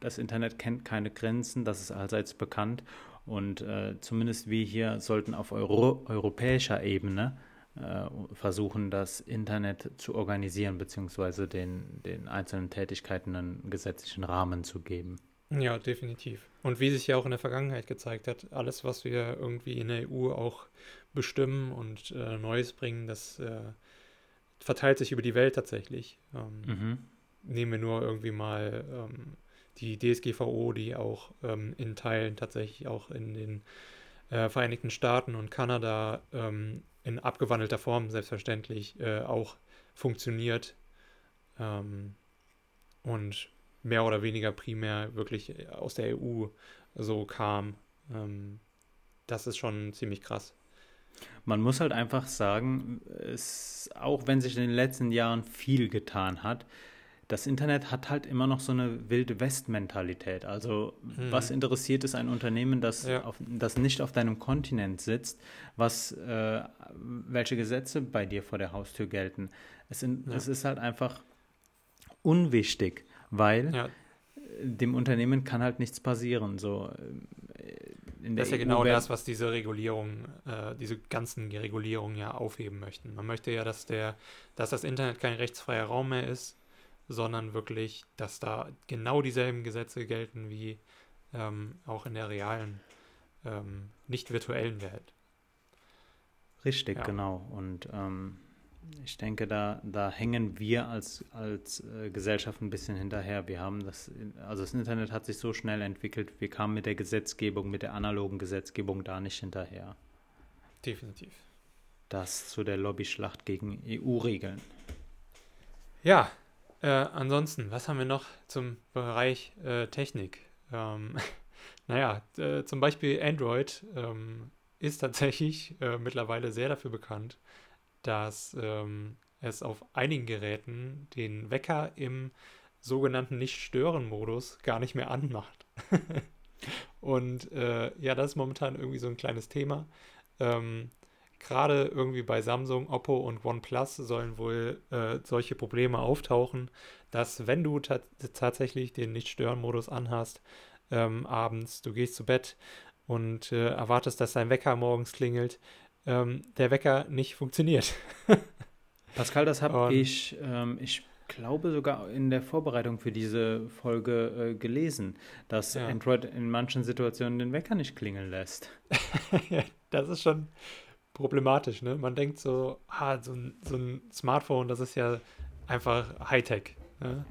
das 0.00 0.18
Internet 0.18 0.58
kennt 0.58 0.84
keine 0.84 1.10
Grenzen, 1.10 1.64
das 1.64 1.80
ist 1.80 1.90
allseits 1.90 2.34
bekannt. 2.34 2.82
Und 3.26 3.60
äh, 3.60 4.00
zumindest 4.00 4.48
wir 4.48 4.64
hier 4.64 5.00
sollten 5.00 5.34
auf 5.34 5.52
Euro 5.52 6.04
europäischer 6.06 6.82
Ebene 6.82 7.36
äh, 7.76 8.06
versuchen, 8.32 8.90
das 8.90 9.20
Internet 9.20 9.92
zu 9.98 10.14
organisieren, 10.14 10.78
beziehungsweise 10.78 11.46
den, 11.46 12.02
den 12.02 12.28
einzelnen 12.28 12.70
Tätigkeiten 12.70 13.36
einen 13.36 13.70
gesetzlichen 13.70 14.24
Rahmen 14.24 14.64
zu 14.64 14.80
geben. 14.80 15.16
Ja, 15.50 15.78
definitiv. 15.78 16.48
Und 16.62 16.78
wie 16.78 16.90
sich 16.90 17.06
ja 17.06 17.16
auch 17.16 17.24
in 17.24 17.30
der 17.30 17.38
Vergangenheit 17.38 17.86
gezeigt 17.86 18.28
hat, 18.28 18.52
alles, 18.52 18.84
was 18.84 19.04
wir 19.04 19.36
irgendwie 19.38 19.78
in 19.78 19.88
der 19.88 20.08
EU 20.08 20.30
auch 20.30 20.66
bestimmen 21.12 21.72
und 21.72 22.12
äh, 22.12 22.38
Neues 22.38 22.72
bringen, 22.72 23.06
das 23.06 23.40
äh, 23.40 23.60
verteilt 24.60 24.98
sich 24.98 25.10
über 25.10 25.22
die 25.22 25.34
Welt 25.34 25.54
tatsächlich. 25.56 26.18
Ähm, 26.34 26.62
mhm. 26.66 26.98
Nehmen 27.42 27.72
wir 27.72 27.78
nur 27.78 28.02
irgendwie 28.02 28.30
mal 28.30 28.84
ähm, 28.92 29.36
die 29.78 29.98
DSGVO, 29.98 30.72
die 30.72 30.94
auch 30.94 31.32
ähm, 31.42 31.74
in 31.78 31.96
Teilen 31.96 32.36
tatsächlich 32.36 32.86
auch 32.86 33.10
in 33.10 33.34
den 33.34 33.62
äh, 34.28 34.48
Vereinigten 34.48 34.90
Staaten 34.90 35.34
und 35.34 35.50
Kanada 35.50 36.22
ähm, 36.32 36.82
in 37.02 37.18
abgewandelter 37.18 37.78
Form 37.78 38.10
selbstverständlich 38.10 39.00
äh, 39.00 39.20
auch 39.20 39.56
funktioniert. 39.94 40.76
Ähm, 41.58 42.14
und 43.02 43.50
mehr 43.82 44.04
oder 44.04 44.22
weniger 44.22 44.52
primär 44.52 45.14
wirklich 45.14 45.68
aus 45.70 45.94
der 45.94 46.18
EU 46.18 46.46
so 46.94 47.24
kam. 47.24 47.74
Ähm, 48.12 48.60
das 49.26 49.46
ist 49.46 49.56
schon 49.56 49.92
ziemlich 49.92 50.20
krass. 50.20 50.54
Man 51.44 51.60
muss 51.60 51.80
halt 51.80 51.92
einfach 51.92 52.26
sagen, 52.26 53.00
es, 53.18 53.90
auch 53.94 54.26
wenn 54.26 54.40
sich 54.40 54.56
in 54.56 54.62
den 54.62 54.70
letzten 54.70 55.12
Jahren 55.12 55.44
viel 55.44 55.88
getan 55.88 56.42
hat, 56.42 56.66
das 57.28 57.46
Internet 57.46 57.92
hat 57.92 58.10
halt 58.10 58.26
immer 58.26 58.48
noch 58.48 58.58
so 58.58 58.72
eine 58.72 59.08
wilde 59.08 59.38
West-Mentalität. 59.38 60.44
Also, 60.44 60.94
hm. 61.02 61.30
was 61.30 61.52
interessiert 61.52 62.02
es 62.02 62.16
ein 62.16 62.28
Unternehmen, 62.28 62.80
das, 62.80 63.06
ja. 63.06 63.22
auf, 63.22 63.36
das 63.38 63.78
nicht 63.78 64.00
auf 64.00 64.10
deinem 64.10 64.40
Kontinent 64.40 65.00
sitzt, 65.00 65.40
was, 65.76 66.10
äh, 66.12 66.62
welche 66.92 67.56
Gesetze 67.56 68.02
bei 68.02 68.26
dir 68.26 68.42
vor 68.42 68.58
der 68.58 68.72
Haustür 68.72 69.06
gelten? 69.06 69.50
Es, 69.88 70.02
in, 70.02 70.24
ja. 70.26 70.34
es 70.34 70.48
ist 70.48 70.64
halt 70.64 70.80
einfach 70.80 71.22
unwichtig 72.22 73.04
weil 73.30 73.74
ja. 73.74 73.88
dem 74.62 74.94
Unternehmen 74.94 75.44
kann 75.44 75.62
halt 75.62 75.78
nichts 75.78 76.00
passieren. 76.00 76.58
So, 76.58 76.90
äh, 77.54 77.94
das 78.22 78.48
ist 78.48 78.52
ja 78.52 78.58
genau 78.58 78.84
das, 78.84 79.08
was 79.08 79.24
diese 79.24 79.50
Regulierung, 79.50 80.26
äh, 80.46 80.74
diese 80.76 80.98
ganzen 80.98 81.50
Regulierungen 81.50 82.16
ja 82.16 82.32
aufheben 82.32 82.78
möchten. 82.78 83.14
Man 83.14 83.26
möchte 83.26 83.50
ja, 83.50 83.64
dass 83.64 83.86
der, 83.86 84.16
dass 84.56 84.70
das 84.70 84.84
Internet 84.84 85.20
kein 85.20 85.34
rechtsfreier 85.34 85.86
Raum 85.86 86.10
mehr 86.10 86.28
ist, 86.28 86.58
sondern 87.08 87.54
wirklich, 87.54 88.04
dass 88.16 88.38
da 88.38 88.68
genau 88.86 89.22
dieselben 89.22 89.64
Gesetze 89.64 90.06
gelten 90.06 90.50
wie 90.50 90.78
ähm, 91.32 91.78
auch 91.86 92.06
in 92.06 92.14
der 92.14 92.28
realen, 92.28 92.80
ähm, 93.44 93.90
nicht 94.06 94.30
virtuellen 94.32 94.82
Welt. 94.82 95.12
Richtig, 96.64 96.98
ja. 96.98 97.04
genau. 97.04 97.46
Und 97.50 97.88
ähm, 97.92 98.38
ich 99.04 99.16
denke, 99.16 99.46
da, 99.46 99.80
da 99.84 100.10
hängen 100.10 100.58
wir 100.58 100.88
als, 100.88 101.24
als 101.32 101.80
äh, 101.80 102.10
Gesellschaft 102.10 102.60
ein 102.60 102.70
bisschen 102.70 102.96
hinterher. 102.96 103.48
Wir 103.48 103.60
haben 103.60 103.84
das, 103.84 104.10
also 104.46 104.62
das 104.62 104.74
Internet 104.74 105.12
hat 105.12 105.26
sich 105.26 105.38
so 105.38 105.52
schnell 105.52 105.82
entwickelt, 105.82 106.32
wir 106.40 106.48
kamen 106.48 106.74
mit 106.74 106.86
der 106.86 106.94
Gesetzgebung, 106.94 107.70
mit 107.70 107.82
der 107.82 107.94
analogen 107.94 108.38
Gesetzgebung 108.38 109.04
da 109.04 109.20
nicht 109.20 109.40
hinterher. 109.40 109.96
Definitiv. 110.84 111.34
Das 112.08 112.48
zu 112.48 112.64
der 112.64 112.76
Lobbyschlacht 112.76 113.46
gegen 113.46 113.82
EU-Regeln. 113.86 114.60
Ja, 116.02 116.30
äh, 116.82 116.88
ansonsten, 116.88 117.70
was 117.70 117.88
haben 117.88 117.98
wir 117.98 118.06
noch 118.06 118.24
zum 118.46 118.78
Bereich 118.94 119.52
äh, 119.62 119.86
Technik? 119.88 120.38
Ähm, 120.72 121.16
naja, 121.86 122.22
äh, 122.38 122.64
zum 122.64 122.80
Beispiel 122.80 123.22
Android 123.22 123.84
ähm, 123.94 124.50
ist 124.78 124.98
tatsächlich 124.98 125.80
äh, 125.80 125.98
mittlerweile 125.98 126.52
sehr 126.52 126.68
dafür 126.68 126.90
bekannt, 126.90 127.38
dass 128.02 128.56
ähm, 128.60 129.16
es 129.40 129.62
auf 129.62 129.84
einigen 129.94 130.26
Geräten 130.26 131.08
den 131.16 131.50
Wecker 131.50 131.92
im 131.96 132.30
sogenannten 132.80 133.38
Nicht-Stören-Modus 133.38 134.58
gar 134.62 134.78
nicht 134.78 134.94
mehr 134.94 135.10
anmacht. 135.10 135.66
und 137.00 137.50
äh, 137.52 137.92
ja, 137.98 138.14
das 138.14 138.32
ist 138.32 138.36
momentan 138.36 138.76
irgendwie 138.76 138.98
so 138.98 139.08
ein 139.08 139.16
kleines 139.16 139.48
Thema. 139.48 139.86
Ähm, 140.38 140.90
Gerade 141.38 141.86
irgendwie 141.86 142.22
bei 142.22 142.42
Samsung, 142.42 142.90
Oppo 142.90 143.16
und 143.16 143.44
OnePlus 143.44 143.96
sollen 143.96 144.36
wohl 144.36 144.82
äh, 144.90 145.20
solche 145.24 145.54
Probleme 145.54 145.98
auftauchen, 145.98 146.70
dass 147.10 147.46
wenn 147.46 147.64
du 147.64 147.80
tatsächlich 147.80 148.92
den 148.92 149.12
Nicht-Stören-Modus 149.12 149.88
anhast, 149.88 150.42
ähm, 150.90 151.24
abends, 151.26 151.80
du 151.80 151.94
gehst 151.94 152.14
zu 152.14 152.26
Bett 152.26 152.58
und 153.06 153.52
äh, 153.52 153.68
erwartest, 153.70 154.20
dass 154.20 154.34
dein 154.34 154.50
Wecker 154.50 154.76
morgens 154.76 155.12
klingelt, 155.12 155.58
ähm, 156.06 156.42
der 156.56 156.70
Wecker 156.70 157.06
nicht 157.08 157.34
funktioniert. 157.34 157.94
Pascal, 159.14 159.44
das 159.44 159.62
habe 159.62 159.92
ich, 159.92 160.36
ähm, 160.42 160.78
ich 160.80 161.02
glaube 161.28 161.70
sogar 161.70 162.10
in 162.10 162.30
der 162.30 162.42
Vorbereitung 162.42 162.98
für 162.98 163.12
diese 163.12 163.68
Folge 163.68 164.50
äh, 164.52 164.54
gelesen, 164.54 165.16
dass 165.48 165.74
ja. 165.74 165.86
Android 165.86 166.24
in 166.24 166.50
manchen 166.50 166.84
Situationen 166.84 167.38
den 167.38 167.52
Wecker 167.52 167.74
nicht 167.74 167.96
klingeln 167.96 168.30
lässt. 168.30 168.70
das 169.90 170.08
ist 170.08 170.22
schon 170.22 170.48
problematisch, 171.12 171.82
ne? 171.82 171.96
Man 171.96 172.14
denkt 172.14 172.38
so, 172.38 172.78
ah, 172.88 173.20
so 173.20 173.32
ein, 173.32 173.54
so 173.62 173.76
ein 173.76 174.02
Smartphone, 174.12 174.68
das 174.68 174.80
ist 174.80 174.94
ja 174.94 175.20
einfach 175.66 176.30
Hightech. 176.30 176.76
Ne? 177.00 177.24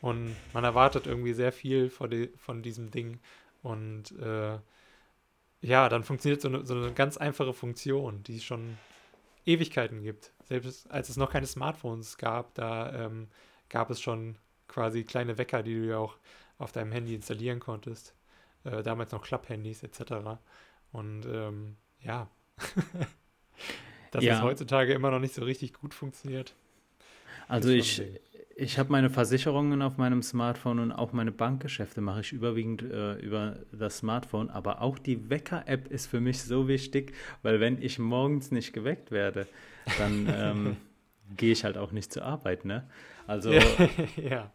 Und 0.00 0.36
man 0.52 0.64
erwartet 0.64 1.06
irgendwie 1.06 1.32
sehr 1.32 1.52
viel 1.52 1.90
von, 1.90 2.10
die, 2.10 2.30
von 2.36 2.62
diesem 2.62 2.90
Ding 2.90 3.18
Und 3.62 4.12
äh, 4.20 4.58
ja, 5.66 5.88
dann 5.88 6.04
funktioniert 6.04 6.40
so 6.40 6.48
eine, 6.48 6.64
so 6.64 6.74
eine 6.74 6.92
ganz 6.92 7.16
einfache 7.16 7.52
Funktion, 7.52 8.22
die 8.22 8.36
es 8.36 8.44
schon 8.44 8.78
Ewigkeiten 9.44 10.02
gibt. 10.02 10.32
Selbst 10.44 10.88
als 10.90 11.08
es 11.08 11.16
noch 11.16 11.30
keine 11.30 11.46
Smartphones 11.46 12.18
gab, 12.18 12.54
da 12.54 13.06
ähm, 13.06 13.28
gab 13.68 13.90
es 13.90 14.00
schon 14.00 14.36
quasi 14.68 15.02
kleine 15.02 15.38
Wecker, 15.38 15.64
die 15.64 15.74
du 15.74 15.86
ja 15.86 15.98
auch 15.98 16.18
auf 16.58 16.70
deinem 16.70 16.92
Handy 16.92 17.14
installieren 17.14 17.58
konntest. 17.58 18.14
Äh, 18.62 18.84
damals 18.84 19.10
noch 19.10 19.22
Klapphandys 19.22 19.82
etc. 19.82 20.38
Und 20.92 21.26
ähm, 21.26 21.76
ja, 22.00 22.30
dass 24.12 24.22
ja. 24.22 24.36
es 24.36 24.42
heutzutage 24.42 24.94
immer 24.94 25.10
noch 25.10 25.20
nicht 25.20 25.34
so 25.34 25.42
richtig 25.42 25.74
gut 25.74 25.94
funktioniert. 25.94 26.54
Also 27.48 27.70
ich, 27.70 28.02
ich 28.58 28.78
habe 28.78 28.90
meine 28.90 29.10
Versicherungen 29.10 29.82
auf 29.82 29.98
meinem 29.98 30.22
Smartphone 30.22 30.78
und 30.78 30.90
auch 30.90 31.12
meine 31.12 31.30
Bankgeschäfte 31.30 32.00
mache 32.00 32.20
ich 32.20 32.32
überwiegend 32.32 32.82
äh, 32.82 33.14
über 33.16 33.58
das 33.70 33.98
Smartphone. 33.98 34.48
Aber 34.48 34.80
auch 34.80 34.98
die 34.98 35.28
Wecker-App 35.28 35.88
ist 35.88 36.06
für 36.06 36.20
mich 36.20 36.42
so 36.42 36.66
wichtig, 36.66 37.12
weil 37.42 37.60
wenn 37.60 37.80
ich 37.82 37.98
morgens 37.98 38.50
nicht 38.50 38.72
geweckt 38.72 39.10
werde, 39.10 39.46
dann 39.98 40.26
ähm, 40.34 40.76
gehe 41.36 41.52
ich 41.52 41.64
halt 41.64 41.76
auch 41.76 41.92
nicht 41.92 42.10
zur 42.10 42.24
Arbeit. 42.24 42.64
Ne? 42.64 42.88
Also 43.26 43.52
ja. 44.16 44.50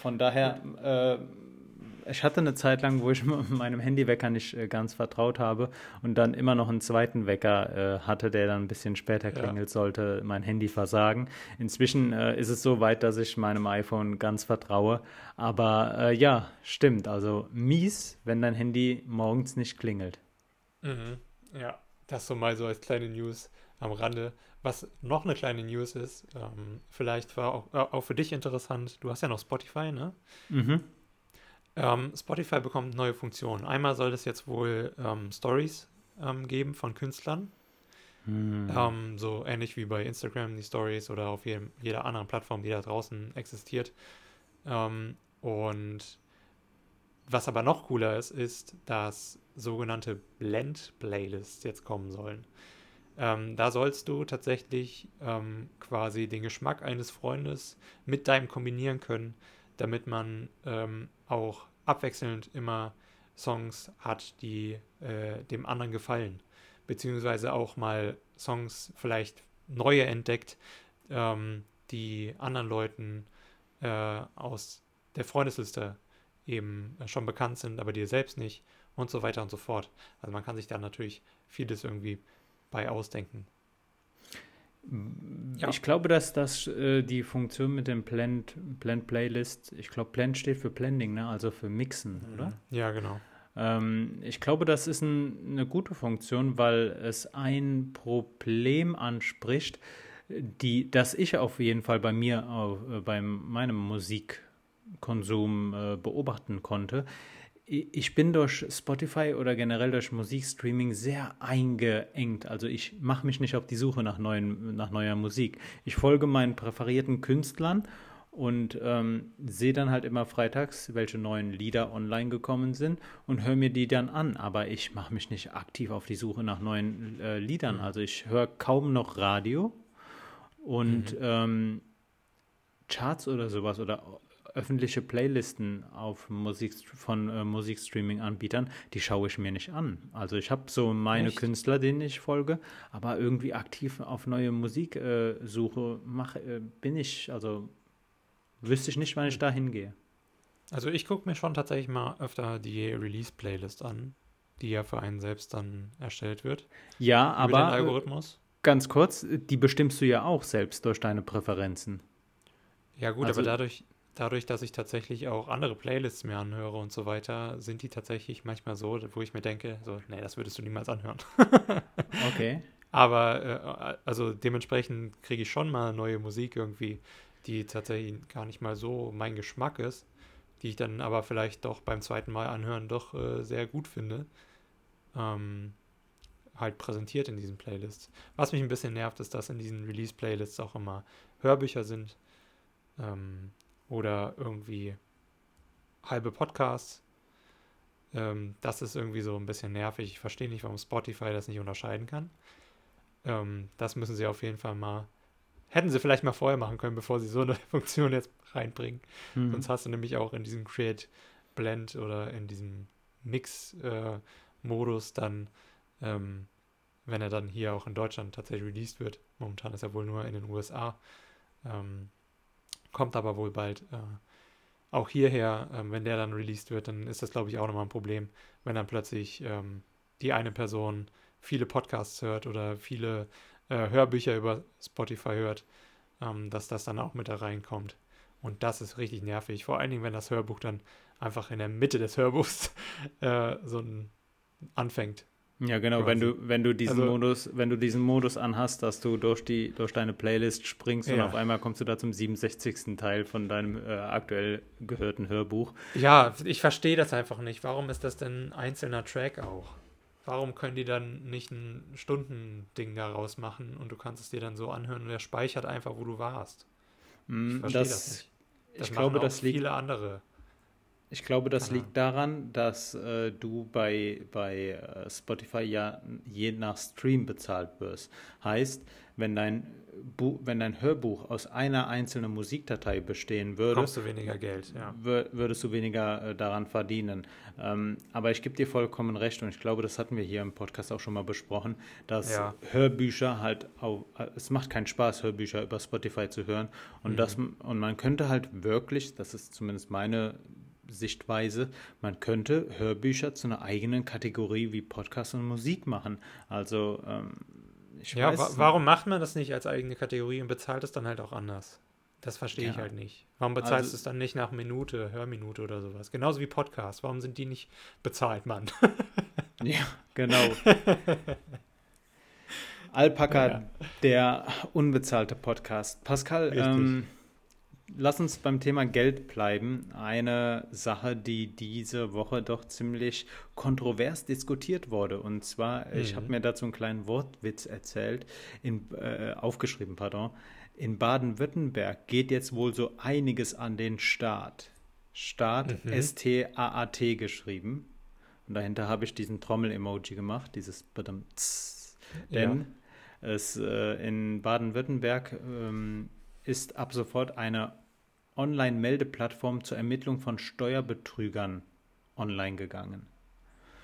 von 0.00 0.16
daher 0.16 0.62
äh, 0.82 1.18
ich 2.06 2.22
hatte 2.24 2.40
eine 2.40 2.54
Zeit 2.54 2.82
lang, 2.82 3.00
wo 3.00 3.10
ich 3.10 3.24
meinem 3.48 3.80
Handywecker 3.80 4.30
nicht 4.30 4.54
äh, 4.54 4.68
ganz 4.68 4.94
vertraut 4.94 5.38
habe 5.38 5.70
und 6.02 6.14
dann 6.16 6.34
immer 6.34 6.54
noch 6.54 6.68
einen 6.68 6.80
zweiten 6.80 7.26
Wecker 7.26 7.96
äh, 7.96 7.98
hatte, 8.00 8.30
der 8.30 8.46
dann 8.46 8.62
ein 8.62 8.68
bisschen 8.68 8.96
später 8.96 9.30
klingelt, 9.30 9.68
ja. 9.68 9.72
sollte 9.72 10.20
mein 10.24 10.42
Handy 10.42 10.68
versagen. 10.68 11.28
Inzwischen 11.58 12.12
äh, 12.12 12.38
ist 12.38 12.48
es 12.48 12.62
so 12.62 12.80
weit, 12.80 13.02
dass 13.02 13.16
ich 13.16 13.36
meinem 13.36 13.66
iPhone 13.66 14.18
ganz 14.18 14.44
vertraue. 14.44 15.00
Aber 15.36 15.96
äh, 15.98 16.14
ja, 16.14 16.50
stimmt. 16.62 17.08
Also 17.08 17.48
mies, 17.52 18.18
wenn 18.24 18.42
dein 18.42 18.54
Handy 18.54 19.02
morgens 19.06 19.56
nicht 19.56 19.78
klingelt. 19.78 20.18
Mhm. 20.82 21.18
Ja, 21.54 21.78
das 22.06 22.26
so 22.26 22.34
mal 22.34 22.56
so 22.56 22.66
als 22.66 22.80
kleine 22.80 23.08
News 23.08 23.50
am 23.78 23.92
Rande. 23.92 24.32
Was 24.62 24.88
noch 25.00 25.24
eine 25.24 25.34
kleine 25.34 25.64
News 25.64 25.96
ist, 25.96 26.26
ähm, 26.36 26.80
vielleicht 26.88 27.36
war 27.36 27.52
auch, 27.52 27.74
äh, 27.74 27.78
auch 27.78 28.02
für 28.02 28.14
dich 28.14 28.32
interessant, 28.32 29.02
du 29.02 29.10
hast 29.10 29.22
ja 29.22 29.28
noch 29.28 29.40
Spotify, 29.40 29.90
ne? 29.90 30.14
Mhm. 30.48 30.84
Ähm, 31.76 32.12
Spotify 32.14 32.60
bekommt 32.60 32.94
neue 32.94 33.14
Funktionen. 33.14 33.64
Einmal 33.64 33.94
soll 33.94 34.12
es 34.12 34.24
jetzt 34.24 34.46
wohl 34.46 34.94
ähm, 34.98 35.32
Stories 35.32 35.88
ähm, 36.20 36.46
geben 36.46 36.74
von 36.74 36.94
Künstlern. 36.94 37.50
Hm. 38.24 38.70
Ähm, 38.76 39.18
so 39.18 39.44
ähnlich 39.46 39.76
wie 39.76 39.84
bei 39.84 40.04
Instagram 40.04 40.56
die 40.56 40.62
Stories 40.62 41.10
oder 41.10 41.28
auf 41.28 41.46
jedem, 41.46 41.72
jeder 41.80 42.04
anderen 42.04 42.26
Plattform, 42.28 42.62
die 42.62 42.70
da 42.70 42.80
draußen 42.80 43.34
existiert. 43.36 43.92
Ähm, 44.66 45.16
und 45.40 46.18
was 47.28 47.48
aber 47.48 47.62
noch 47.62 47.84
cooler 47.84 48.16
ist, 48.16 48.30
ist, 48.30 48.76
dass 48.84 49.38
sogenannte 49.54 50.16
Blend-Playlists 50.38 51.64
jetzt 51.64 51.84
kommen 51.84 52.10
sollen. 52.10 52.44
Ähm, 53.18 53.56
da 53.56 53.70
sollst 53.70 54.08
du 54.08 54.24
tatsächlich 54.24 55.08
ähm, 55.20 55.68
quasi 55.80 56.28
den 56.28 56.42
Geschmack 56.42 56.82
eines 56.82 57.10
Freundes 57.10 57.76
mit 58.06 58.28
deinem 58.28 58.48
kombinieren 58.48 59.00
können, 59.00 59.34
damit 59.76 60.06
man 60.06 60.48
ähm, 60.64 61.08
auch 61.32 61.66
abwechselnd 61.86 62.50
immer 62.52 62.94
Songs 63.36 63.90
hat, 63.98 64.40
die 64.42 64.78
äh, 65.00 65.42
dem 65.44 65.66
anderen 65.66 65.90
gefallen. 65.90 66.40
Beziehungsweise 66.86 67.52
auch 67.52 67.76
mal 67.76 68.18
Songs 68.38 68.92
vielleicht 68.96 69.42
neue 69.66 70.04
entdeckt, 70.04 70.58
ähm, 71.10 71.64
die 71.90 72.34
anderen 72.38 72.68
Leuten 72.68 73.26
äh, 73.80 74.22
aus 74.34 74.82
der 75.16 75.24
Freundesliste 75.24 75.96
eben 76.46 76.96
schon 77.06 77.26
bekannt 77.26 77.58
sind, 77.58 77.80
aber 77.80 77.92
dir 77.92 78.06
selbst 78.06 78.36
nicht 78.36 78.62
und 78.94 79.10
so 79.10 79.22
weiter 79.22 79.42
und 79.42 79.50
so 79.50 79.56
fort. 79.56 79.90
Also 80.20 80.32
man 80.32 80.44
kann 80.44 80.56
sich 80.56 80.66
da 80.66 80.78
natürlich 80.78 81.22
vieles 81.48 81.84
irgendwie 81.84 82.22
bei 82.70 82.88
ausdenken. 82.88 83.46
Ja. 85.56 85.68
Ich 85.68 85.82
glaube, 85.82 86.08
dass 86.08 86.32
das 86.32 86.66
äh, 86.66 87.02
die 87.02 87.22
Funktion 87.22 87.74
mit 87.74 87.86
dem 87.86 88.02
Blend, 88.02 88.54
Blend 88.56 89.06
Playlist, 89.06 89.72
ich 89.78 89.88
glaube, 89.88 90.10
Blend 90.10 90.36
steht 90.36 90.58
für 90.58 90.70
Blending, 90.70 91.14
ne? 91.14 91.26
also 91.26 91.50
für 91.50 91.68
Mixen, 91.68 92.14
mhm. 92.26 92.34
oder? 92.34 92.52
Ja, 92.70 92.90
genau. 92.90 93.20
Ähm, 93.56 94.18
ich 94.22 94.40
glaube, 94.40 94.64
das 94.64 94.88
ist 94.88 95.02
ein, 95.02 95.36
eine 95.46 95.66
gute 95.66 95.94
Funktion, 95.94 96.58
weil 96.58 96.98
es 97.02 97.32
ein 97.32 97.90
Problem 97.92 98.96
anspricht, 98.96 99.78
die, 100.28 100.90
das 100.90 101.14
ich 101.14 101.36
auf 101.36 101.60
jeden 101.60 101.82
Fall 101.82 102.00
bei 102.00 102.12
mir, 102.12 102.78
äh, 102.90 103.00
bei 103.00 103.20
meinem 103.20 103.76
Musikkonsum 103.76 105.74
äh, 105.74 105.96
beobachten 105.96 106.62
konnte 106.62 107.04
ich 107.72 108.14
bin 108.14 108.34
durch 108.34 108.66
Spotify 108.68 109.34
oder 109.34 109.56
generell 109.56 109.90
durch 109.90 110.12
Musikstreaming 110.12 110.92
sehr 110.92 111.34
eingeengt. 111.40 112.46
Also 112.46 112.66
ich 112.66 112.96
mache 113.00 113.26
mich 113.26 113.40
nicht 113.40 113.56
auf 113.56 113.66
die 113.66 113.76
Suche 113.76 114.02
nach, 114.02 114.18
neuen, 114.18 114.76
nach 114.76 114.90
neuer 114.90 115.16
Musik. 115.16 115.58
Ich 115.86 115.96
folge 115.96 116.26
meinen 116.26 116.54
präferierten 116.54 117.22
Künstlern 117.22 117.84
und 118.30 118.78
ähm, 118.82 119.32
sehe 119.46 119.72
dann 119.72 119.90
halt 119.90 120.04
immer 120.04 120.26
freitags, 120.26 120.94
welche 120.94 121.16
neuen 121.16 121.50
Lieder 121.50 121.94
online 121.94 122.28
gekommen 122.28 122.74
sind 122.74 123.00
und 123.26 123.42
höre 123.42 123.56
mir 123.56 123.70
die 123.70 123.86
dann 123.86 124.10
an. 124.10 124.36
Aber 124.36 124.68
ich 124.68 124.94
mache 124.94 125.14
mich 125.14 125.30
nicht 125.30 125.54
aktiv 125.54 125.90
auf 125.90 126.04
die 126.04 126.16
Suche 126.16 126.44
nach 126.44 126.60
neuen 126.60 127.20
äh, 127.20 127.38
Liedern. 127.38 127.76
Mhm. 127.76 127.82
Also 127.82 128.00
ich 128.00 128.26
höre 128.26 128.48
kaum 128.48 128.92
noch 128.92 129.16
Radio 129.16 129.72
und 130.62 131.12
mhm. 131.12 131.18
ähm, 131.22 131.80
Charts 132.88 133.28
oder 133.28 133.48
sowas 133.48 133.80
oder 133.80 134.20
öffentliche 134.54 135.02
Playlisten 135.02 135.84
auf 135.92 136.28
Musik 136.28 136.74
von 136.74 137.28
äh, 137.28 137.44
Musikstreaming-Anbietern, 137.44 138.70
die 138.92 139.00
schaue 139.00 139.28
ich 139.28 139.38
mir 139.38 139.52
nicht 139.52 139.70
an. 139.70 139.98
Also 140.12 140.36
ich 140.36 140.50
habe 140.50 140.70
so 140.70 140.92
meine 140.92 141.28
Echt? 141.28 141.38
Künstler, 141.38 141.78
denen 141.78 142.00
ich 142.00 142.20
folge, 142.20 142.58
aber 142.90 143.18
irgendwie 143.18 143.54
aktiv 143.54 144.00
auf 144.00 144.26
neue 144.26 144.52
Musik 144.52 144.96
äh, 144.96 145.34
suche, 145.44 146.00
mach, 146.04 146.36
äh, 146.36 146.60
bin 146.80 146.96
ich, 146.96 147.32
also 147.32 147.68
wüsste 148.60 148.90
ich 148.90 148.96
nicht, 148.96 149.16
wann 149.16 149.28
ich 149.28 149.38
da 149.38 149.50
hingehe. 149.50 149.94
Also 150.70 150.88
ich 150.88 151.06
gucke 151.06 151.28
mir 151.28 151.34
schon 151.34 151.54
tatsächlich 151.54 151.88
mal 151.88 152.16
öfter 152.18 152.58
die 152.58 152.86
Release-Playlist 152.86 153.84
an, 153.84 154.14
die 154.62 154.70
ja 154.70 154.84
für 154.84 155.00
einen 155.00 155.20
selbst 155.20 155.52
dann 155.52 155.90
erstellt 155.98 156.44
wird. 156.44 156.66
Ja, 156.98 157.32
aber 157.34 157.58
den 157.58 157.68
Algorithmus. 157.68 158.40
ganz 158.62 158.88
kurz, 158.88 159.26
die 159.28 159.56
bestimmst 159.56 160.00
du 160.00 160.06
ja 160.06 160.22
auch 160.24 160.42
selbst 160.42 160.84
durch 160.86 161.00
deine 161.00 161.20
Präferenzen. 161.20 162.00
Ja 162.96 163.10
gut, 163.10 163.26
also, 163.26 163.40
aber 163.40 163.50
dadurch, 163.50 163.84
dadurch, 164.14 164.46
dass 164.46 164.62
ich 164.62 164.72
tatsächlich 164.72 165.28
auch 165.28 165.48
andere 165.48 165.74
Playlists 165.74 166.24
mir 166.24 166.38
anhöre 166.38 166.76
und 166.76 166.92
so 166.92 167.06
weiter, 167.06 167.60
sind 167.60 167.82
die 167.82 167.88
tatsächlich 167.88 168.44
manchmal 168.44 168.76
so, 168.76 169.00
wo 169.14 169.22
ich 169.22 169.34
mir 169.34 169.40
denke, 169.40 169.78
so, 169.84 170.00
nee, 170.08 170.20
das 170.20 170.36
würdest 170.36 170.58
du 170.58 170.62
niemals 170.62 170.88
anhören. 170.88 171.18
okay. 172.32 172.62
Aber 172.90 173.96
äh, 173.96 173.98
also 174.04 174.32
dementsprechend 174.32 175.22
kriege 175.22 175.42
ich 175.42 175.50
schon 175.50 175.70
mal 175.70 175.92
neue 175.92 176.18
Musik 176.18 176.56
irgendwie, 176.56 177.00
die 177.46 177.64
tatsächlich 177.64 178.28
gar 178.28 178.44
nicht 178.44 178.60
mal 178.60 178.76
so 178.76 179.10
mein 179.12 179.34
Geschmack 179.34 179.78
ist, 179.78 180.06
die 180.60 180.68
ich 180.68 180.76
dann 180.76 181.00
aber 181.00 181.22
vielleicht 181.22 181.64
doch 181.64 181.80
beim 181.80 182.02
zweiten 182.02 182.32
Mal 182.32 182.46
anhören 182.46 182.88
doch 182.88 183.14
äh, 183.14 183.42
sehr 183.42 183.66
gut 183.66 183.88
finde. 183.88 184.26
Ähm, 185.16 185.72
halt 186.54 186.78
präsentiert 186.78 187.28
in 187.28 187.36
diesen 187.36 187.56
Playlists. 187.56 188.10
Was 188.36 188.52
mich 188.52 188.62
ein 188.62 188.68
bisschen 188.68 188.92
nervt, 188.92 189.20
ist, 189.20 189.32
dass 189.34 189.48
in 189.48 189.58
diesen 189.58 189.84
Release-Playlists 189.84 190.60
auch 190.60 190.74
immer 190.74 191.04
Hörbücher 191.40 191.82
sind. 191.82 192.16
Ähm, 192.98 193.50
oder 193.92 194.34
irgendwie 194.38 194.96
halbe 196.02 196.32
Podcasts. 196.32 197.02
Ähm, 198.14 198.54
das 198.62 198.80
ist 198.80 198.96
irgendwie 198.96 199.20
so 199.20 199.36
ein 199.36 199.44
bisschen 199.44 199.72
nervig. 199.72 200.12
Ich 200.12 200.18
verstehe 200.18 200.48
nicht, 200.48 200.64
warum 200.64 200.78
Spotify 200.78 201.30
das 201.32 201.46
nicht 201.46 201.60
unterscheiden 201.60 202.06
kann. 202.06 202.30
Ähm, 203.26 203.68
das 203.76 203.94
müssen 203.94 204.16
sie 204.16 204.26
auf 204.26 204.42
jeden 204.42 204.56
Fall 204.56 204.74
mal. 204.74 205.06
Hätten 205.68 205.90
sie 205.90 206.00
vielleicht 206.00 206.24
mal 206.24 206.32
vorher 206.32 206.56
machen 206.56 206.78
können, 206.78 206.96
bevor 206.96 207.20
sie 207.20 207.28
so 207.28 207.42
eine 207.42 207.54
Funktion 207.70 208.12
jetzt 208.12 208.30
reinbringen. 208.52 209.02
Mhm. 209.34 209.52
Sonst 209.52 209.68
hast 209.68 209.84
du 209.84 209.90
nämlich 209.90 210.16
auch 210.16 210.32
in 210.32 210.42
diesem 210.42 210.64
Create 210.64 211.10
Blend 211.54 211.94
oder 211.96 212.32
in 212.32 212.46
diesem 212.46 212.88
Mix-Modus 213.24 215.10
äh, 215.10 215.14
dann, 215.14 215.50
ähm, 216.00 216.48
wenn 217.04 217.20
er 217.20 217.28
dann 217.28 217.50
hier 217.50 217.74
auch 217.74 217.86
in 217.86 217.94
Deutschland 217.94 218.34
tatsächlich 218.34 218.72
released 218.72 219.00
wird. 219.00 219.20
Momentan 219.38 219.74
ist 219.74 219.82
er 219.82 219.92
wohl 219.92 220.06
nur 220.06 220.24
in 220.24 220.32
den 220.32 220.44
USA. 220.44 220.98
Ähm, 221.66 222.08
kommt 222.92 223.16
aber 223.16 223.36
wohl 223.36 223.50
bald 223.50 223.82
äh, 223.92 223.96
auch 224.90 225.08
hierher. 225.08 225.68
Ähm, 225.74 225.92
wenn 225.92 226.04
der 226.04 226.16
dann 226.16 226.32
released 226.32 226.70
wird, 226.70 226.88
dann 226.88 227.06
ist 227.06 227.22
das, 227.22 227.30
glaube 227.30 227.50
ich, 227.50 227.58
auch 227.58 227.66
nochmal 227.66 227.84
ein 227.86 227.88
Problem, 227.90 228.28
wenn 228.64 228.74
dann 228.74 228.86
plötzlich 228.86 229.42
ähm, 229.42 229.82
die 230.22 230.32
eine 230.32 230.52
Person 230.52 231.10
viele 231.40 231.66
Podcasts 231.66 232.22
hört 232.22 232.46
oder 232.46 232.76
viele 232.76 233.28
äh, 233.68 233.90
Hörbücher 233.90 234.36
über 234.36 234.64
Spotify 234.80 235.30
hört, 235.30 235.64
ähm, 236.20 236.50
dass 236.50 236.68
das 236.68 236.84
dann 236.84 236.98
auch 236.98 237.14
mit 237.14 237.28
da 237.28 237.36
reinkommt. 237.36 237.96
Und 238.42 238.62
das 238.62 238.80
ist 238.80 238.98
richtig 238.98 239.22
nervig. 239.22 239.64
Vor 239.64 239.78
allen 239.78 239.90
Dingen, 239.90 240.02
wenn 240.02 240.12
das 240.12 240.30
Hörbuch 240.30 240.60
dann 240.60 240.82
einfach 241.20 241.50
in 241.50 241.58
der 241.58 241.68
Mitte 241.68 241.98
des 241.98 242.16
Hörbuchs 242.16 242.74
äh, 243.20 243.56
so 243.64 243.80
ein, 243.80 244.10
anfängt. 244.74 245.26
Ja, 245.64 245.78
genau, 245.78 246.06
wenn 246.06 246.18
du, 246.18 246.34
wenn 246.40 246.64
du 246.64 246.74
diesen 246.74 247.00
also, 247.00 247.12
Modus, 247.12 247.50
wenn 247.52 247.70
du 247.70 247.76
diesen 247.76 248.00
Modus 248.00 248.36
anhast, 248.36 248.82
dass 248.82 249.00
du 249.00 249.16
durch 249.16 249.44
die, 249.44 249.72
durch 249.72 249.92
deine 249.92 250.12
Playlist 250.12 250.66
springst 250.66 251.08
ja. 251.08 251.14
und 251.14 251.20
auf 251.20 251.34
einmal 251.36 251.60
kommst 251.60 251.80
du 251.80 251.84
da 251.84 251.96
zum 251.96 252.12
67. 252.12 252.96
Teil 252.96 253.24
von 253.24 253.48
deinem 253.48 253.76
äh, 253.76 253.92
aktuell 253.92 254.62
gehörten 254.80 255.28
Hörbuch. 255.28 255.72
Ja, 255.94 256.34
ich 256.44 256.60
verstehe 256.60 256.96
das 256.96 257.12
einfach 257.12 257.38
nicht. 257.38 257.62
Warum 257.62 257.90
ist 257.90 258.02
das 258.02 258.16
denn 258.16 258.48
ein 258.48 258.52
einzelner 258.52 259.04
Track 259.04 259.38
auch? 259.38 259.74
Warum 260.24 260.54
können 260.54 260.74
die 260.74 260.84
dann 260.84 261.22
nicht 261.24 261.52
ein 261.52 261.84
Stundending 261.94 262.96
daraus 262.96 263.38
machen 263.38 263.76
und 263.76 263.90
du 263.90 263.96
kannst 263.96 264.20
es 264.20 264.30
dir 264.30 264.40
dann 264.40 264.56
so 264.56 264.70
anhören 264.70 265.02
und 265.02 265.08
der 265.08 265.20
speichert 265.20 265.64
einfach, 265.64 265.92
wo 265.96 266.04
du 266.04 266.18
warst? 266.18 266.66
Ich 267.28 267.34
mm, 267.34 267.60
verstehe 267.60 267.80
das, 267.82 267.88
das 267.90 268.08
nicht. 268.08 268.28
Das 268.78 268.88
ich 268.88 268.94
glaube, 268.94 269.20
das 269.20 269.42
liegt 269.42 269.56
viele 269.58 269.70
andere. 269.70 270.22
Ich 271.12 271.26
glaube, 271.26 271.50
das 271.50 271.68
Aha. 271.68 271.74
liegt 271.74 271.94
daran, 271.94 272.54
dass 272.54 272.94
äh, 272.94 273.32
du 273.32 273.68
bei, 273.70 274.22
bei 274.32 274.70
äh, 274.70 275.10
Spotify 275.10 275.60
ja 275.60 276.00
je 276.24 276.52
nach 276.52 276.78
Stream 276.78 277.26
bezahlt 277.26 277.68
wirst. 277.80 278.10
Heißt, 278.42 278.82
wenn 279.16 279.36
dein, 279.36 279.66
Bu 280.16 280.40
wenn 280.42 280.58
dein 280.58 280.80
Hörbuch 280.80 281.28
aus 281.28 281.46
einer 281.46 281.88
einzelnen 281.88 282.30
Musikdatei 282.32 283.00
bestehen 283.00 283.58
würde, 283.58 283.74
Kommst 283.74 283.98
du 283.98 284.06
weniger 284.06 284.38
Geld, 284.38 284.72
ja. 284.74 284.94
würdest 285.02 285.62
du 285.62 285.70
weniger 285.70 286.30
äh, 286.30 286.34
daran 286.34 286.64
verdienen. 286.64 287.26
Ähm, 287.58 287.98
aber 288.14 288.30
ich 288.30 288.40
gebe 288.40 288.56
dir 288.56 288.66
vollkommen 288.66 289.18
recht 289.18 289.42
und 289.42 289.50
ich 289.50 289.60
glaube, 289.60 289.82
das 289.82 289.98
hatten 289.98 290.16
wir 290.16 290.24
hier 290.24 290.40
im 290.40 290.52
Podcast 290.52 290.92
auch 290.92 291.00
schon 291.00 291.12
mal 291.12 291.24
besprochen, 291.24 291.76
dass 292.06 292.32
ja. 292.32 292.54
Hörbücher 292.70 293.42
halt 293.42 293.68
auch, 293.82 294.06
äh, 294.18 294.28
es 294.34 294.48
macht 294.48 294.70
keinen 294.70 294.86
Spaß, 294.86 295.22
Hörbücher 295.22 295.62
über 295.62 295.78
Spotify 295.78 296.30
zu 296.30 296.46
hören 296.46 296.68
und, 297.02 297.12
mhm. 297.12 297.16
das, 297.16 297.36
und 297.36 297.78
man 297.78 297.98
könnte 297.98 298.30
halt 298.30 298.48
wirklich, 298.50 299.14
das 299.14 299.34
ist 299.34 299.52
zumindest 299.52 299.90
meine 299.90 300.36
Sichtweise, 300.88 301.70
man 302.00 302.20
könnte 302.20 302.68
Hörbücher 302.76 303.34
zu 303.34 303.46
einer 303.46 303.62
eigenen 303.62 304.04
Kategorie 304.04 304.72
wie 304.72 304.82
Podcast 304.82 305.34
und 305.34 305.44
Musik 305.44 305.86
machen. 305.86 306.18
Also 306.48 307.02
ähm, 307.06 307.36
ich 308.00 308.14
ja, 308.14 308.30
weiß, 308.30 308.38
wa 308.38 308.50
warum 308.56 308.84
macht 308.84 309.06
man 309.06 309.20
das 309.20 309.34
nicht 309.34 309.54
als 309.54 309.66
eigene 309.66 309.94
Kategorie 309.94 310.42
und 310.42 310.48
bezahlt 310.48 310.84
es 310.84 310.92
dann 310.92 311.06
halt 311.06 311.20
auch 311.20 311.32
anders? 311.32 311.80
Das 312.20 312.36
verstehe 312.36 312.66
ja. 312.66 312.70
ich 312.70 312.78
halt 312.78 312.92
nicht. 312.92 313.26
Warum 313.38 313.54
bezahlst 313.54 313.74
also, 313.74 313.90
du 313.90 313.96
es 313.96 314.02
dann 314.04 314.16
nicht 314.16 314.36
nach 314.36 314.52
Minute, 314.52 315.10
Hörminute 315.10 315.62
oder 315.62 315.80
sowas? 315.80 316.12
Genauso 316.12 316.40
wie 316.40 316.46
Podcast. 316.46 317.02
Warum 317.02 317.20
sind 317.20 317.36
die 317.36 317.46
nicht 317.46 317.68
bezahlt, 318.04 318.46
Mann? 318.46 318.70
ja, 319.62 319.80
genau. 320.14 320.50
Alpaka, 322.92 323.46
ja. 323.48 323.62
der 324.04 324.46
unbezahlte 324.72 325.34
Podcast. 325.34 326.04
Pascal, 326.04 326.52
ähm, 326.56 327.08
lass 327.96 328.20
uns 328.20 328.38
beim 328.38 328.60
Thema 328.60 328.84
Geld 328.84 329.28
bleiben. 329.28 329.90
Eine 329.92 330.66
Sache, 330.70 331.16
die 331.16 331.54
diese 331.54 332.12
Woche 332.12 332.42
doch 332.42 332.64
ziemlich 332.64 333.26
kontrovers 333.54 334.24
diskutiert 334.24 334.90
wurde. 334.90 335.20
Und 335.20 335.44
zwar, 335.44 335.86
mhm. 335.86 335.98
ich 335.98 336.16
habe 336.16 336.28
mir 336.28 336.40
dazu 336.40 336.64
einen 336.64 336.72
kleinen 336.72 337.06
Wortwitz 337.06 337.66
erzählt, 337.66 338.26
in, 338.62 338.90
äh, 338.94 339.34
aufgeschrieben, 339.36 339.96
pardon. 339.96 340.30
In 340.74 340.98
Baden-Württemberg 340.98 342.06
geht 342.06 342.30
jetzt 342.30 342.54
wohl 342.54 342.74
so 342.74 342.92
einiges 342.98 343.54
an 343.54 343.76
den 343.76 343.98
Staat. 343.98 344.70
Staat, 345.12 345.84
mhm. 345.84 345.92
S-T-A-A-T 345.92 347.16
geschrieben. 347.16 347.86
Und 348.48 348.54
dahinter 348.54 348.88
habe 348.88 349.04
ich 349.04 349.14
diesen 349.14 349.40
Trommel-Emoji 349.40 350.14
gemacht, 350.14 350.54
dieses 350.54 350.82
Badamts. 350.82 351.96
Denn 352.30 352.66
ja. 353.22 353.28
es 353.28 353.56
äh, 353.56 354.06
in 354.06 354.42
Baden-Württemberg 354.42 355.38
ähm, 355.44 356.08
ist 356.44 356.76
ab 356.76 356.92
sofort 356.92 357.38
eine 357.38 357.72
Online-Meldeplattform 358.36 359.64
zur 359.64 359.76
Ermittlung 359.76 360.18
von 360.18 360.38
Steuerbetrügern 360.38 361.62
online 362.16 362.56
gegangen. 362.56 363.06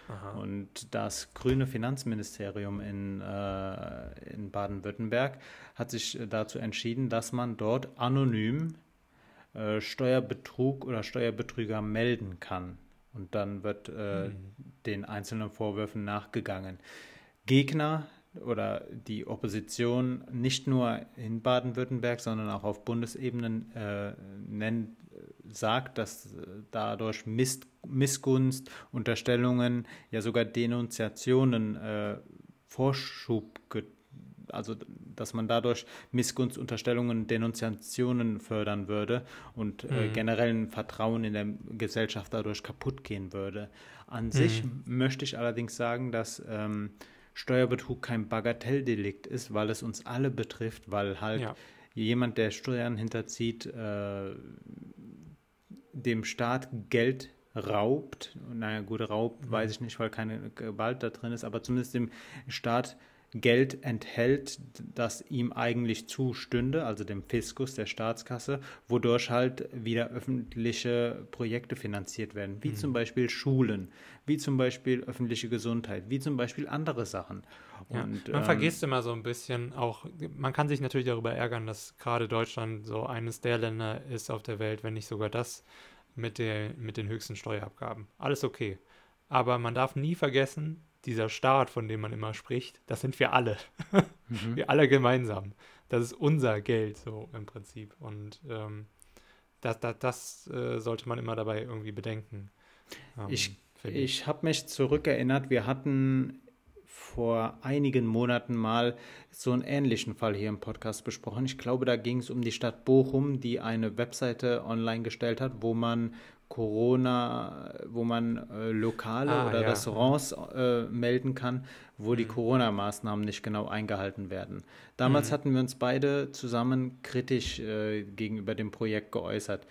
Aha. 0.08 0.38
Und 0.38 0.94
das 0.94 1.34
grüne 1.34 1.66
Finanzministerium 1.66 2.80
in, 2.80 3.20
äh, 3.20 4.32
in 4.32 4.50
Baden-Württemberg 4.50 5.38
hat 5.74 5.90
sich 5.90 6.18
dazu 6.28 6.58
entschieden, 6.58 7.08
dass 7.08 7.32
man 7.32 7.56
dort 7.56 7.98
anonym 7.98 8.74
äh, 9.54 9.80
Steuerbetrug 9.80 10.86
oder 10.86 11.02
Steuerbetrüger 11.02 11.82
melden 11.82 12.40
kann. 12.40 12.78
Und 13.12 13.34
dann 13.34 13.62
wird 13.62 13.90
äh, 13.94 14.28
mhm. 14.28 14.34
den 14.86 15.04
einzelnen 15.04 15.50
Vorwürfen 15.50 16.04
nachgegangen. 16.04 16.78
Gegner 17.46 18.06
oder 18.44 18.86
die 18.90 19.26
Opposition 19.26 20.24
nicht 20.32 20.66
nur 20.66 21.00
in 21.16 21.42
Baden-Württemberg, 21.42 22.20
sondern 22.20 22.48
auch 22.50 22.64
auf 22.64 22.84
Bundesebene 22.84 23.62
äh, 23.74 24.20
nennt, 24.50 24.90
sagt, 25.50 25.98
dass 25.98 26.34
dadurch 26.70 27.26
Miss, 27.26 27.60
Missgunst, 27.86 28.70
Unterstellungen, 28.92 29.86
ja 30.10 30.20
sogar 30.20 30.44
Denunziationen 30.44 31.76
äh, 31.76 32.16
Vorschub, 32.66 33.58
also 34.50 34.76
dass 35.14 35.34
man 35.34 35.48
dadurch 35.48 35.84
Missgunst, 36.12 36.58
Unterstellungen, 36.58 37.26
Denunziationen 37.26 38.40
fördern 38.40 38.88
würde 38.88 39.24
und 39.54 39.84
äh, 39.84 39.86
mhm. 39.86 39.98
äh, 39.98 40.08
generellen 40.08 40.68
Vertrauen 40.68 41.24
in 41.24 41.32
der 41.32 41.46
Gesellschaft 41.76 42.32
dadurch 42.32 42.62
kaputt 42.62 43.04
gehen 43.04 43.32
würde. 43.32 43.70
An 44.06 44.26
mhm. 44.26 44.32
sich 44.32 44.62
möchte 44.84 45.24
ich 45.24 45.38
allerdings 45.38 45.76
sagen, 45.76 46.12
dass 46.12 46.42
ähm, 46.48 46.90
Steuerbetrug 47.38 48.02
kein 48.02 48.28
Bagatelldelikt 48.28 49.28
ist, 49.28 49.54
weil 49.54 49.70
es 49.70 49.84
uns 49.84 50.04
alle 50.04 50.28
betrifft, 50.28 50.90
weil 50.90 51.20
halt 51.20 51.40
ja. 51.40 51.54
jemand, 51.94 52.36
der 52.36 52.50
Steuern 52.50 52.96
hinterzieht, 52.96 53.64
äh, 53.64 54.34
dem 55.92 56.24
Staat 56.24 56.68
Geld 56.90 57.30
raubt. 57.54 58.36
Naja, 58.52 58.80
gut, 58.80 59.08
raubt 59.08 59.46
mhm. 59.46 59.52
weiß 59.52 59.70
ich 59.70 59.80
nicht, 59.80 60.00
weil 60.00 60.10
keine 60.10 60.50
Gewalt 60.50 61.04
da 61.04 61.10
drin 61.10 61.30
ist, 61.30 61.44
aber 61.44 61.62
zumindest 61.62 61.94
dem 61.94 62.10
Staat 62.48 62.96
Geld 63.34 63.84
enthält, 63.84 64.58
das 64.94 65.22
ihm 65.28 65.52
eigentlich 65.52 66.08
zustünde, 66.08 66.86
also 66.86 67.04
dem 67.04 67.22
Fiskus 67.22 67.74
der 67.74 67.84
Staatskasse, 67.84 68.60
wodurch 68.88 69.28
halt 69.28 69.68
wieder 69.72 70.08
öffentliche 70.08 71.26
Projekte 71.30 71.76
finanziert 71.76 72.34
werden, 72.34 72.56
wie 72.62 72.70
mhm. 72.70 72.76
zum 72.76 72.92
Beispiel 72.94 73.28
Schulen, 73.28 73.92
wie 74.24 74.38
zum 74.38 74.56
Beispiel 74.56 75.04
öffentliche 75.04 75.50
Gesundheit, 75.50 76.04
wie 76.08 76.20
zum 76.20 76.38
Beispiel 76.38 76.68
andere 76.68 77.04
Sachen. 77.04 77.42
Ja, 77.90 78.06
man 78.06 78.22
ähm, 78.32 78.44
vergisst 78.44 78.82
immer 78.82 79.02
so 79.02 79.12
ein 79.12 79.22
bisschen 79.22 79.74
auch, 79.74 80.06
man 80.34 80.54
kann 80.54 80.68
sich 80.68 80.80
natürlich 80.80 81.06
darüber 81.06 81.32
ärgern, 81.32 81.66
dass 81.66 81.98
gerade 81.98 82.28
Deutschland 82.28 82.86
so 82.86 83.04
eines 83.04 83.42
der 83.42 83.58
Länder 83.58 84.04
ist 84.06 84.30
auf 84.30 84.42
der 84.42 84.58
Welt, 84.58 84.82
wenn 84.82 84.94
nicht 84.94 85.06
sogar 85.06 85.28
das 85.28 85.64
mit, 86.14 86.38
der, 86.38 86.70
mit 86.78 86.96
den 86.96 87.08
höchsten 87.08 87.36
Steuerabgaben. 87.36 88.08
Alles 88.16 88.42
okay. 88.42 88.78
Aber 89.28 89.58
man 89.58 89.74
darf 89.74 89.96
nie 89.96 90.14
vergessen, 90.14 90.87
dieser 91.04 91.28
Staat, 91.28 91.70
von 91.70 91.88
dem 91.88 92.00
man 92.00 92.12
immer 92.12 92.34
spricht, 92.34 92.80
das 92.86 93.00
sind 93.00 93.18
wir 93.20 93.32
alle. 93.32 93.56
mhm. 94.28 94.56
Wir 94.56 94.70
alle 94.70 94.88
gemeinsam. 94.88 95.52
Das 95.88 96.02
ist 96.02 96.12
unser 96.12 96.60
Geld, 96.60 96.98
so 96.98 97.28
im 97.32 97.46
Prinzip. 97.46 97.94
Und 97.98 98.40
ähm, 98.48 98.86
das, 99.60 99.80
das, 99.80 99.98
das 99.98 100.50
äh, 100.52 100.78
sollte 100.80 101.08
man 101.08 101.18
immer 101.18 101.36
dabei 101.36 101.62
irgendwie 101.62 101.92
bedenken. 101.92 102.50
Ähm, 103.16 103.26
ich 103.28 103.56
ich 103.84 104.26
habe 104.26 104.46
mich 104.46 104.66
zurückerinnert, 104.66 105.50
wir 105.50 105.66
hatten 105.66 106.40
vor 106.84 107.58
einigen 107.62 108.06
Monaten 108.06 108.56
mal 108.56 108.96
so 109.30 109.52
einen 109.52 109.62
ähnlichen 109.62 110.14
Fall 110.14 110.34
hier 110.34 110.48
im 110.48 110.58
Podcast 110.58 111.04
besprochen. 111.04 111.44
Ich 111.44 111.58
glaube, 111.58 111.84
da 111.84 111.96
ging 111.96 112.18
es 112.18 112.28
um 112.28 112.42
die 112.42 112.52
Stadt 112.52 112.84
Bochum, 112.84 113.40
die 113.40 113.60
eine 113.60 113.96
Webseite 113.96 114.64
online 114.64 115.02
gestellt 115.02 115.40
hat, 115.40 115.52
wo 115.60 115.74
man 115.74 116.14
Corona, 116.48 117.74
wo 117.86 118.04
man 118.04 118.48
äh, 118.50 118.70
Lokale 118.70 119.32
ah, 119.32 119.48
oder 119.48 119.62
ja. 119.62 119.68
Restaurants 119.68 120.32
äh, 120.32 120.84
melden 120.84 121.34
kann, 121.34 121.64
wo 121.98 122.12
mhm. 122.12 122.16
die 122.16 122.24
Corona-Maßnahmen 122.24 123.24
nicht 123.24 123.42
genau 123.42 123.68
eingehalten 123.68 124.30
werden. 124.30 124.64
Damals 124.96 125.28
mhm. 125.28 125.32
hatten 125.34 125.52
wir 125.54 125.60
uns 125.60 125.74
beide 125.74 126.32
zusammen 126.32 127.02
kritisch 127.02 127.58
äh, 127.60 128.04
gegenüber 128.04 128.54
dem 128.54 128.70
Projekt 128.70 129.12
geäußert. 129.12 129.66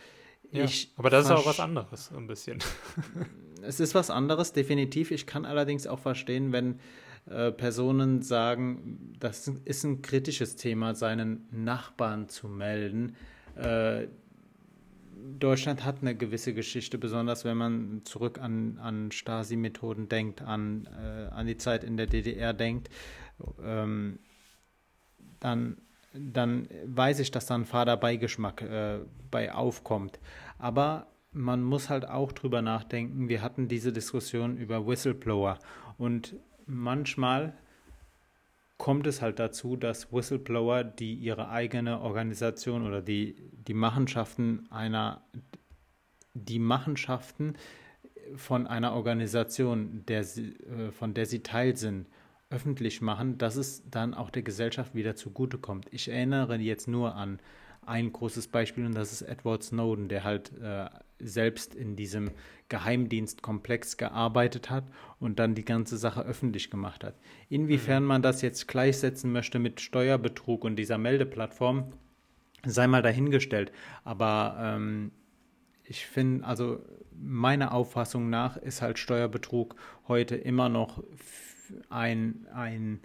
Ja, 0.52 0.64
ich 0.64 0.94
aber 0.96 1.10
das 1.10 1.26
ist 1.26 1.32
auch 1.32 1.46
was 1.46 1.60
anderes, 1.60 2.12
ein 2.16 2.28
bisschen. 2.28 2.60
es 3.64 3.80
ist 3.80 3.96
was 3.96 4.10
anderes, 4.10 4.54
definitiv. 4.54 5.12
Ich 5.12 5.26
kann 5.26 5.46
allerdings 5.46 5.88
auch 5.88 6.00
verstehen, 6.00 6.54
wenn 6.54 6.80
äh, 7.30 7.52
Personen 7.52 8.22
sagen, 8.22 9.14
das 9.20 9.48
ist 9.66 9.84
ein 9.84 10.02
kritisches 10.02 10.56
Thema, 10.56 10.96
seinen 10.96 11.48
Nachbarn 11.52 12.30
zu 12.30 12.48
melden. 12.48 13.16
Deutschland 15.40 15.84
hat 15.84 15.98
eine 16.02 16.16
gewisse 16.16 16.54
Geschichte, 16.54 16.98
besonders 16.98 17.46
wenn 17.46 17.58
man 17.58 18.02
zurück 18.06 18.40
an, 18.40 18.78
an 18.80 19.12
Stasi-Methoden 19.12 20.10
denkt, 20.10 20.42
an, 20.42 20.88
äh, 20.98 21.34
an 21.34 21.48
die 21.48 21.58
Zeit 21.58 21.84
in 21.84 21.98
der 21.98 22.08
DDR 22.08 22.54
denkt. 22.54 22.90
Ähm, 23.64 24.20
dann, 25.40 25.78
dann 26.14 26.68
weiß 26.86 27.20
ich, 27.20 27.32
dass 27.32 27.46
da 27.46 27.56
ein 27.56 27.66
fader 27.66 27.98
Beigeschmack 27.98 28.62
äh, 28.62 29.00
bei 29.30 29.54
aufkommt. 29.54 30.20
Aber 30.58 31.08
man 31.32 31.64
muss 31.64 31.90
halt 31.90 32.08
auch 32.08 32.32
drüber 32.32 32.62
nachdenken. 32.62 33.30
Wir 33.30 33.42
hatten 33.42 33.68
diese 33.68 33.94
Diskussion 33.94 34.58
über 34.58 34.88
Whistleblower 34.88 35.60
und 35.98 36.36
manchmal 36.66 37.54
kommt 38.78 39.08
es 39.08 39.22
halt 39.22 39.40
dazu, 39.40 39.76
dass 39.76 40.12
Whistleblower, 40.14 40.84
die 40.84 41.16
ihre 41.16 41.50
eigene 41.50 42.02
Organisation 42.02 42.86
oder 42.86 43.02
die, 43.02 43.36
die 43.52 43.74
Machenschaften 43.74 44.68
einer, 44.70 45.22
die 46.34 46.60
Machenschaften 46.60 47.56
von 48.36 48.68
einer 48.68 48.94
Organisation, 48.94 50.06
der 50.08 50.24
sie, 50.24 50.56
äh, 50.58 50.92
von 50.92 51.14
der 51.14 51.26
sie 51.26 51.42
Teil 51.42 51.76
sind, 51.76 52.08
öffentlich 52.50 53.02
machen, 53.02 53.38
dass 53.38 53.56
es 53.56 53.90
dann 53.90 54.14
auch 54.14 54.30
der 54.30 54.44
Gesellschaft 54.44 54.96
wieder 54.96 55.16
zugutekommt. 55.16 55.88
Ich 55.92 56.08
erinnere 56.10 56.58
jetzt 56.58 56.88
nur 56.88 57.16
an 57.16 57.40
ein 57.88 58.12
großes 58.12 58.48
Beispiel 58.48 58.86
und 58.86 58.96
das 58.96 59.14
ist 59.14 59.22
Edward 59.22 59.64
Snowden, 59.64 60.10
der 60.10 60.24
halt 60.24 60.52
äh, 60.62 60.88
selbst 61.20 61.74
in 61.74 61.96
diesem 61.96 62.32
Geheimdienstkomplex 62.70 63.98
gearbeitet 63.98 64.70
hat 64.70 64.84
und 65.20 65.40
dann 65.40 65.56
die 65.56 65.66
ganze 65.66 65.98
Sache 65.98 66.22
öffentlich 66.22 66.70
gemacht 66.70 67.04
hat. 67.04 67.16
Inwiefern 67.50 68.04
mhm. 68.04 68.10
man 68.10 68.22
das 68.22 68.42
jetzt 68.42 68.68
gleichsetzen 68.68 69.32
möchte 69.32 69.58
mit 69.58 69.80
Steuerbetrug 69.80 70.66
und 70.66 70.76
dieser 70.76 70.98
Meldeplattform, 70.98 71.94
sei 72.66 72.88
mal 72.88 73.02
dahingestellt. 73.02 73.72
Aber 74.04 74.58
ähm, 74.60 75.12
ich 75.86 76.06
finde, 76.06 76.46
also 76.46 76.84
meiner 77.16 77.72
Auffassung 77.74 78.30
nach 78.30 78.58
ist 78.58 78.82
halt 78.82 79.00
Steuerbetrug 79.00 79.76
heute 80.10 80.36
immer 80.36 80.68
noch 80.68 81.02
ein, 81.90 82.48
ein 82.54 83.00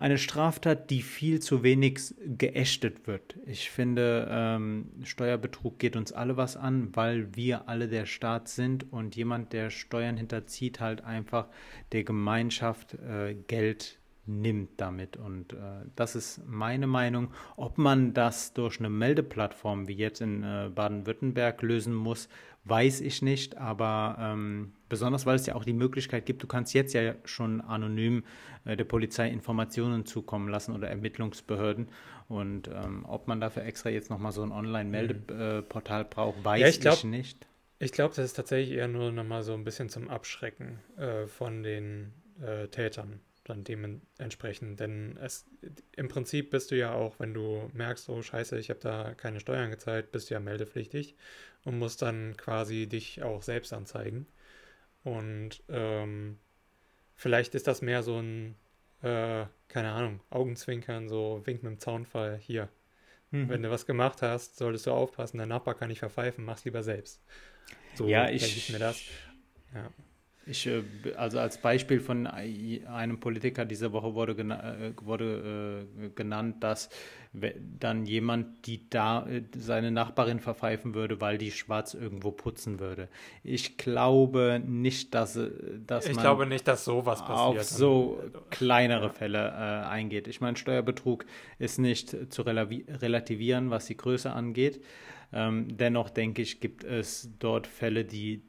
eine 0.00 0.16
Straftat, 0.16 0.88
die 0.88 1.02
viel 1.02 1.40
zu 1.40 1.62
wenig 1.62 2.14
geächtet 2.24 3.06
wird. 3.06 3.36
Ich 3.44 3.70
finde, 3.70 4.26
ähm, 4.30 4.86
Steuerbetrug 5.04 5.78
geht 5.78 5.94
uns 5.94 6.10
alle 6.10 6.38
was 6.38 6.56
an, 6.56 6.88
weil 6.96 7.36
wir 7.36 7.68
alle 7.68 7.86
der 7.86 8.06
Staat 8.06 8.48
sind 8.48 8.90
und 8.90 9.14
jemand, 9.14 9.52
der 9.52 9.68
Steuern 9.68 10.16
hinterzieht, 10.16 10.80
halt 10.80 11.04
einfach 11.04 11.48
der 11.92 12.04
Gemeinschaft 12.04 12.94
äh, 12.94 13.34
Geld 13.46 14.00
nimmt 14.24 14.80
damit. 14.80 15.18
Und 15.18 15.52
äh, 15.52 15.56
das 15.96 16.16
ist 16.16 16.40
meine 16.46 16.86
Meinung. 16.86 17.28
Ob 17.56 17.76
man 17.76 18.14
das 18.14 18.54
durch 18.54 18.78
eine 18.78 18.88
Meldeplattform 18.88 19.86
wie 19.86 19.96
jetzt 19.96 20.22
in 20.22 20.42
äh, 20.42 20.70
Baden-Württemberg 20.74 21.60
lösen 21.60 21.94
muss, 21.94 22.30
weiß 22.64 23.00
ich 23.00 23.22
nicht, 23.22 23.56
aber 23.56 24.16
ähm, 24.20 24.74
besonders 24.88 25.26
weil 25.26 25.36
es 25.36 25.46
ja 25.46 25.54
auch 25.54 25.64
die 25.64 25.72
Möglichkeit 25.72 26.26
gibt, 26.26 26.42
du 26.42 26.46
kannst 26.46 26.74
jetzt 26.74 26.92
ja 26.92 27.14
schon 27.24 27.60
anonym 27.60 28.24
äh, 28.64 28.76
der 28.76 28.84
Polizei 28.84 29.28
Informationen 29.28 30.04
zukommen 30.04 30.48
lassen 30.48 30.74
oder 30.74 30.88
Ermittlungsbehörden. 30.88 31.88
Und 32.28 32.68
ähm, 32.68 33.04
ob 33.06 33.26
man 33.26 33.40
dafür 33.40 33.64
extra 33.64 33.90
jetzt 33.90 34.10
nochmal 34.10 34.32
so 34.32 34.42
ein 34.42 34.52
Online-Meldeportal 34.52 36.04
mhm. 36.04 36.08
braucht, 36.10 36.44
weiß 36.44 36.60
ja, 36.60 36.68
ich, 36.68 36.80
glaub, 36.80 36.98
ich, 36.98 37.04
nicht. 37.04 37.46
Ich 37.78 37.92
glaube, 37.92 38.14
das 38.14 38.26
ist 38.26 38.34
tatsächlich 38.34 38.76
eher 38.76 38.88
nur 38.88 39.10
nochmal 39.10 39.42
so 39.42 39.54
ein 39.54 39.64
bisschen 39.64 39.88
zum 39.88 40.08
Abschrecken 40.08 40.78
äh, 40.96 41.26
von 41.26 41.62
den 41.62 42.12
äh, 42.40 42.68
Tätern 42.68 43.20
dann 43.44 43.64
dementsprechend. 43.64 44.78
Denn 44.78 45.18
es, 45.20 45.46
im 45.96 46.08
Prinzip 46.08 46.50
bist 46.50 46.70
du 46.70 46.76
ja 46.76 46.92
auch, 46.92 47.18
wenn 47.18 47.34
du 47.34 47.68
merkst, 47.72 48.08
oh 48.10 48.22
scheiße, 48.22 48.58
ich 48.58 48.70
habe 48.70 48.80
da 48.80 49.14
keine 49.14 49.40
Steuern 49.40 49.70
gezahlt, 49.70 50.12
bist 50.12 50.30
du 50.30 50.34
ja 50.34 50.40
meldepflichtig 50.40 51.16
und 51.64 51.78
musst 51.78 52.02
dann 52.02 52.36
quasi 52.36 52.86
dich 52.86 53.22
auch 53.22 53.42
selbst 53.42 53.72
anzeigen. 53.72 54.26
Und 55.02 55.62
ähm, 55.68 56.38
vielleicht 57.14 57.54
ist 57.54 57.66
das 57.66 57.82
mehr 57.82 58.02
so 58.02 58.18
ein, 58.18 58.56
äh, 59.02 59.46
keine 59.68 59.92
Ahnung, 59.92 60.20
Augenzwinkern, 60.30 61.08
so 61.08 61.42
Wink 61.44 61.62
mit 61.62 61.72
dem 61.72 61.78
Zaunfall 61.78 62.38
hier. 62.38 62.68
Mhm. 63.30 63.48
Wenn 63.48 63.62
du 63.62 63.70
was 63.70 63.86
gemacht 63.86 64.22
hast, 64.22 64.56
solltest 64.56 64.86
du 64.86 64.92
aufpassen, 64.92 65.38
der 65.38 65.46
Nachbar 65.46 65.74
kann 65.74 65.88
nicht 65.88 66.00
verpfeifen, 66.00 66.44
mach's 66.44 66.64
lieber 66.64 66.82
selbst. 66.82 67.22
So 67.94 68.08
ja, 68.08 68.28
ich, 68.28 68.56
ich 68.56 68.70
mir 68.70 68.78
das. 68.78 69.02
Ja. 69.74 69.90
Ich, 70.50 70.66
äh, 70.66 70.82
also 71.16 71.38
als 71.38 71.58
Beispiel 71.58 72.00
von 72.00 72.26
einem 72.26 73.20
Politiker 73.20 73.64
diese 73.64 73.92
Woche 73.92 74.14
wurde, 74.14 74.32
äh, 74.32 74.92
wurde 75.04 75.86
äh, 76.02 76.08
genannt, 76.10 76.62
dass 76.62 76.88
dann 77.32 78.06
jemand 78.06 78.66
die 78.66 78.90
da 78.90 79.24
seine 79.56 79.92
Nachbarin 79.92 80.40
verpfeifen 80.40 80.94
würde, 80.94 81.20
weil 81.20 81.38
die 81.38 81.52
schwarz 81.52 81.94
irgendwo 81.94 82.32
putzen 82.32 82.80
würde. 82.80 83.08
Ich 83.44 83.76
glaube 83.76 84.60
nicht, 84.66 85.14
dass, 85.14 85.38
dass 85.86 86.06
ich 86.06 86.16
man 86.16 86.24
glaube 86.24 86.46
nicht, 86.46 86.66
dass 86.66 86.84
sowas 86.84 87.20
passiert. 87.20 87.60
auf 87.60 87.62
so 87.62 88.20
kleinere. 88.50 89.10
Fälle 89.10 89.48
äh, 89.48 89.86
eingeht. 89.86 90.26
Ich 90.26 90.40
meine, 90.40 90.56
Steuerbetrug 90.56 91.24
ist 91.58 91.78
nicht 91.78 92.32
zu 92.32 92.42
relativieren, 92.42 93.70
was 93.70 93.86
die 93.86 93.96
Größe 93.96 94.32
angeht. 94.32 94.82
Ähm, 95.32 95.76
dennoch 95.76 96.10
denke 96.10 96.42
ich, 96.42 96.60
gibt 96.60 96.84
es 96.84 97.30
dort 97.38 97.66
Fälle, 97.66 98.04
die 98.04 98.42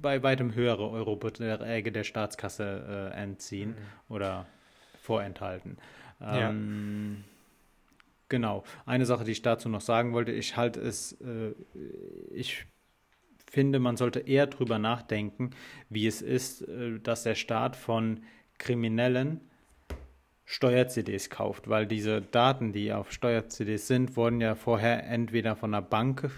bei 0.00 0.22
weitem 0.22 0.54
höhere 0.54 0.90
Eurobeträge 0.90 1.92
der 1.92 2.04
Staatskasse 2.04 3.12
äh, 3.14 3.16
entziehen 3.16 3.70
mhm. 3.70 4.14
oder 4.14 4.46
vorenthalten. 5.02 5.78
Ähm, 6.20 7.16
ja. 7.18 7.24
Genau. 8.28 8.64
Eine 8.84 9.06
Sache, 9.06 9.24
die 9.24 9.32
ich 9.32 9.42
dazu 9.42 9.68
noch 9.68 9.80
sagen 9.80 10.12
wollte, 10.12 10.32
ich 10.32 10.56
halte 10.56 10.80
es, 10.80 11.12
äh, 11.20 11.52
ich 12.30 12.66
finde, 13.48 13.78
man 13.78 13.96
sollte 13.96 14.20
eher 14.20 14.46
drüber 14.46 14.78
nachdenken, 14.78 15.50
wie 15.88 16.06
es 16.06 16.22
ist, 16.22 16.62
äh, 16.62 16.98
dass 16.98 17.22
der 17.22 17.36
Staat 17.36 17.76
von 17.76 18.22
Kriminellen 18.58 19.40
Steuer-CDs 20.44 21.28
kauft, 21.28 21.68
weil 21.68 21.86
diese 21.86 22.22
Daten, 22.22 22.72
die 22.72 22.92
auf 22.92 23.10
Steuer-CDs 23.10 23.88
sind, 23.88 24.16
wurden 24.16 24.40
ja 24.40 24.54
vorher 24.54 25.04
entweder 25.04 25.56
von 25.56 25.74
einer 25.74 25.82
Bank 25.82 26.30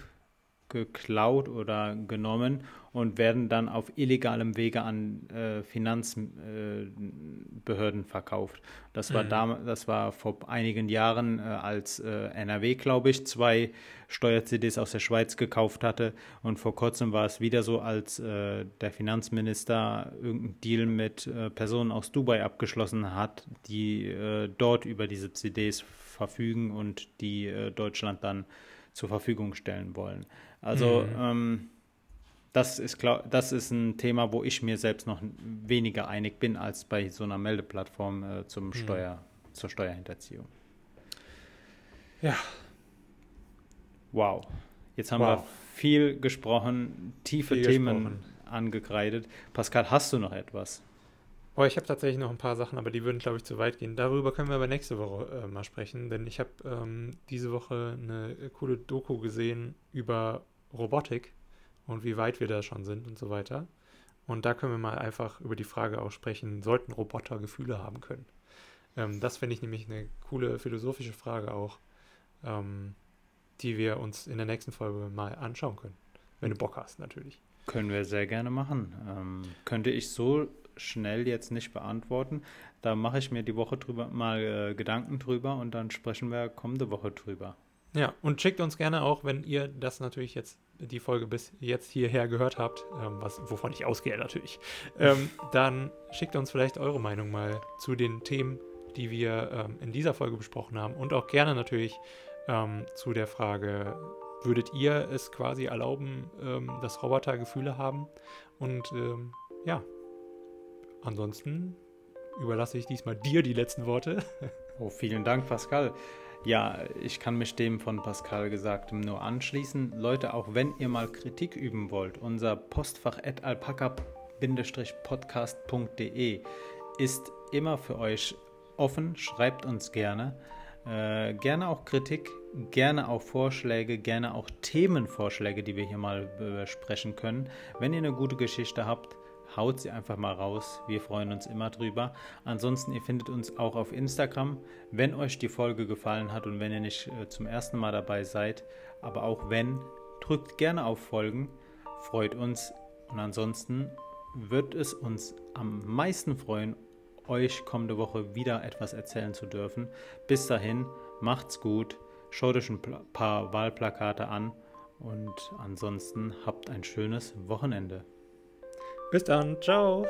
geklaut 0.69 1.49
oder 1.49 1.95
genommen 1.95 2.63
und 2.91 3.17
werden 3.17 3.49
dann 3.49 3.69
auf 3.69 3.91
illegalem 3.97 4.57
Wege 4.57 4.81
an 4.81 5.29
äh, 5.29 5.63
Finanzbehörden 5.63 8.01
äh, 8.01 8.03
verkauft. 8.03 8.61
Das 8.93 9.13
war, 9.13 9.23
mhm. 9.23 9.29
da, 9.29 9.59
das 9.65 9.87
war 9.87 10.11
vor 10.11 10.37
einigen 10.47 10.89
Jahren, 10.89 11.39
äh, 11.39 11.43
als 11.43 11.99
äh, 11.99 12.09
NRW, 12.09 12.75
glaube 12.75 13.11
ich, 13.11 13.25
zwei 13.27 13.71
Steuer-CDs 14.07 14.79
aus 14.79 14.91
der 14.91 14.99
Schweiz 14.99 15.37
gekauft 15.37 15.83
hatte. 15.83 16.13
Und 16.41 16.59
vor 16.59 16.75
kurzem 16.75 17.13
war 17.13 17.25
es 17.25 17.39
wieder 17.39 17.61
so, 17.61 17.79
als 17.79 18.17
äh, 18.19 18.65
der 18.81 18.91
Finanzminister 18.91 20.11
irgendeinen 20.15 20.59
Deal 20.61 20.87
mit 20.87 21.27
äh, 21.27 21.51
Personen 21.51 21.91
aus 21.91 22.11
Dubai 22.11 22.43
abgeschlossen 22.43 23.15
hat, 23.15 23.47
die 23.67 24.15
dort 24.57 24.85
über 24.85 25.07
diese 25.07 25.33
CDs 25.33 25.81
verfügen 25.81 26.71
und 26.71 27.21
die 27.21 27.51
Deutschland 27.75 28.23
dann 28.23 28.45
zur 28.93 29.09
Verfügung 29.09 29.53
stellen 29.53 29.95
wollen. 29.95 30.25
Also 30.61 31.01
mhm. 31.01 31.15
ähm, 31.19 31.69
das, 32.53 32.79
ist, 32.79 33.03
das 33.29 33.51
ist 33.51 33.71
ein 33.71 33.97
Thema, 33.97 34.33
wo 34.33 34.43
ich 34.43 34.61
mir 34.61 34.77
selbst 34.77 35.07
noch 35.07 35.21
weniger 35.41 36.07
einig 36.07 36.39
bin 36.39 36.57
als 36.57 36.83
bei 36.85 37.09
so 37.09 37.23
einer 37.23 37.37
Meldeplattform 37.37 38.23
äh, 38.23 38.47
zum 38.47 38.67
mhm. 38.67 38.73
Steuer, 38.73 39.23
zur 39.53 39.69
Steuerhinterziehung. 39.69 40.47
Ja. 42.21 42.35
Wow. 44.11 44.45
Jetzt 44.95 45.11
haben 45.11 45.21
wow. 45.21 45.39
wir 45.39 45.45
viel 45.75 46.19
gesprochen, 46.19 47.13
tiefe 47.23 47.55
viel 47.55 47.65
Themen 47.65 48.03
gesprochen. 48.03 48.23
angekreidet. 48.45 49.27
Pascal, 49.53 49.89
hast 49.89 50.11
du 50.11 50.19
noch 50.19 50.33
etwas? 50.33 50.81
Oh, 51.59 51.65
ich 51.65 51.75
habe 51.75 51.85
tatsächlich 51.85 52.17
noch 52.17 52.29
ein 52.29 52.37
paar 52.37 52.55
Sachen, 52.55 52.77
aber 52.77 52.89
die 52.89 53.03
würden, 53.03 53.19
glaube 53.19 53.35
ich, 53.35 53.43
zu 53.43 53.57
weit 53.57 53.79
gehen. 53.79 53.97
Darüber 53.97 54.31
können 54.31 54.47
wir 54.47 54.55
aber 54.55 54.67
nächste 54.67 54.97
Woche 54.97 55.25
äh, 55.43 55.47
mal 55.47 55.65
sprechen, 55.65 56.09
denn 56.09 56.25
ich 56.25 56.39
habe 56.39 56.51
ähm, 56.63 57.17
diese 57.29 57.51
Woche 57.51 57.97
eine 58.01 58.49
coole 58.53 58.77
Doku 58.77 59.17
gesehen 59.17 59.75
über 59.91 60.45
Robotik 60.71 61.33
und 61.85 62.05
wie 62.05 62.15
weit 62.15 62.39
wir 62.39 62.47
da 62.47 62.63
schon 62.63 62.85
sind 62.85 63.05
und 63.07 63.19
so 63.19 63.29
weiter. 63.29 63.67
Und 64.25 64.45
da 64.45 64.53
können 64.53 64.71
wir 64.71 64.77
mal 64.77 64.97
einfach 64.97 65.41
über 65.41 65.57
die 65.57 65.65
Frage 65.65 66.01
auch 66.01 66.11
sprechen, 66.11 66.63
sollten 66.63 66.93
Roboter 66.93 67.39
Gefühle 67.39 67.79
haben 67.83 67.99
können? 67.99 68.25
Ähm, 68.95 69.19
das 69.19 69.35
finde 69.35 69.53
ich 69.53 69.61
nämlich 69.61 69.89
eine 69.89 70.07
coole 70.29 70.59
philosophische 70.59 71.11
Frage 71.11 71.53
auch, 71.53 71.79
ähm, 72.41 72.95
die 73.59 73.77
wir 73.77 73.99
uns 73.99 74.27
in 74.27 74.37
der 74.37 74.45
nächsten 74.45 74.71
Folge 74.71 75.09
mal 75.13 75.35
anschauen 75.35 75.75
können. 75.75 75.97
Wenn 76.39 76.51
du 76.51 76.57
Bock 76.57 76.77
hast, 76.77 76.99
natürlich. 76.99 77.41
Können 77.65 77.89
wir 77.89 78.05
sehr 78.05 78.27
gerne 78.27 78.49
machen. 78.49 78.95
Ähm, 79.09 79.41
könnte 79.65 79.89
ich 79.89 80.09
so 80.09 80.47
schnell 80.79 81.27
jetzt 81.27 81.51
nicht 81.51 81.73
beantworten. 81.73 82.43
Da 82.81 82.95
mache 82.95 83.19
ich 83.19 83.31
mir 83.31 83.43
die 83.43 83.55
Woche 83.55 83.77
drüber 83.77 84.07
mal 84.07 84.71
äh, 84.71 84.75
Gedanken 84.75 85.19
drüber 85.19 85.55
und 85.55 85.71
dann 85.71 85.91
sprechen 85.91 86.31
wir 86.31 86.49
kommende 86.49 86.89
Woche 86.89 87.11
drüber. 87.11 87.55
Ja, 87.95 88.13
und 88.21 88.39
schickt 88.41 88.61
uns 88.61 88.77
gerne 88.77 89.01
auch, 89.01 89.23
wenn 89.23 89.43
ihr 89.43 89.67
das 89.67 89.99
natürlich 89.99 90.35
jetzt 90.35 90.59
die 90.77 90.99
Folge 90.99 91.25
bis 91.25 91.51
jetzt 91.59 91.89
hierher 91.89 92.27
gehört 92.27 92.57
habt, 92.57 92.85
ähm, 93.01 93.17
was, 93.19 93.41
wovon 93.49 93.71
ich 93.71 93.85
ausgehe 93.85 94.17
natürlich, 94.17 94.59
ähm, 94.99 95.29
dann 95.51 95.91
schickt 96.11 96.35
uns 96.35 96.51
vielleicht 96.51 96.77
eure 96.77 96.99
Meinung 96.99 97.31
mal 97.31 97.59
zu 97.79 97.95
den 97.95 98.23
Themen, 98.23 98.59
die 98.95 99.09
wir 99.09 99.51
ähm, 99.51 99.77
in 99.81 99.91
dieser 99.91 100.13
Folge 100.13 100.37
besprochen 100.37 100.77
haben 100.77 100.93
und 100.93 101.13
auch 101.13 101.27
gerne 101.27 101.55
natürlich 101.55 101.99
ähm, 102.47 102.85
zu 102.95 103.13
der 103.13 103.27
Frage, 103.27 103.97
würdet 104.43 104.73
ihr 104.73 105.09
es 105.11 105.31
quasi 105.31 105.65
erlauben, 105.65 106.29
ähm, 106.41 106.71
dass 106.81 107.01
Roboter 107.03 107.37
Gefühle 107.37 107.77
haben? 107.77 108.07
Und 108.57 108.91
ähm, 108.93 109.33
ja, 109.65 109.83
ansonsten 111.03 111.75
überlasse 112.41 112.77
ich 112.77 112.85
diesmal 112.85 113.15
dir 113.15 113.43
die 113.43 113.53
letzten 113.53 113.85
Worte. 113.85 114.23
Oh, 114.81 114.89
vielen 114.89 115.25
Dank, 115.25 115.45
Pascal. 115.45 115.93
Ja, 116.45 116.79
ich 117.01 117.19
kann 117.19 117.37
mich 117.37 117.55
dem 117.55 117.81
von 117.81 118.01
Pascal 118.01 118.49
Gesagtem 118.49 119.01
nur 119.01 119.21
anschließen. 119.21 119.91
Leute, 119.97 120.33
auch 120.33 120.53
wenn 120.53 120.73
ihr 120.79 120.87
mal 120.87 121.11
Kritik 121.11 121.57
üben 121.57 121.91
wollt, 121.91 122.17
unser 122.17 122.55
Postfach 122.55 123.17
at 123.21 123.43
alpaka-podcast.de 123.43 126.43
ist 126.97 127.31
immer 127.51 127.77
für 127.77 127.99
euch 127.99 128.35
offen. 128.77 129.17
Schreibt 129.17 129.65
uns 129.65 129.91
gerne. 129.91 130.39
Äh, 130.87 131.33
gerne 131.33 131.67
auch 131.67 131.83
Kritik, 131.83 132.29
gerne 132.71 133.09
auch 133.09 133.21
Vorschläge, 133.21 133.97
gerne 133.97 134.33
auch 134.33 134.49
Themenvorschläge, 134.61 135.61
die 135.61 135.75
wir 135.75 135.85
hier 135.85 135.97
mal 135.97 136.27
besprechen 136.39 137.17
können. 137.17 137.49
Wenn 137.79 137.91
ihr 137.91 137.99
eine 137.99 138.13
gute 138.13 138.37
Geschichte 138.37 138.85
habt, 138.85 139.17
haut 139.55 139.79
sie 139.79 139.91
einfach 139.91 140.17
mal 140.17 140.33
raus. 140.33 140.81
Wir 140.87 141.01
freuen 141.01 141.31
uns 141.31 141.45
immer 141.47 141.69
drüber. 141.69 142.13
Ansonsten, 142.45 142.93
ihr 142.93 143.01
findet 143.01 143.29
uns 143.29 143.57
auch 143.57 143.75
auf 143.75 143.91
Instagram. 143.91 144.57
Wenn 144.91 145.13
euch 145.13 145.39
die 145.39 145.49
Folge 145.49 145.87
gefallen 145.87 146.31
hat 146.31 146.47
und 146.47 146.59
wenn 146.59 146.71
ihr 146.71 146.79
nicht 146.79 147.07
äh, 147.07 147.27
zum 147.27 147.45
ersten 147.45 147.77
Mal 147.77 147.91
dabei 147.91 148.23
seid, 148.23 148.63
aber 149.01 149.23
auch 149.23 149.49
wenn, 149.49 149.79
drückt 150.21 150.57
gerne 150.57 150.85
auf 150.85 150.99
Folgen. 150.99 151.49
Freut 152.01 152.35
uns. 152.35 152.73
Und 153.09 153.19
ansonsten 153.19 153.89
wird 154.35 154.75
es 154.75 154.93
uns 154.93 155.35
am 155.53 155.79
meisten 155.85 156.37
freuen, 156.37 156.75
euch 157.27 157.65
kommende 157.65 157.97
Woche 157.97 158.35
wieder 158.35 158.63
etwas 158.63 158.93
erzählen 158.93 159.33
zu 159.33 159.45
dürfen. 159.45 159.87
Bis 160.27 160.47
dahin, 160.47 160.85
macht's 161.21 161.59
gut, 161.59 161.97
schaut 162.29 162.55
euch 162.55 162.69
ein 162.69 162.81
paar 163.13 163.53
Wahlplakate 163.53 164.27
an 164.27 164.51
und 164.99 165.51
ansonsten 165.57 166.33
habt 166.45 166.69
ein 166.69 166.83
schönes 166.83 167.33
Wochenende. 167.47 168.05
Bis 169.11 169.23
dann, 169.23 169.59
ciao. 169.61 170.05